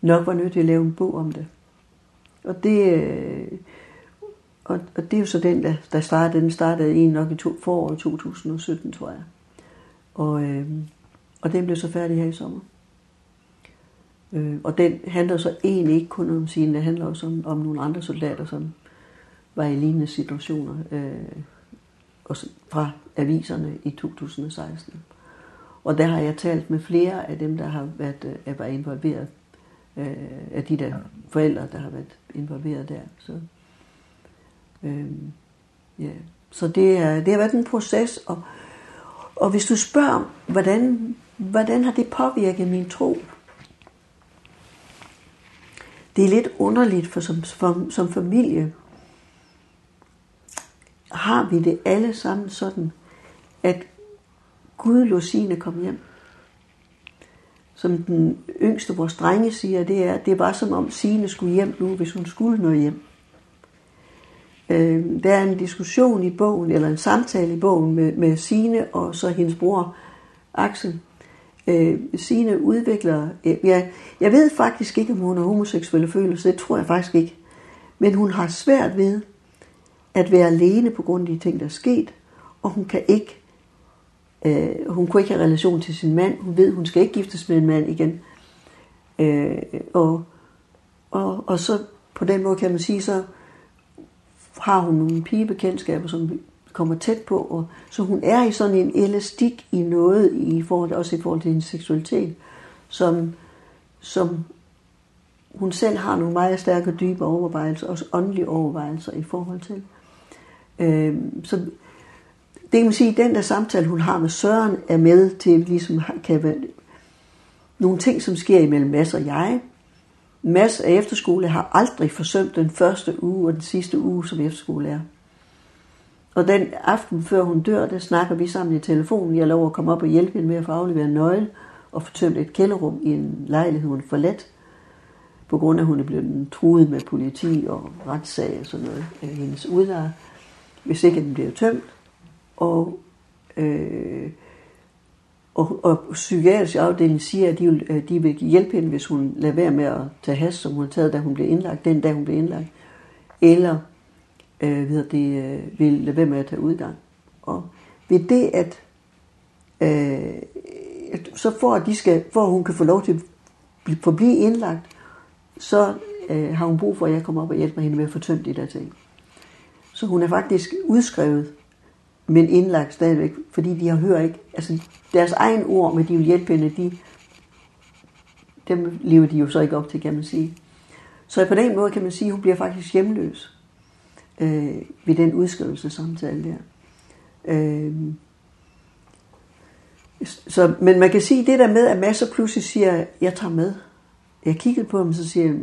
nok 0.00 0.26
var 0.26 0.34
nødt 0.34 0.52
til 0.52 0.60
at 0.60 0.66
lave 0.66 0.82
en 0.82 0.94
bog 0.94 1.14
om 1.14 1.32
det. 1.32 1.46
Og 2.44 2.62
det, 2.62 3.02
og, 4.64 4.80
og 4.96 5.10
det 5.10 5.14
er 5.14 5.20
jo 5.20 5.26
så 5.26 5.38
den, 5.38 5.62
der, 5.62 5.74
der 5.92 6.00
startede. 6.00 6.42
Den 6.42 6.50
startede 6.50 6.94
i 6.94 7.06
nok 7.06 7.30
i 7.30 7.34
to, 7.34 7.56
foråret 7.62 7.98
2017, 7.98 8.92
tror 8.92 9.10
jeg. 9.10 9.22
Og, 10.14 10.42
øh, 10.42 10.66
og 11.40 11.52
den 11.52 11.64
blev 11.64 11.76
så 11.76 11.90
færdig 11.90 12.16
her 12.16 12.24
i 12.24 12.32
sommer. 12.32 12.60
Øh, 14.32 14.56
og 14.64 14.78
den 14.78 15.00
handler 15.06 15.36
så 15.36 15.56
egentlig 15.64 15.94
ikke 15.94 16.08
kun 16.08 16.30
om 16.30 16.48
sine, 16.48 16.74
det 16.74 16.82
handler 16.82 17.06
også 17.06 17.26
om, 17.26 17.46
om 17.46 17.58
nogle 17.58 17.80
andre 17.80 18.02
soldater, 18.02 18.44
som 18.44 18.74
var 19.54 19.64
i 19.64 19.76
lignende 19.76 20.06
situationer. 20.06 20.74
Øh, 20.90 21.12
og 22.30 22.36
fra 22.68 22.90
aviserne 23.16 23.78
i 23.84 23.90
2016. 23.90 24.94
Og 25.84 25.98
der 25.98 26.06
har 26.06 26.20
jeg 26.20 26.36
talt 26.36 26.70
med 26.70 26.80
flere 26.80 27.30
af 27.30 27.38
dem, 27.38 27.56
der 27.56 27.66
har 27.66 27.88
været, 27.98 28.38
er 28.46 28.54
var 28.54 28.64
involveret, 28.64 29.28
øh, 29.96 30.06
af 30.52 30.64
de 30.64 30.76
der 30.76 30.94
forældre, 31.28 31.68
der 31.72 31.78
har 31.78 31.90
været 31.90 32.18
involveret 32.34 32.88
der. 32.88 33.00
Så, 33.18 33.40
øh, 34.82 35.06
ja. 35.98 36.10
så 36.50 36.68
det, 36.68 36.98
er, 36.98 37.14
det 37.14 37.32
har 37.32 37.38
været 37.38 37.52
en 37.52 37.64
proces, 37.64 38.16
og, 38.16 38.42
og 39.36 39.50
hvis 39.50 39.66
du 39.66 39.76
spørger, 39.76 40.32
hvordan, 40.46 41.16
hvordan 41.36 41.84
har 41.84 41.92
det 41.92 42.06
påvirket 42.06 42.68
min 42.68 42.88
tro? 42.88 43.18
Det 46.16 46.24
er 46.24 46.28
lidt 46.28 46.48
underligt, 46.58 47.06
for 47.06 47.20
som, 47.20 47.44
som, 47.44 47.90
som 47.90 48.12
familie, 48.12 48.72
har 51.12 51.48
vi 51.50 51.58
det 51.58 51.78
alle 51.84 52.14
sammen 52.14 52.48
sådan, 52.48 52.92
at 53.62 53.86
Gud 54.76 55.04
lå 55.04 55.20
sine 55.20 55.56
kom 55.56 55.82
hjem. 55.82 55.98
Som 57.74 57.98
den 57.98 58.38
yngste 58.62 58.96
vores 58.96 59.14
drenge 59.14 59.52
siger, 59.52 59.84
det 59.84 60.04
er, 60.04 60.18
det 60.18 60.32
er 60.32 60.36
bare 60.36 60.54
som 60.54 60.72
om 60.72 60.90
Sine 60.90 61.28
skulle 61.28 61.54
hjem 61.54 61.74
nu, 61.78 61.86
hvis 61.86 62.12
hun 62.12 62.26
skulle 62.26 62.62
nå 62.62 62.72
hjem. 62.72 63.02
Øh, 64.70 65.22
der 65.22 65.34
er 65.34 65.42
en 65.42 65.58
diskussion 65.58 66.22
i 66.22 66.30
bogen, 66.30 66.70
eller 66.70 66.88
en 66.88 66.96
samtale 66.96 67.54
i 67.54 67.60
bogen 67.60 67.94
med, 67.94 68.12
med 68.12 68.36
Signe 68.36 68.86
og 68.92 69.14
så 69.14 69.28
hendes 69.28 69.54
bror 69.54 69.96
Axel. 70.54 71.00
Øh, 71.66 72.00
Signe 72.16 72.62
udvikler, 72.62 73.28
øh, 73.44 73.56
ja, 73.64 73.88
jeg 74.20 74.32
ved 74.32 74.50
faktisk 74.56 74.98
ikke, 74.98 75.12
om 75.12 75.18
hun 75.18 75.38
er 75.38 75.42
homoseksuelle 75.42 76.08
følelse, 76.08 76.48
det 76.48 76.58
tror 76.58 76.76
jeg 76.76 76.86
faktisk 76.86 77.14
ikke. 77.14 77.34
Men 77.98 78.14
hun 78.14 78.30
har 78.30 78.48
svært 78.48 78.96
ved 78.96 79.20
at 80.14 80.32
være 80.32 80.46
alene 80.46 80.90
på 80.90 81.02
grund 81.02 81.28
af 81.28 81.34
de 81.34 81.38
ting, 81.38 81.60
der 81.60 81.66
er 81.66 81.70
sket, 81.70 82.14
og 82.62 82.70
hun 82.70 82.84
kan 82.84 83.04
ikke 83.08 83.40
øh, 84.44 84.88
hun 84.88 85.06
kunne 85.06 85.22
ikke 85.22 85.34
have 85.34 85.44
relation 85.44 85.80
til 85.80 85.96
sin 85.96 86.14
mand. 86.14 86.38
Hun 86.40 86.56
ved, 86.56 86.72
hun 86.72 86.86
skal 86.86 87.02
ikke 87.02 87.14
giftes 87.14 87.48
med 87.48 87.56
en 87.56 87.66
mand 87.66 87.90
igen. 87.90 88.20
Øh, 89.18 89.62
og, 89.94 90.24
og, 91.10 91.44
og 91.46 91.58
så 91.58 91.78
på 92.14 92.24
den 92.24 92.42
måde 92.42 92.56
kan 92.56 92.70
man 92.70 92.78
sige, 92.78 93.02
så 93.02 93.22
har 94.58 94.80
hun 94.80 94.94
nogle 94.94 95.22
pigebekendtskaber, 95.22 96.08
som 96.08 96.40
kommer 96.72 96.94
tæt 96.94 97.18
på, 97.18 97.38
og 97.38 97.66
så 97.90 98.02
hun 98.02 98.20
er 98.22 98.44
i 98.44 98.52
sådan 98.52 98.76
en 98.76 98.92
elastik 98.94 99.66
i 99.72 99.82
noget, 99.82 100.32
i 100.32 100.62
forhold, 100.62 100.92
også 100.92 101.16
i 101.16 101.20
forhold 101.20 101.40
til 101.40 101.48
hendes 101.48 101.64
seksualitet, 101.64 102.34
som, 102.88 103.34
som 104.00 104.44
hun 105.54 105.72
selv 105.72 105.98
har 105.98 106.16
nogle 106.16 106.32
meget 106.32 106.60
stærke 106.60 106.94
dybe 107.00 107.24
overvejelser, 107.24 107.86
også 107.86 108.04
åndelige 108.12 108.48
overvejelser 108.48 109.12
i 109.12 109.22
forhold 109.22 109.60
til. 109.60 109.82
Øh, 110.80 111.14
så 111.44 111.56
det 112.72 112.78
kan 112.78 112.84
man 112.84 112.92
sige, 112.92 113.14
den 113.16 113.34
der 113.34 113.40
samtale, 113.40 113.86
hun 113.86 114.00
har 114.00 114.18
med 114.18 114.28
Søren, 114.28 114.76
er 114.88 114.96
med 114.96 115.30
til, 115.30 115.60
ligesom 115.60 116.00
kan 116.24 116.42
være 116.42 116.56
nogle 117.78 117.98
ting, 117.98 118.22
som 118.22 118.36
sker 118.36 118.58
imellem 118.58 118.90
Mads 118.90 119.14
og 119.14 119.26
jeg. 119.26 119.60
Mads 120.42 120.80
af 120.80 120.92
efterskole 120.92 121.48
har 121.48 121.70
aldrig 121.72 122.10
forsømt 122.10 122.56
den 122.56 122.70
første 122.70 123.22
uge 123.22 123.48
og 123.48 123.52
den 123.52 123.60
sidste 123.60 123.98
uge 123.98 124.28
som 124.28 124.40
efterskolelærer. 124.40 125.00
Og 126.34 126.48
den 126.48 126.66
aften 126.84 127.22
før 127.22 127.42
hun 127.42 127.60
dør, 127.60 127.86
der 127.86 127.98
snakker 127.98 128.34
vi 128.34 128.46
sammen 128.46 128.76
i 128.76 128.78
telefonen. 128.78 129.36
Jeg 129.36 129.46
lover 129.46 129.66
at 129.66 129.72
komme 129.72 129.92
op 129.92 130.02
og 130.02 130.08
hjælpe 130.08 130.32
hende 130.32 130.48
med 130.48 130.56
at 130.56 130.64
få 130.64 130.72
afleveret 130.72 131.06
en 131.06 131.14
nøgle 131.14 131.48
og 131.92 132.02
få 132.02 132.12
tømt 132.12 132.36
et 132.36 132.52
kælderum 132.52 133.00
i 133.02 133.08
en 133.08 133.44
lejlighed, 133.46 133.88
hun 133.88 134.02
forladt. 134.08 134.46
På 135.48 135.58
grund 135.58 135.80
af, 135.80 135.82
at 135.82 135.86
hun 135.86 136.00
er 136.00 136.04
blevet 136.04 136.48
truet 136.52 136.90
med 136.90 137.00
politi 137.00 137.64
og 137.68 137.92
retssag 138.06 138.56
og 138.60 138.66
sådan 138.66 138.86
noget 138.86 139.04
af 139.22 139.28
hendes 139.28 139.66
udlejer 139.66 140.10
hvis 140.84 141.04
ikke 141.04 141.20
den 141.20 141.34
bliver 141.34 141.50
tømt. 141.50 141.84
Og, 142.56 143.00
øh, 143.56 144.30
og, 145.54 145.80
og 145.84 145.98
psykiatrisk 146.12 146.76
afdeling 146.76 147.22
siger, 147.22 147.48
at 147.48 147.58
de 147.58 147.70
vil, 147.70 148.08
de 148.08 148.22
vil 148.22 148.34
hjælpe 148.34 148.72
hende, 148.72 148.88
hvis 148.88 149.06
hun 149.06 149.34
lader 149.36 149.54
være 149.54 149.70
med 149.70 149.84
at 149.84 150.00
tage 150.22 150.36
has, 150.36 150.54
som 150.54 150.72
hun 150.72 150.88
taget, 150.88 151.12
da 151.12 151.18
hun 151.18 151.34
blev 151.34 151.48
indlagt, 151.48 151.84
den 151.84 152.00
dag 152.00 152.12
hun 152.12 152.24
blev 152.24 152.36
indlagt. 152.36 152.66
Eller 153.40 153.78
øh, 154.60 154.90
ved 154.90 155.04
det, 155.04 155.44
øh, 155.44 155.78
vil 155.78 155.92
lade 155.92 156.16
være 156.16 156.26
med 156.26 156.38
at 156.38 156.46
tage 156.46 156.60
udgang. 156.60 156.94
Og 157.42 157.64
ved 158.08 158.20
det, 158.28 158.50
at 158.54 158.82
øh, 159.80 160.42
så 161.34 161.58
for 161.60 161.74
at 161.74 161.86
de 161.86 161.94
skal, 161.94 162.24
for 162.32 162.42
at 162.42 162.50
hun 162.50 162.64
kan 162.64 162.74
få 162.74 162.84
lov 162.84 163.02
til 163.02 163.12
at 163.86 163.96
forblive 164.02 164.36
indlagt, 164.36 164.96
så 165.58 165.94
øh, 166.28 166.56
har 166.56 166.66
hun 166.66 166.78
brug 166.78 166.96
for, 166.96 167.06
at 167.06 167.12
jeg 167.12 167.22
kommer 167.22 167.42
op 167.42 167.50
og 167.50 167.56
hjælper 167.56 167.82
hende 167.82 167.96
med 167.96 168.04
at 168.04 168.10
få 168.10 168.18
tømt 168.18 168.44
de 168.44 168.54
der 168.54 168.66
ting. 168.66 168.94
Så 170.00 170.06
hun 170.06 170.22
er 170.22 170.28
faktisk 170.28 170.74
udskrevet, 170.84 171.52
men 172.26 172.48
indlagt 172.48 172.94
stadigvæk, 172.94 173.32
fordi 173.50 173.78
de 173.78 173.88
har 173.88 173.96
hørt 173.96 174.24
ikke. 174.24 174.38
Altså 174.54 174.82
deres 175.12 175.32
egen 175.32 175.64
ord 175.66 175.94
med 175.94 176.04
de 176.04 176.22
hjælpende, 176.22 176.70
de, 176.70 176.92
dem 178.68 178.98
lever 179.00 179.26
de 179.26 179.38
jo 179.38 179.48
så 179.48 179.60
ikke 179.60 179.76
op 179.76 179.88
til, 179.88 180.00
kan 180.00 180.14
man 180.14 180.24
sige. 180.24 180.56
Så 181.26 181.46
på 181.46 181.54
den 181.54 181.76
måde 181.76 181.90
kan 181.90 182.02
man 182.02 182.10
sige, 182.10 182.28
at 182.28 182.32
hun 182.32 182.40
bliver 182.40 182.56
faktisk 182.56 182.92
hjemløs 182.92 183.58
øh, 184.40 184.82
ved 185.04 185.14
den 185.14 185.34
udskrivelse 185.34 185.90
samtale 185.90 186.44
der. 186.44 186.56
Øh, 187.44 187.92
så, 190.24 190.74
men 190.80 190.98
man 190.98 191.10
kan 191.10 191.20
sige 191.20 191.46
det 191.46 191.58
der 191.58 191.68
med, 191.68 191.86
at 191.86 191.98
masser 191.98 192.26
pludselig 192.34 192.64
siger, 192.64 193.04
jeg 193.20 193.34
tager 193.34 193.54
med. 193.54 193.74
Jeg 194.44 194.56
kiggede 194.56 194.86
på 194.86 194.98
ham, 194.98 195.12
så 195.12 195.28
siger 195.28 195.46
jeg, 195.46 195.56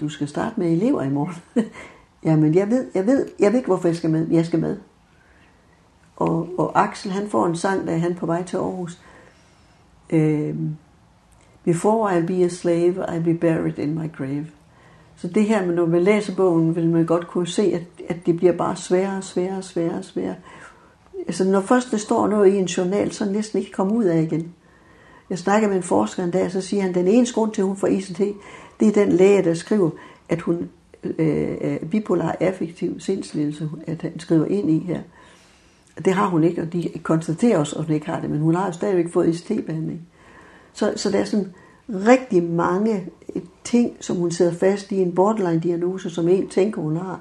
du 0.00 0.08
skal 0.08 0.28
starte 0.28 0.60
med 0.60 0.72
elever 0.72 1.02
i 1.02 1.10
morgen. 1.10 1.34
Ja, 2.24 2.36
men 2.36 2.54
jeg 2.54 2.70
ved, 2.70 2.86
jeg 2.94 3.06
ved, 3.06 3.26
jeg 3.38 3.52
ved 3.52 3.58
ikke, 3.58 3.66
hvorfor 3.66 3.88
jeg 3.88 3.96
skal 3.96 4.10
med. 4.10 4.28
Jeg 4.28 4.46
skal 4.46 4.60
med. 4.60 4.76
Og, 6.16 6.48
og 6.58 6.82
Axel, 6.82 7.10
han 7.10 7.28
får 7.28 7.46
en 7.46 7.56
sang, 7.56 7.86
da 7.86 7.98
han 7.98 8.14
på 8.14 8.26
vej 8.26 8.42
til 8.42 8.56
Aarhus. 8.56 9.00
Ehm 10.10 10.76
Before 11.68 12.08
I'll 12.08 12.26
be 12.26 12.44
a 12.44 12.48
slave, 12.48 13.04
I'll 13.08 13.24
be 13.24 13.34
buried 13.34 13.78
in 13.78 13.94
my 13.94 14.12
grave. 14.16 14.46
Så 15.16 15.28
det 15.28 15.44
her 15.44 15.66
med, 15.66 15.74
når 15.74 15.86
man 15.86 16.02
læser 16.02 16.34
bogen, 16.34 16.76
vil 16.76 16.90
man 16.90 17.06
godt 17.06 17.28
kunne 17.28 17.46
se, 17.46 17.62
at, 17.62 17.82
at 18.08 18.26
det 18.26 18.36
bliver 18.36 18.52
bare 18.52 18.76
sværere 18.76 19.16
og 19.16 19.24
sværere 19.24 19.56
og 19.56 19.64
sværere 19.64 19.98
og 19.98 20.04
sværere. 20.04 20.34
Altså, 21.26 21.44
når 21.44 21.60
først 21.60 21.90
det 21.90 22.00
står 22.00 22.28
noget 22.28 22.52
i 22.52 22.56
en 22.56 22.64
journal, 22.64 23.12
så 23.12 23.24
er 23.24 23.28
næsten 23.28 23.58
ikke 23.58 23.72
komme 23.72 23.94
ud 23.94 24.04
af 24.04 24.22
igen. 24.22 24.54
Jeg 25.30 25.38
snakker 25.38 25.68
med 25.68 25.76
en 25.76 25.82
forsker 25.82 26.24
en 26.24 26.30
dag, 26.30 26.50
så 26.50 26.60
siger 26.60 26.82
han, 26.82 26.94
den 26.94 27.08
eneste 27.08 27.34
grund 27.34 27.52
til, 27.52 27.62
at 27.62 27.68
hun 27.68 27.76
får 27.76 27.86
ICT, 27.86 28.18
det 28.80 28.88
er 28.88 28.92
den 28.92 29.12
læge, 29.12 29.44
der 29.44 29.54
skriver, 29.54 29.90
at 30.28 30.40
hun 30.40 30.70
øh, 31.02 31.80
bipolar 31.90 32.36
affektiv 32.40 33.00
sindslidelse, 33.00 33.70
at 33.86 34.02
han 34.02 34.20
skriver 34.20 34.46
ind 34.46 34.70
i 34.70 34.78
her. 34.78 35.00
Det 36.04 36.12
har 36.12 36.26
hun 36.26 36.44
ikke, 36.44 36.62
og 36.62 36.72
de 36.72 36.90
konstaterer 37.02 37.58
også, 37.58 37.76
at 37.76 37.84
hun 37.84 37.94
ikke 37.94 38.06
har 38.06 38.20
det, 38.20 38.30
men 38.30 38.40
hun 38.40 38.54
har 38.54 38.66
jo 38.66 38.72
stadigvæk 38.72 39.12
fået 39.12 39.28
ICT-behandling. 39.28 40.00
Så, 40.72 40.92
så 40.96 41.10
der 41.10 41.18
er 41.18 41.24
sådan 41.24 41.54
rigtig 41.88 42.42
mange 42.42 43.06
ting, 43.64 43.96
som 44.00 44.16
hun 44.16 44.30
sidder 44.30 44.52
fast 44.52 44.92
i 44.92 44.96
en 44.96 45.14
borderline-diagnose, 45.14 46.10
som 46.10 46.28
en 46.28 46.48
tænker, 46.48 46.82
hun 46.82 46.96
har, 46.96 47.20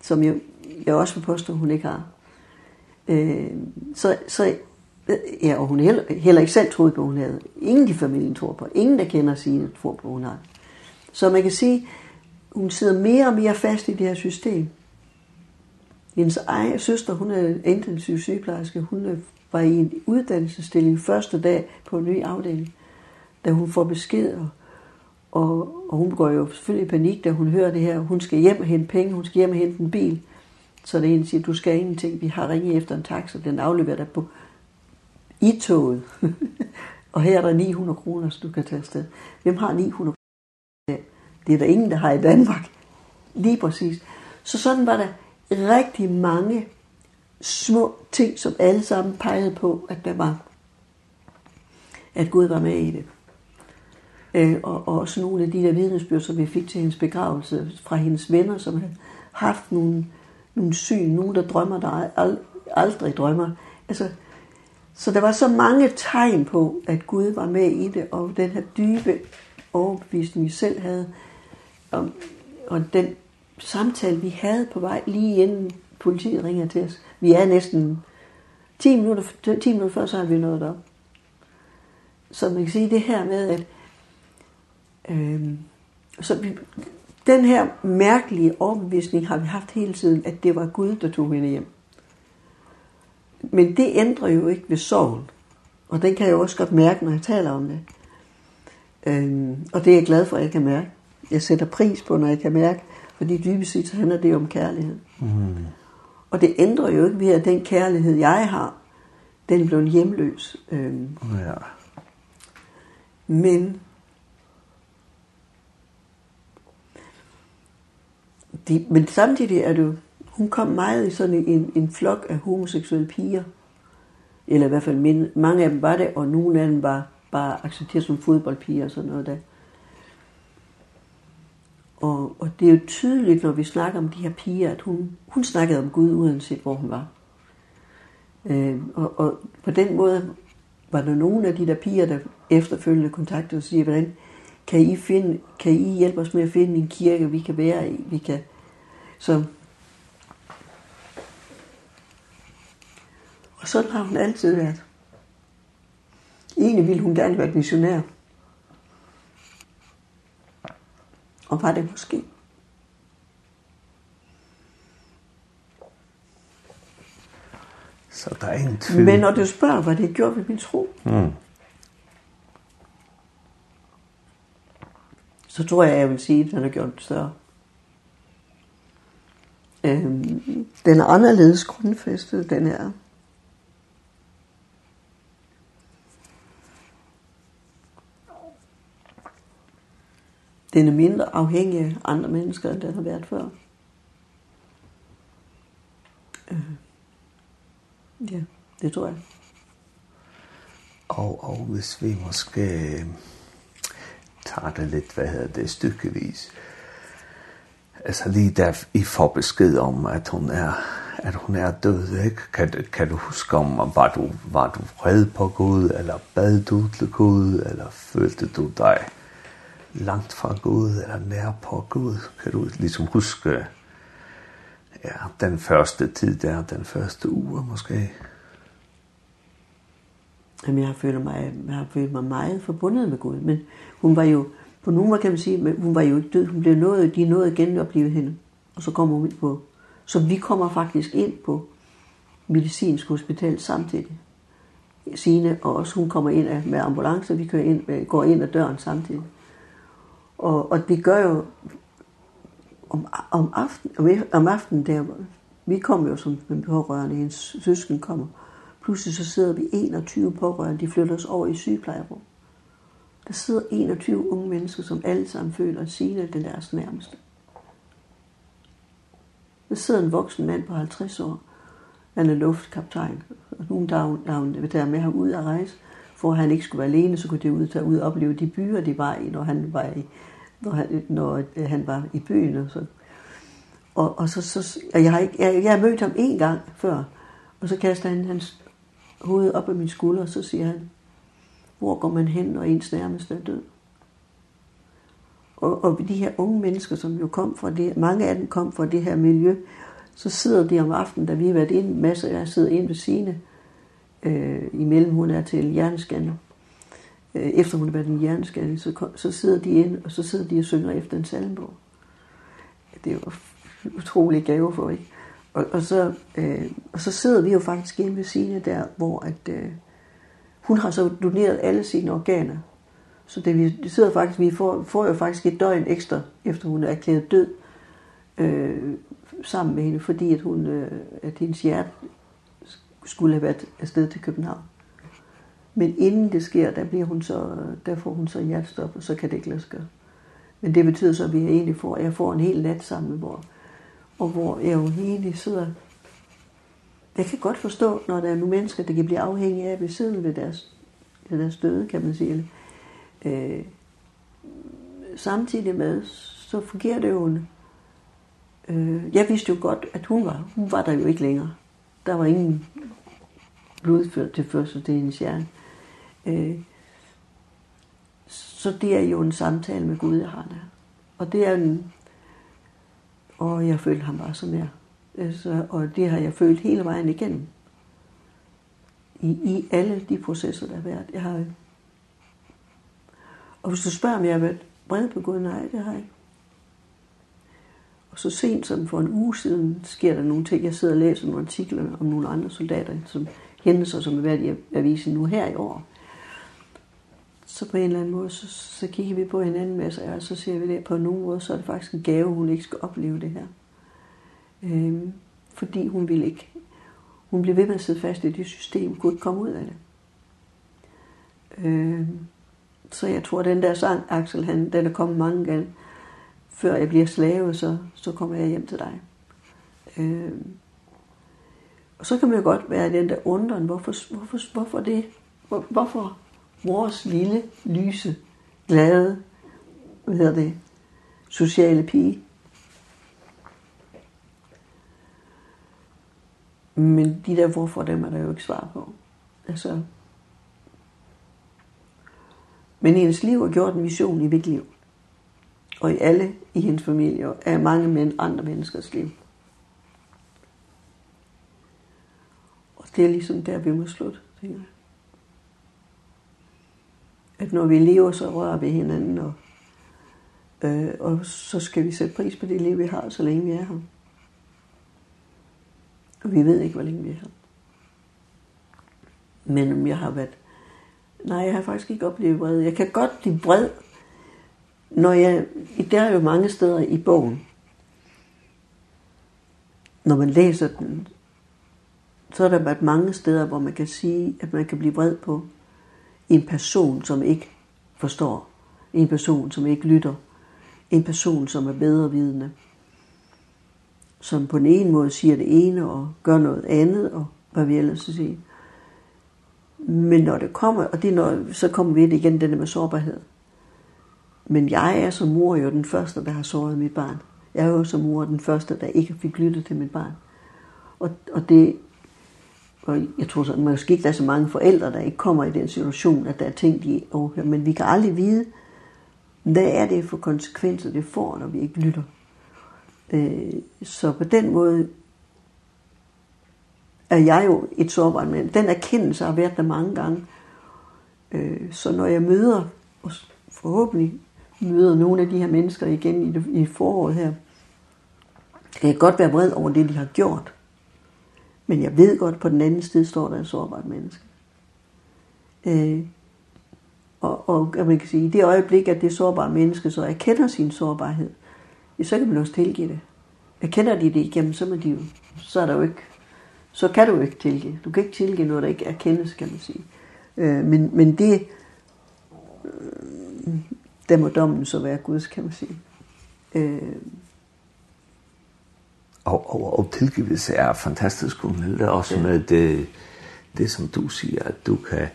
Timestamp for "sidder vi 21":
259.24-260.32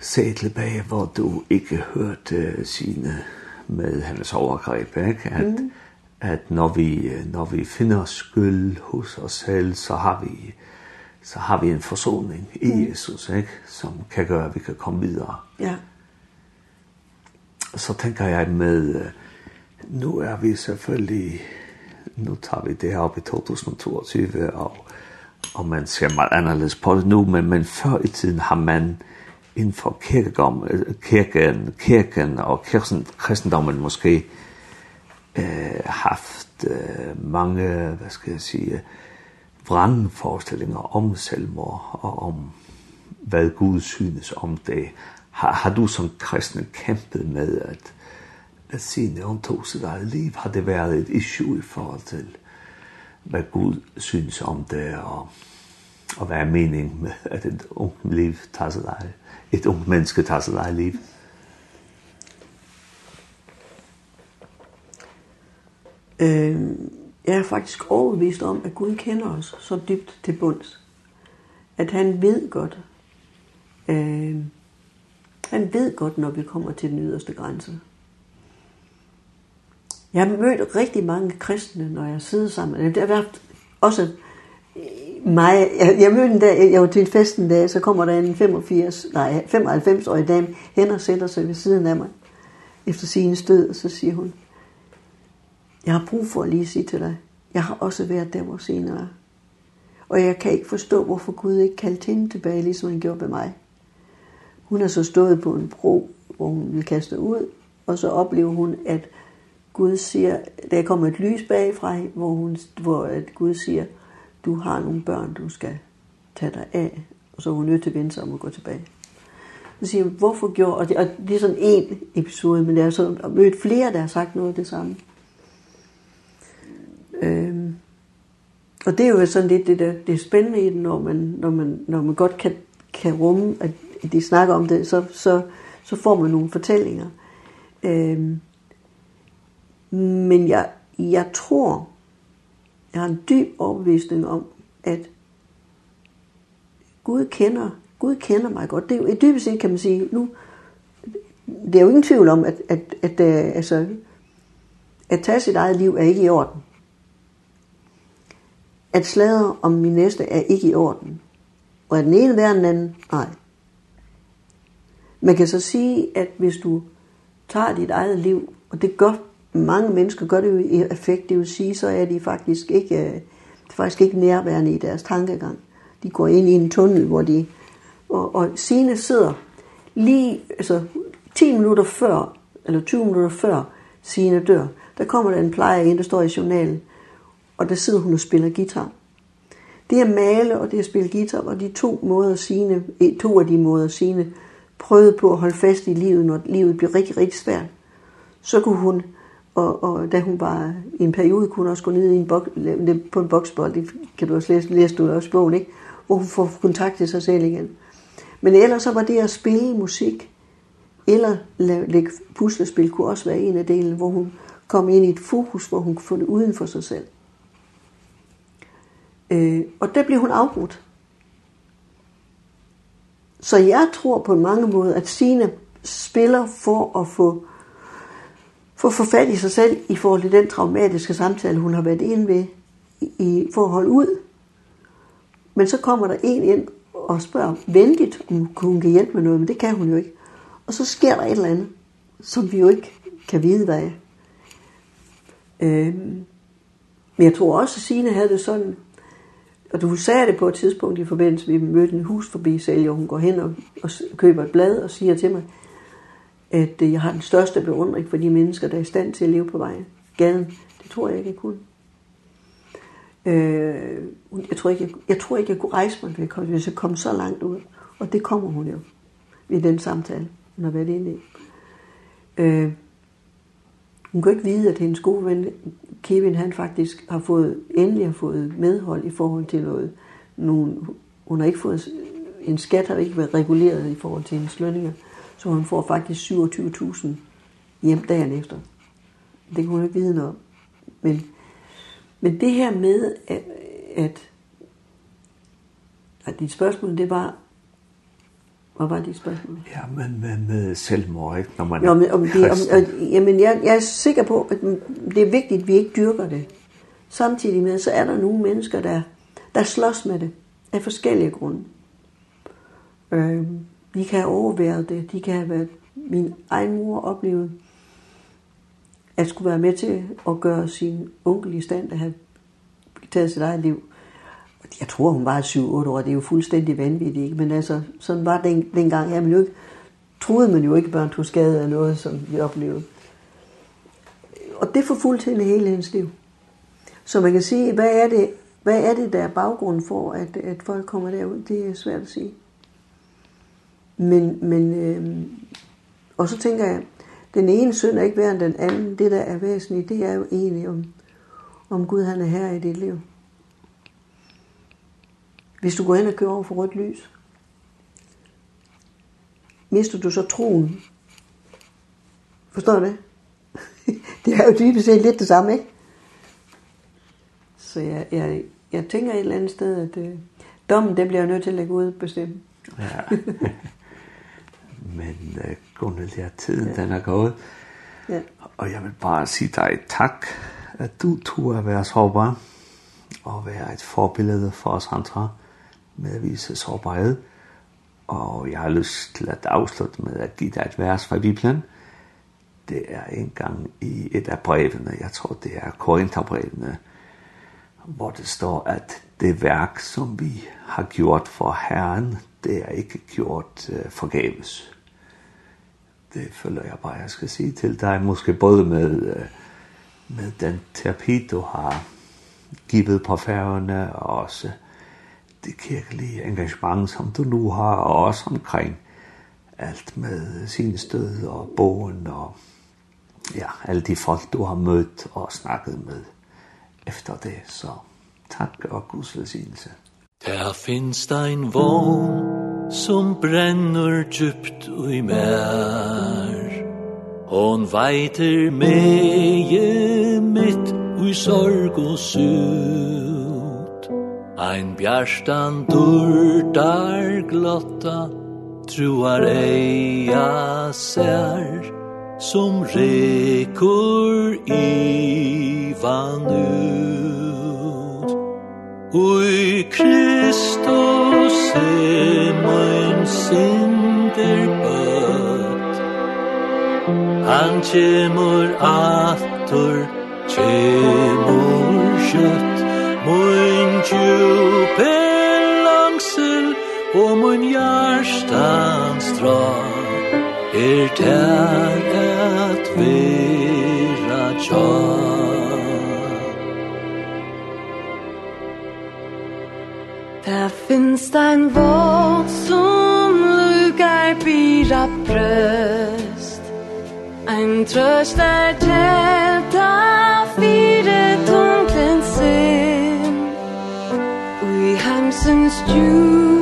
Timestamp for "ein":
431.10-431.54, 444.36-444.76, 497.26-497.64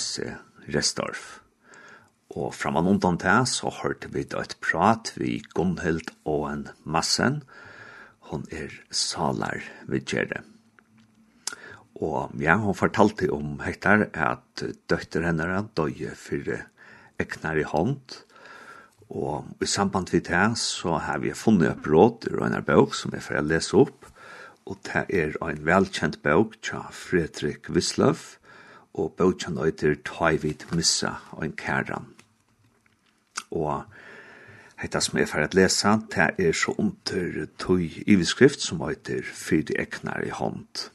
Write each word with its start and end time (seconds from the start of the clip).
Ramse 0.00 0.38
Restorff. 0.72 1.40
Og 2.32 2.54
framan 2.56 2.86
undan 2.88 3.18
det 3.20 3.48
så 3.50 3.68
hørte 3.68 4.08
vi 4.14 4.22
da 4.24 4.40
et 4.40 4.54
prat 4.64 5.10
vi 5.18 5.42
Gunnhild 5.52 6.08
og 6.24 6.46
en 6.48 6.62
massen. 6.88 7.42
Hun 8.30 8.46
er 8.50 8.72
salar 8.90 9.60
vidgjere. 9.90 10.40
Og 12.00 12.32
ja, 12.40 12.56
hun 12.56 12.74
fortalte 12.74 13.28
om 13.28 13.60
hektar 13.60 14.06
at 14.14 14.64
døtter 14.88 15.26
henne 15.26 15.66
døye 15.76 16.16
for 16.16 16.48
eknar 17.20 17.60
i 17.60 17.68
hånd. 17.68 18.00
Og 19.10 19.52
i 19.60 19.68
samband 19.68 20.14
med 20.14 20.30
det 20.30 20.56
så 20.56 20.96
har 20.96 21.20
vi 21.20 21.36
funnet 21.36 21.74
opp 21.74 21.92
råd 21.92 22.30
i 22.30 22.36
Røyner 22.40 22.64
bøk 22.64 22.96
som 22.96 23.12
jeg 23.12 23.26
får 23.26 23.44
lese 23.44 23.76
opp. 23.76 24.08
Og 24.64 24.80
det 24.86 25.04
er 25.12 25.36
en 25.44 25.64
velkjent 25.66 26.22
bøk 26.24 26.56
til 26.64 26.88
Fredrik 26.88 27.68
Wisløf 27.68 28.39
og 28.94 29.14
bøtjan 29.18 29.58
øyter 29.58 29.94
tøy 30.04 30.38
vid 30.42 30.66
missa 30.72 31.14
og 31.32 31.44
en 31.44 31.52
kæran. 31.52 32.08
Og 33.50 33.84
hetta 34.80 35.00
som 35.00 35.18
er 35.18 35.26
ferdig 35.26 35.50
at 35.50 35.54
lesa, 35.54 35.96
det 36.10 36.46
er 36.46 36.52
så 36.52 36.74
under 36.78 37.46
tøy 37.58 37.90
iveskrift 38.06 38.60
som 38.60 38.82
øyter 38.82 39.22
fyrt 39.22 39.70
eknar 39.78 40.22
i 40.26 40.30
hånd. 40.30 40.90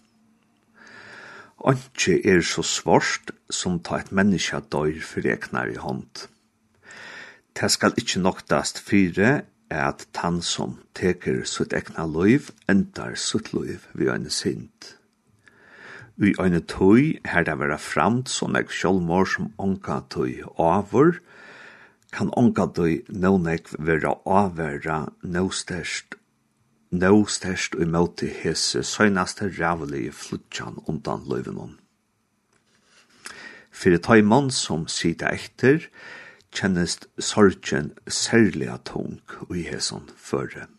Anki 1.65 2.19
er 2.27 2.41
så 2.41 2.61
svarst 2.61 3.31
som 3.49 3.79
ta 3.79 3.97
et 4.01 4.11
menneska 4.11 4.59
døyr 4.59 5.01
fyrt 5.01 5.25
eknar 5.25 5.71
i 5.71 5.79
hånd. 5.81 6.27
Det 7.55 7.71
skal 7.71 7.95
ikkje 7.97 8.21
noktast 8.21 8.81
fyre 8.83 9.45
at 9.71 10.07
tann 10.13 10.41
som 10.41 10.75
teker 10.93 11.43
sutt 11.47 11.73
ekna 11.73 12.05
loiv 12.05 12.51
endar 12.69 13.15
sutt 13.15 13.53
loiv 13.53 13.87
vi 13.93 14.09
ein 14.11 14.29
sint. 14.29 14.97
Vi 16.17 16.31
eine 16.39 16.61
tøy, 16.63 17.19
her 17.27 17.43
det 17.43 17.57
vera 17.59 17.75
framt 17.75 18.29
så 18.31 18.47
nek 18.47 18.69
sjålmår 18.71 19.25
som 19.27 19.49
onka 19.59 19.97
tøy 20.13 20.45
avur, 20.55 21.17
kan 22.15 22.31
onka 22.39 22.69
tøy 22.71 23.01
no 23.11 23.33
nek 23.35 23.67
vera 23.75 24.13
avera 24.23 25.01
no 25.27 25.49
størst, 25.51 26.15
no 26.95 27.25
størst 27.27 27.75
i 27.75 27.89
møte 27.91 28.31
hese 28.31 28.85
søgnaste 28.87 29.49
rævlige 29.57 30.15
flutjan 30.15 30.79
undan 30.87 31.27
løyvenon. 31.27 31.75
Fyrir 33.75 33.99
tøymann 33.99 34.47
som 34.55 34.87
sida 34.87 35.33
ekter 35.35 35.89
kjennest 36.55 37.09
sorgen 37.19 37.91
særlig 38.07 38.71
tung 38.87 39.19
i 39.51 39.67
hesson 39.67 40.07
føre. 40.15 40.69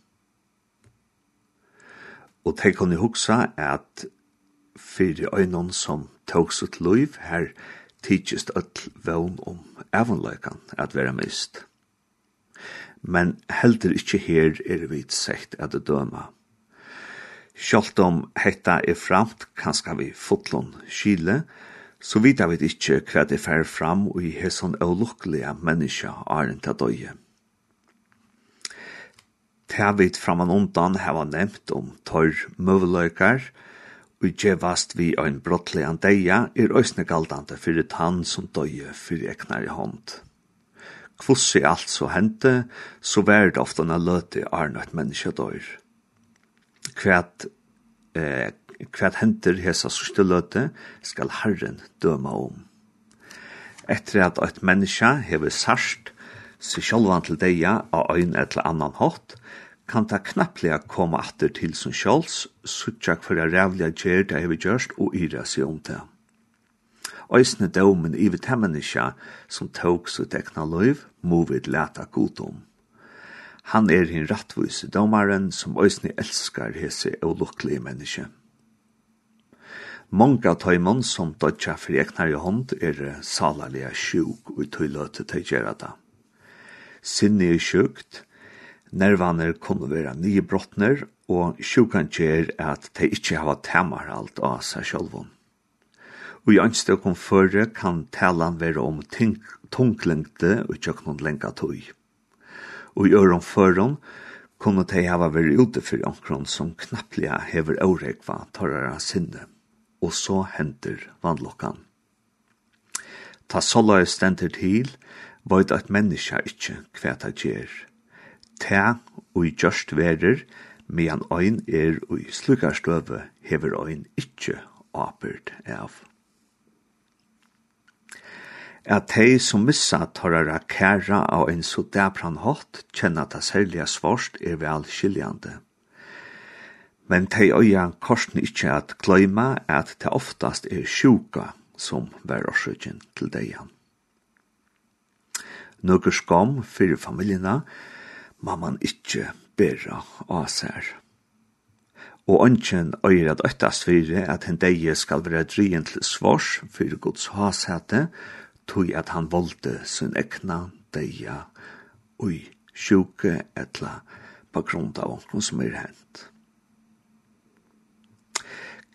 Og 2.48 2.56
tenk 2.56 2.80
hon 2.80 2.94
i 2.94 3.04
hugsa 3.04 3.50
at 3.60 4.06
fyrir 4.96 5.28
øynon 5.36 5.72
som 5.72 6.08
tåg 6.26 6.52
sitt 6.52 6.80
liv 6.80 7.18
her 7.28 7.50
tidsist 8.02 8.50
öll 8.56 8.88
vøvn 9.04 9.38
om 9.46 9.58
evanløykan 9.94 10.60
at 10.78 10.94
vera 10.96 11.12
mist. 11.12 11.64
Men 13.02 13.36
heldur 13.50 13.94
ikkje 13.94 14.22
her 14.26 14.62
er 14.66 14.86
vi 14.90 15.04
sett 15.08 15.54
at 15.58 15.74
det 15.74 15.84
døma. 15.86 16.30
Sjalt 17.56 17.98
om 18.02 18.26
hetta 18.36 18.80
er 18.84 18.98
framt, 19.00 19.46
kanska 19.56 19.94
vi 19.96 20.10
fotlon 20.12 20.74
skile, 20.88 21.44
så 22.00 22.20
vita 22.20 22.48
vi 22.50 22.58
ikkje 22.68 23.00
hva 23.08 23.24
det 23.28 23.38
fer 23.40 23.64
fram 23.64 24.08
og 24.12 24.24
i 24.24 24.32
hesson 24.36 24.76
avlukkelige 24.84 25.54
menneska 25.64 26.12
aren 26.26 26.60
til 26.60 26.76
døye. 26.82 27.14
Ta 29.72 29.92
vit 29.96 30.18
framan 30.20 30.52
undan 30.52 30.98
hava 31.00 31.24
nevnt 31.24 31.72
om 31.74 31.94
torr 32.06 32.44
møveløykar, 32.56 33.48
og 34.26 34.34
gjevast 34.42 34.96
vi 34.98 35.12
ein 35.20 35.38
brottlegan 35.44 36.00
deia 36.02 36.48
er 36.58 36.72
òsne 36.74 37.04
galdande 37.06 37.58
fyrir 37.60 37.86
tann 37.90 38.24
som 38.26 38.48
døye 38.50 38.90
fyrir 38.96 39.30
eknar 39.36 39.66
i 39.66 39.70
hånd. 39.70 40.16
Kvossi 41.22 41.62
alt 41.64 41.88
så 41.88 42.10
hente, 42.12 42.66
så 43.00 43.22
vær 43.22 43.52
det 43.52 43.62
ofta 43.62 43.86
når 43.86 44.02
løte 44.02 44.42
er 44.50 44.74
et 44.82 44.94
menneske 44.94 45.30
døyr. 45.30 45.64
Kvæt, 46.96 47.46
eh, 48.14 48.50
kvæt 48.92 49.20
henter 49.22 49.62
hesa 49.62 49.88
sørste 49.88 50.26
løte 50.26 50.70
skal 51.02 51.30
Herren 51.42 51.80
døma 52.02 52.34
om. 52.48 52.66
Etter 53.88 54.26
at 54.26 54.42
et 54.42 54.62
menneske 54.62 55.22
hever 55.22 55.50
sarsht, 55.50 56.12
så 56.58 56.80
sjálvan 56.80 57.22
til 57.22 57.38
deia 57.38 57.84
av 57.92 58.10
ein 58.10 58.34
eller 58.34 58.66
annan 58.66 58.96
hatt, 58.98 59.36
kan 59.86 60.06
ta 60.06 60.18
knapplega 60.18 60.80
koma 60.90 61.20
atter 61.22 61.48
til 61.48 61.74
som 61.74 61.94
kjolls, 61.94 62.46
suttjak 62.64 63.22
for 63.22 63.38
a 63.38 63.46
rævliga 63.46 63.92
gjer 63.94 64.26
det 64.26 64.42
hever 64.42 64.58
gjørst 64.58 64.96
og 64.98 65.14
yra 65.14 65.44
seg 65.46 65.66
om 65.66 65.78
det. 65.86 66.00
Øysne 67.30 67.68
daumen 67.68 68.14
i 68.14 68.28
vi 68.28 68.38
temmenisja 68.38 69.12
som 69.48 69.68
tåg 69.68 70.08
så 70.10 70.26
tekna 70.30 70.64
loiv, 70.64 71.06
må 71.22 71.44
vi 71.44 71.60
leta 71.66 72.06
godom. 72.10 72.62
Han 73.74 73.90
er 73.90 74.06
hin 74.06 74.28
rattvise 74.30 74.86
domaren 74.86 75.50
som 75.52 75.78
øysne 75.82 76.12
elskar 76.18 76.74
hese 76.78 77.16
og 77.22 77.38
lukkelige 77.40 77.82
menneske. 77.82 78.26
Mange 80.10 80.54
tøymon 80.54 81.02
som 81.02 81.34
dødja 81.34 81.74
for 81.74 81.98
eknar 81.98 82.30
i 82.30 82.38
hånd 82.38 82.76
er 82.80 83.18
salalega 83.26 83.90
sjuk 83.90 84.52
og 84.54 84.70
tøyløte 84.70 85.26
tøygerata. 85.26 85.96
Sinne 87.02 87.50
er 87.54 87.58
sjukt, 87.58 88.22
nervaner 88.90 89.52
kunne 89.52 89.90
være 89.90 90.14
nye 90.18 90.42
brottner, 90.42 91.06
og 91.28 91.58
sjukan 91.58 92.10
kjer 92.12 92.52
at 92.62 92.90
de 92.98 93.08
ikke 93.10 93.40
hava 93.40 93.56
temarhalt 93.66 94.38
av 94.44 94.60
seg 94.62 94.86
sjølvun. 94.86 95.32
Og 96.46 96.54
i 96.54 96.94
kom 97.02 97.16
føre 97.18 97.66
kan 97.74 98.04
talan 98.14 98.60
være 98.60 98.78
om 98.78 99.00
tunglengte 99.70 100.52
og 100.68 100.78
tjøknon 100.78 101.18
lenga 101.18 101.50
tøy. 101.50 101.82
Og 102.94 103.08
i 103.08 103.14
øron 103.18 103.42
føron 103.42 103.96
kunne 104.62 104.86
de 104.86 105.02
hava 105.08 105.28
vært 105.34 105.58
ute 105.58 105.82
for 105.82 105.98
omkron 106.06 106.46
som 106.46 106.70
knapplega 106.78 107.40
hever 107.50 107.82
åregva 107.82 108.46
torrara 108.54 108.98
sinne. 109.02 109.48
Og 110.00 110.14
så 110.14 110.44
henter 110.54 111.02
vannlokkan. 111.24 111.82
Ta 113.48 113.60
sola 113.60 114.04
stenter 114.06 114.48
til, 114.48 114.88
veit 115.44 115.74
at 115.74 115.90
menneska 115.90 116.40
ikkje 116.46 116.78
kvæta 116.94 117.32
gjer 117.34 117.70
ta 118.60 118.98
og 119.34 119.46
i 119.46 119.52
gjørst 119.52 119.96
verer, 119.96 120.44
medan 120.88 121.24
ein 121.34 121.62
er 121.68 121.98
og 122.08 122.20
i 122.20 122.30
slukarstøve 122.30 123.22
hever 123.42 123.74
ein 123.86 124.06
ikkje 124.16 124.60
apert 124.94 125.52
av. 125.66 126.02
At 128.86 129.10
de 129.16 129.38
som 129.42 129.64
missa 129.66 130.04
tørre 130.14 130.60
kæra 130.70 131.24
av 131.26 131.48
en 131.50 131.62
så 131.66 131.82
dæpran 131.82 132.38
hatt, 132.44 132.84
kjenna 132.94 133.24
ta 133.26 133.40
særlig 133.42 133.82
svarst 133.90 134.38
er 134.40 134.60
vel 134.62 134.86
skiljande. 134.86 135.58
Men 137.10 137.26
de 137.26 137.50
øya 137.54 137.90
korsen 138.00 138.42
ikkje 138.42 138.70
at 138.70 138.94
gløyma 139.02 139.56
at 139.68 139.96
det 140.02 140.10
oftast 140.14 140.66
er 140.70 140.86
sjuka 140.86 141.52
som 141.76 142.12
vær 142.22 142.46
årsøkjen 142.50 143.02
til 143.18 143.30
deian. 143.30 143.70
Nøkker 145.82 146.14
skam 146.14 146.62
fyrir 146.62 146.96
familjena, 146.96 147.60
må 148.46 148.56
man 148.62 148.78
ikkje 148.84 149.32
bera 149.58 150.02
av 150.28 150.46
seg. 150.52 150.94
Og 152.26 152.46
ønsken 152.46 152.94
øyer 153.06 153.32
at 153.32 153.42
øktast 153.46 153.86
fyrir 153.86 154.26
at 154.30 154.48
en 154.48 154.58
deie 154.62 154.94
skal 154.94 155.24
være 155.24 155.46
drien 155.50 155.84
til 155.86 156.02
svars 156.02 156.60
fyrir 156.70 156.98
Guds 156.98 157.26
hasete, 157.34 158.08
tog 158.66 158.90
at 158.94 159.08
han 159.14 159.30
voldte 159.32 159.78
sin 159.84 160.14
ekna 160.18 160.66
deia 160.94 161.44
ui 162.18 162.40
sjuke 162.74 163.42
etla 163.56 164.00
på 164.52 164.62
grunn 164.66 164.90
av 164.96 165.18
onkron 165.18 165.44
som 165.44 165.62
er 165.62 165.76
hent. 165.78 166.26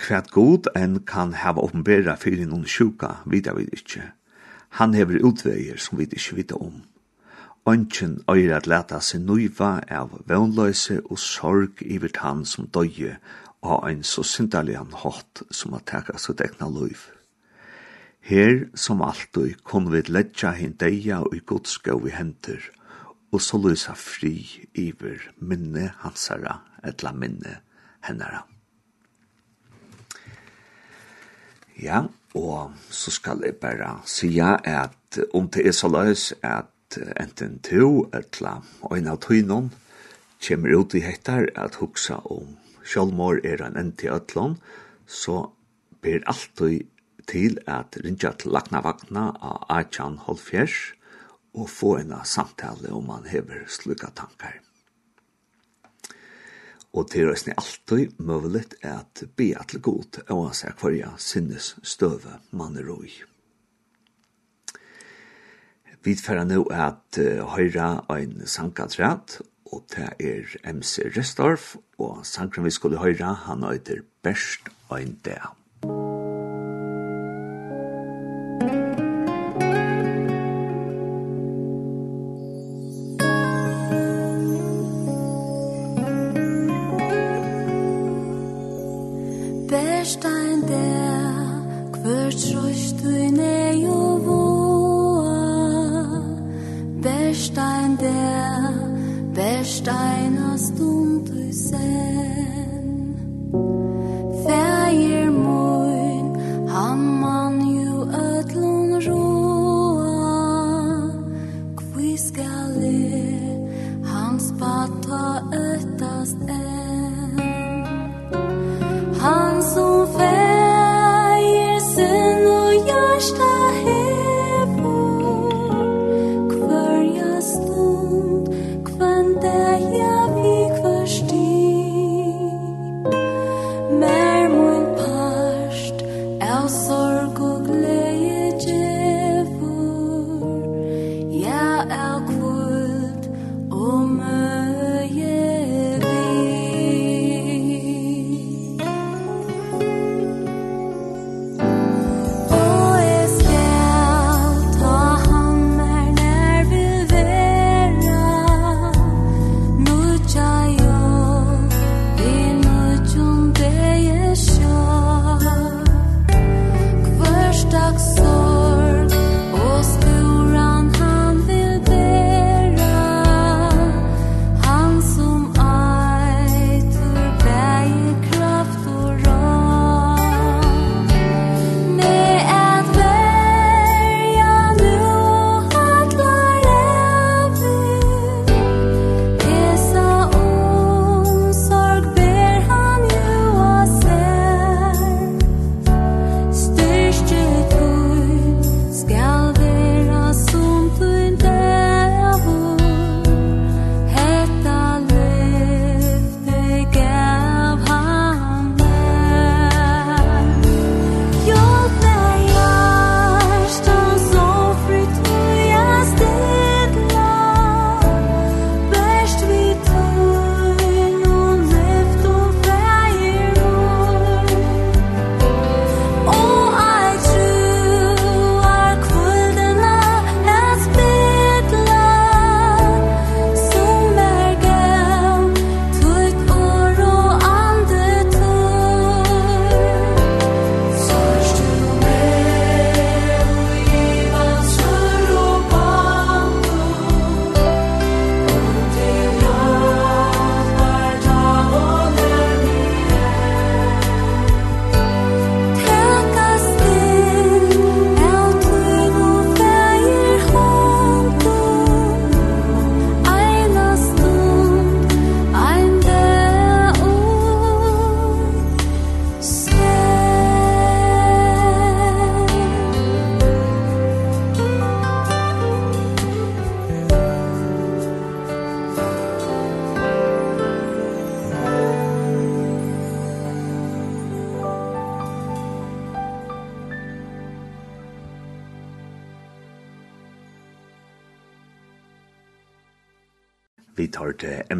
Kvært 0.02 0.32
god 0.34 0.72
en 0.76 1.00
kan 1.06 1.36
hava 1.38 1.62
åpenbæra 1.62 2.18
fyrir 2.18 2.50
noen 2.50 2.66
sjuka, 2.66 3.22
vidar 3.26 3.56
vi 3.60 3.68
ikkje. 3.70 4.08
Han 4.82 4.96
hever 4.98 5.22
utveier 5.28 5.78
som 5.78 6.00
vi 6.00 6.08
ikkje 6.10 6.40
vita 6.40 6.58
om. 6.58 6.82
Ongen 7.66 8.24
øyre 8.30 8.56
at 8.58 8.68
leta 8.68 8.98
seg 9.06 9.22
nøyva 9.22 9.84
av 9.94 10.16
vøvnløse 10.26 10.98
og 11.04 11.20
sorg 11.22 11.84
iver 11.86 12.10
tann 12.16 12.42
som 12.46 12.66
døye 12.74 13.20
og 13.62 13.84
ein 13.86 14.02
så 14.04 14.24
syndalian 14.26 14.94
hatt 15.04 15.44
som 15.54 15.76
at 15.78 15.86
teka 15.92 16.18
sitt 16.18 16.42
egna 16.42 16.70
løyv. 16.74 17.04
Her, 18.22 18.68
som 18.78 19.02
alltid, 19.02 19.62
kon 19.66 19.92
vi 19.94 20.02
letja 20.08 20.54
hin 20.58 20.74
deia 20.78 21.22
og 21.26 21.36
i 21.38 21.42
godskå 21.46 21.98
i 22.08 22.14
henter, 22.14 22.62
og 23.32 23.42
så 23.42 23.58
lysa 23.62 23.94
fri 23.98 24.34
iver 24.78 25.30
minne 25.38 25.92
hansara, 26.02 26.60
etla 26.86 27.14
minne 27.14 27.60
hennara. 28.06 28.44
Ja, 31.82 32.04
og 32.38 32.74
så 32.90 33.12
skal 33.14 33.42
jeg 33.46 33.58
bare 33.62 34.00
sija 34.06 34.58
at 34.66 35.18
om 35.34 35.50
det 35.50 35.66
er 35.68 35.74
så 35.76 35.90
løs 35.90 36.32
at 36.42 36.71
enten 36.98 37.60
to 37.66 38.08
etla 38.18 38.62
ein 38.92 39.08
av 39.08 39.22
tøynon 39.26 39.72
kjem 40.42 40.66
ut 40.66 40.96
i 40.98 41.04
hettar 41.06 41.50
at 41.56 41.80
hugsa 41.82 42.18
om 42.26 42.58
sjálvmor 42.84 43.42
er 43.46 43.62
ein 43.62 43.78
enti 43.78 44.10
ötlon, 44.10 44.58
så 45.06 45.52
ber 46.02 46.26
alltid 46.26 46.88
til 47.30 47.60
at 47.70 47.98
rinja 48.04 48.34
til 48.34 48.52
lakna 48.56 48.82
vakna 48.82 49.30
av 49.38 49.66
Achan 49.70 50.18
Holfjers 50.26 50.94
og 51.54 51.70
få 51.70 51.96
en 52.00 52.16
samtale 52.26 52.92
om 52.96 53.08
man 53.12 53.28
hever 53.30 53.66
slukka 53.70 54.12
tankar. 54.16 54.60
Og 56.92 57.08
til 57.12 57.30
røysni 57.30 57.54
alltid 57.56 58.18
møvlet 58.20 58.76
at 58.84 59.24
be 59.38 59.54
at 59.56 59.72
til 59.72 59.80
god, 59.80 60.24
og 60.28 60.48
hans 60.50 60.66
er 60.68 60.76
kvarja 60.76 61.14
sinnes 61.18 61.76
støve 61.84 62.42
man 62.52 62.76
er 62.76 62.90
roi. 62.90 63.31
Vi 66.04 66.16
tfæra 66.18 66.44
nå 66.50 66.64
at 66.74 67.18
høyra 67.54 68.06
ein 68.10 68.42
sankatrat, 68.50 69.36
og 69.72 69.84
det 69.94 70.08
er 70.20 70.74
MC 70.74 70.98
Restorff, 71.18 71.76
og 72.00 72.26
sankren 72.26 72.66
vi 72.66 72.74
skulle 72.74 72.98
høyra, 72.98 73.34
han 73.46 73.62
høyder 73.64 74.02
best 74.24 74.72
ein 74.90 75.20
dag. 75.26 75.54
Best 89.70 90.26
ein 90.26 90.66
der, 90.66 91.62
kvart 91.94 92.42
trøst 92.42 93.06
du 93.06 93.14
nei 93.38 93.86
Bestein 97.54 97.98
der, 97.98 98.74
Bestein 99.34 100.40
hast 100.42 100.80
du 100.80 101.22
selbst. 101.52 102.11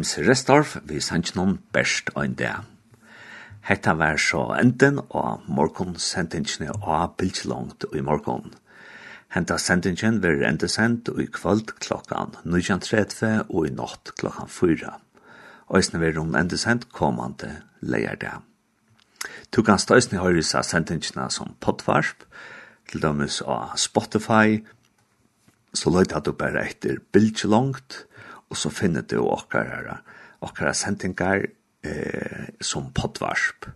James 0.02 0.18
Restorff 0.18 0.72
vi 0.82 0.96
sannsjonen 0.98 1.60
best 1.70 2.08
ein 2.18 2.32
det. 2.34 2.56
Hetta 3.62 3.92
var 3.94 4.16
så 4.18 4.40
enden 4.58 4.98
av 5.14 5.44
morgon 5.46 5.94
sendingene 5.94 6.74
av 6.82 7.12
bildslångt 7.20 7.86
i 7.94 8.02
morgon. 8.02 8.50
Henta 9.30 9.60
sendingen 9.62 10.18
var 10.24 10.42
endesendt 10.48 11.12
i 11.14 11.28
kvöld 11.30 11.70
klokkan 11.78 12.34
19.30 12.42 13.46
og 13.46 13.68
i 13.68 13.74
natt 13.78 14.10
klokkan 14.18 14.50
4. 14.50 14.90
Øysene 15.70 16.02
var 16.02 16.18
om 16.18 16.34
endesendt 16.34 16.90
kommande 16.90 17.54
leierdag. 17.78 18.42
Du 19.54 19.62
kan 19.62 19.78
støysene 19.78 20.18
høyre 20.18 20.42
seg 20.42 20.66
sendingene 20.66 21.30
som 21.30 21.54
potvarsp, 21.62 22.26
til 22.90 23.06
dømes 23.06 23.38
av 23.46 23.78
Spotify, 23.78 24.64
så 25.72 25.94
løyt 25.94 26.10
at 26.10 26.26
du 26.26 26.34
bare 26.34 26.66
etter 26.66 26.98
bildslångt, 27.14 28.08
og 28.52 28.58
så 28.60 28.68
finner 28.68 29.04
du 29.08 29.22
okkara, 29.24 30.02
okkara 30.44 30.74
sendingar 30.76 31.46
eh, 31.88 32.48
som 32.60 32.90
podvarsp. 32.92 33.70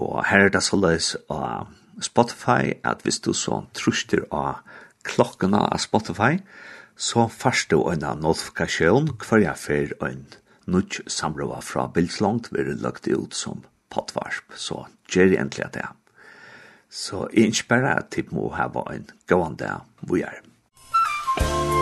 Og 0.00 0.20
her 0.30 0.46
er 0.46 0.52
det 0.54 0.62
så 0.62 0.78
løs 0.78 1.16
av 1.26 1.72
Spotify, 2.00 2.76
at 2.86 3.02
hvis 3.02 3.18
du 3.24 3.32
så 3.34 3.64
truster 3.74 4.22
av 4.30 4.62
klokkena 5.04 5.66
av 5.74 5.82
Spotify, 5.82 6.38
så 6.94 7.26
først 7.32 7.72
du 7.72 7.82
en 7.90 8.06
notifikasjon 8.22 9.10
hver 9.18 9.42
jeg 9.42 9.58
fer 9.58 9.96
en 10.06 10.22
nudge 10.70 11.02
samråa 11.10 11.58
fra 11.64 11.88
bildslangt 11.90 12.52
vil 12.54 12.70
det 12.70 12.84
lagt 12.84 13.08
ut 13.08 13.34
som 13.34 13.64
potvarsp. 13.90 14.54
så 14.54 14.84
gjør 15.10 15.32
jeg 15.32 15.40
egentlig 15.40 15.72
det. 15.74 15.88
Så 16.90 17.26
jeg 17.34 17.50
ikke 17.50 17.68
bare 17.74 17.98
at 18.04 18.14
jeg 18.16 18.30
må 18.30 18.52
ha 18.54 18.70
en 18.94 19.10
gående 19.26 19.80
vujer. 20.06 20.42
Musikk 21.40 21.79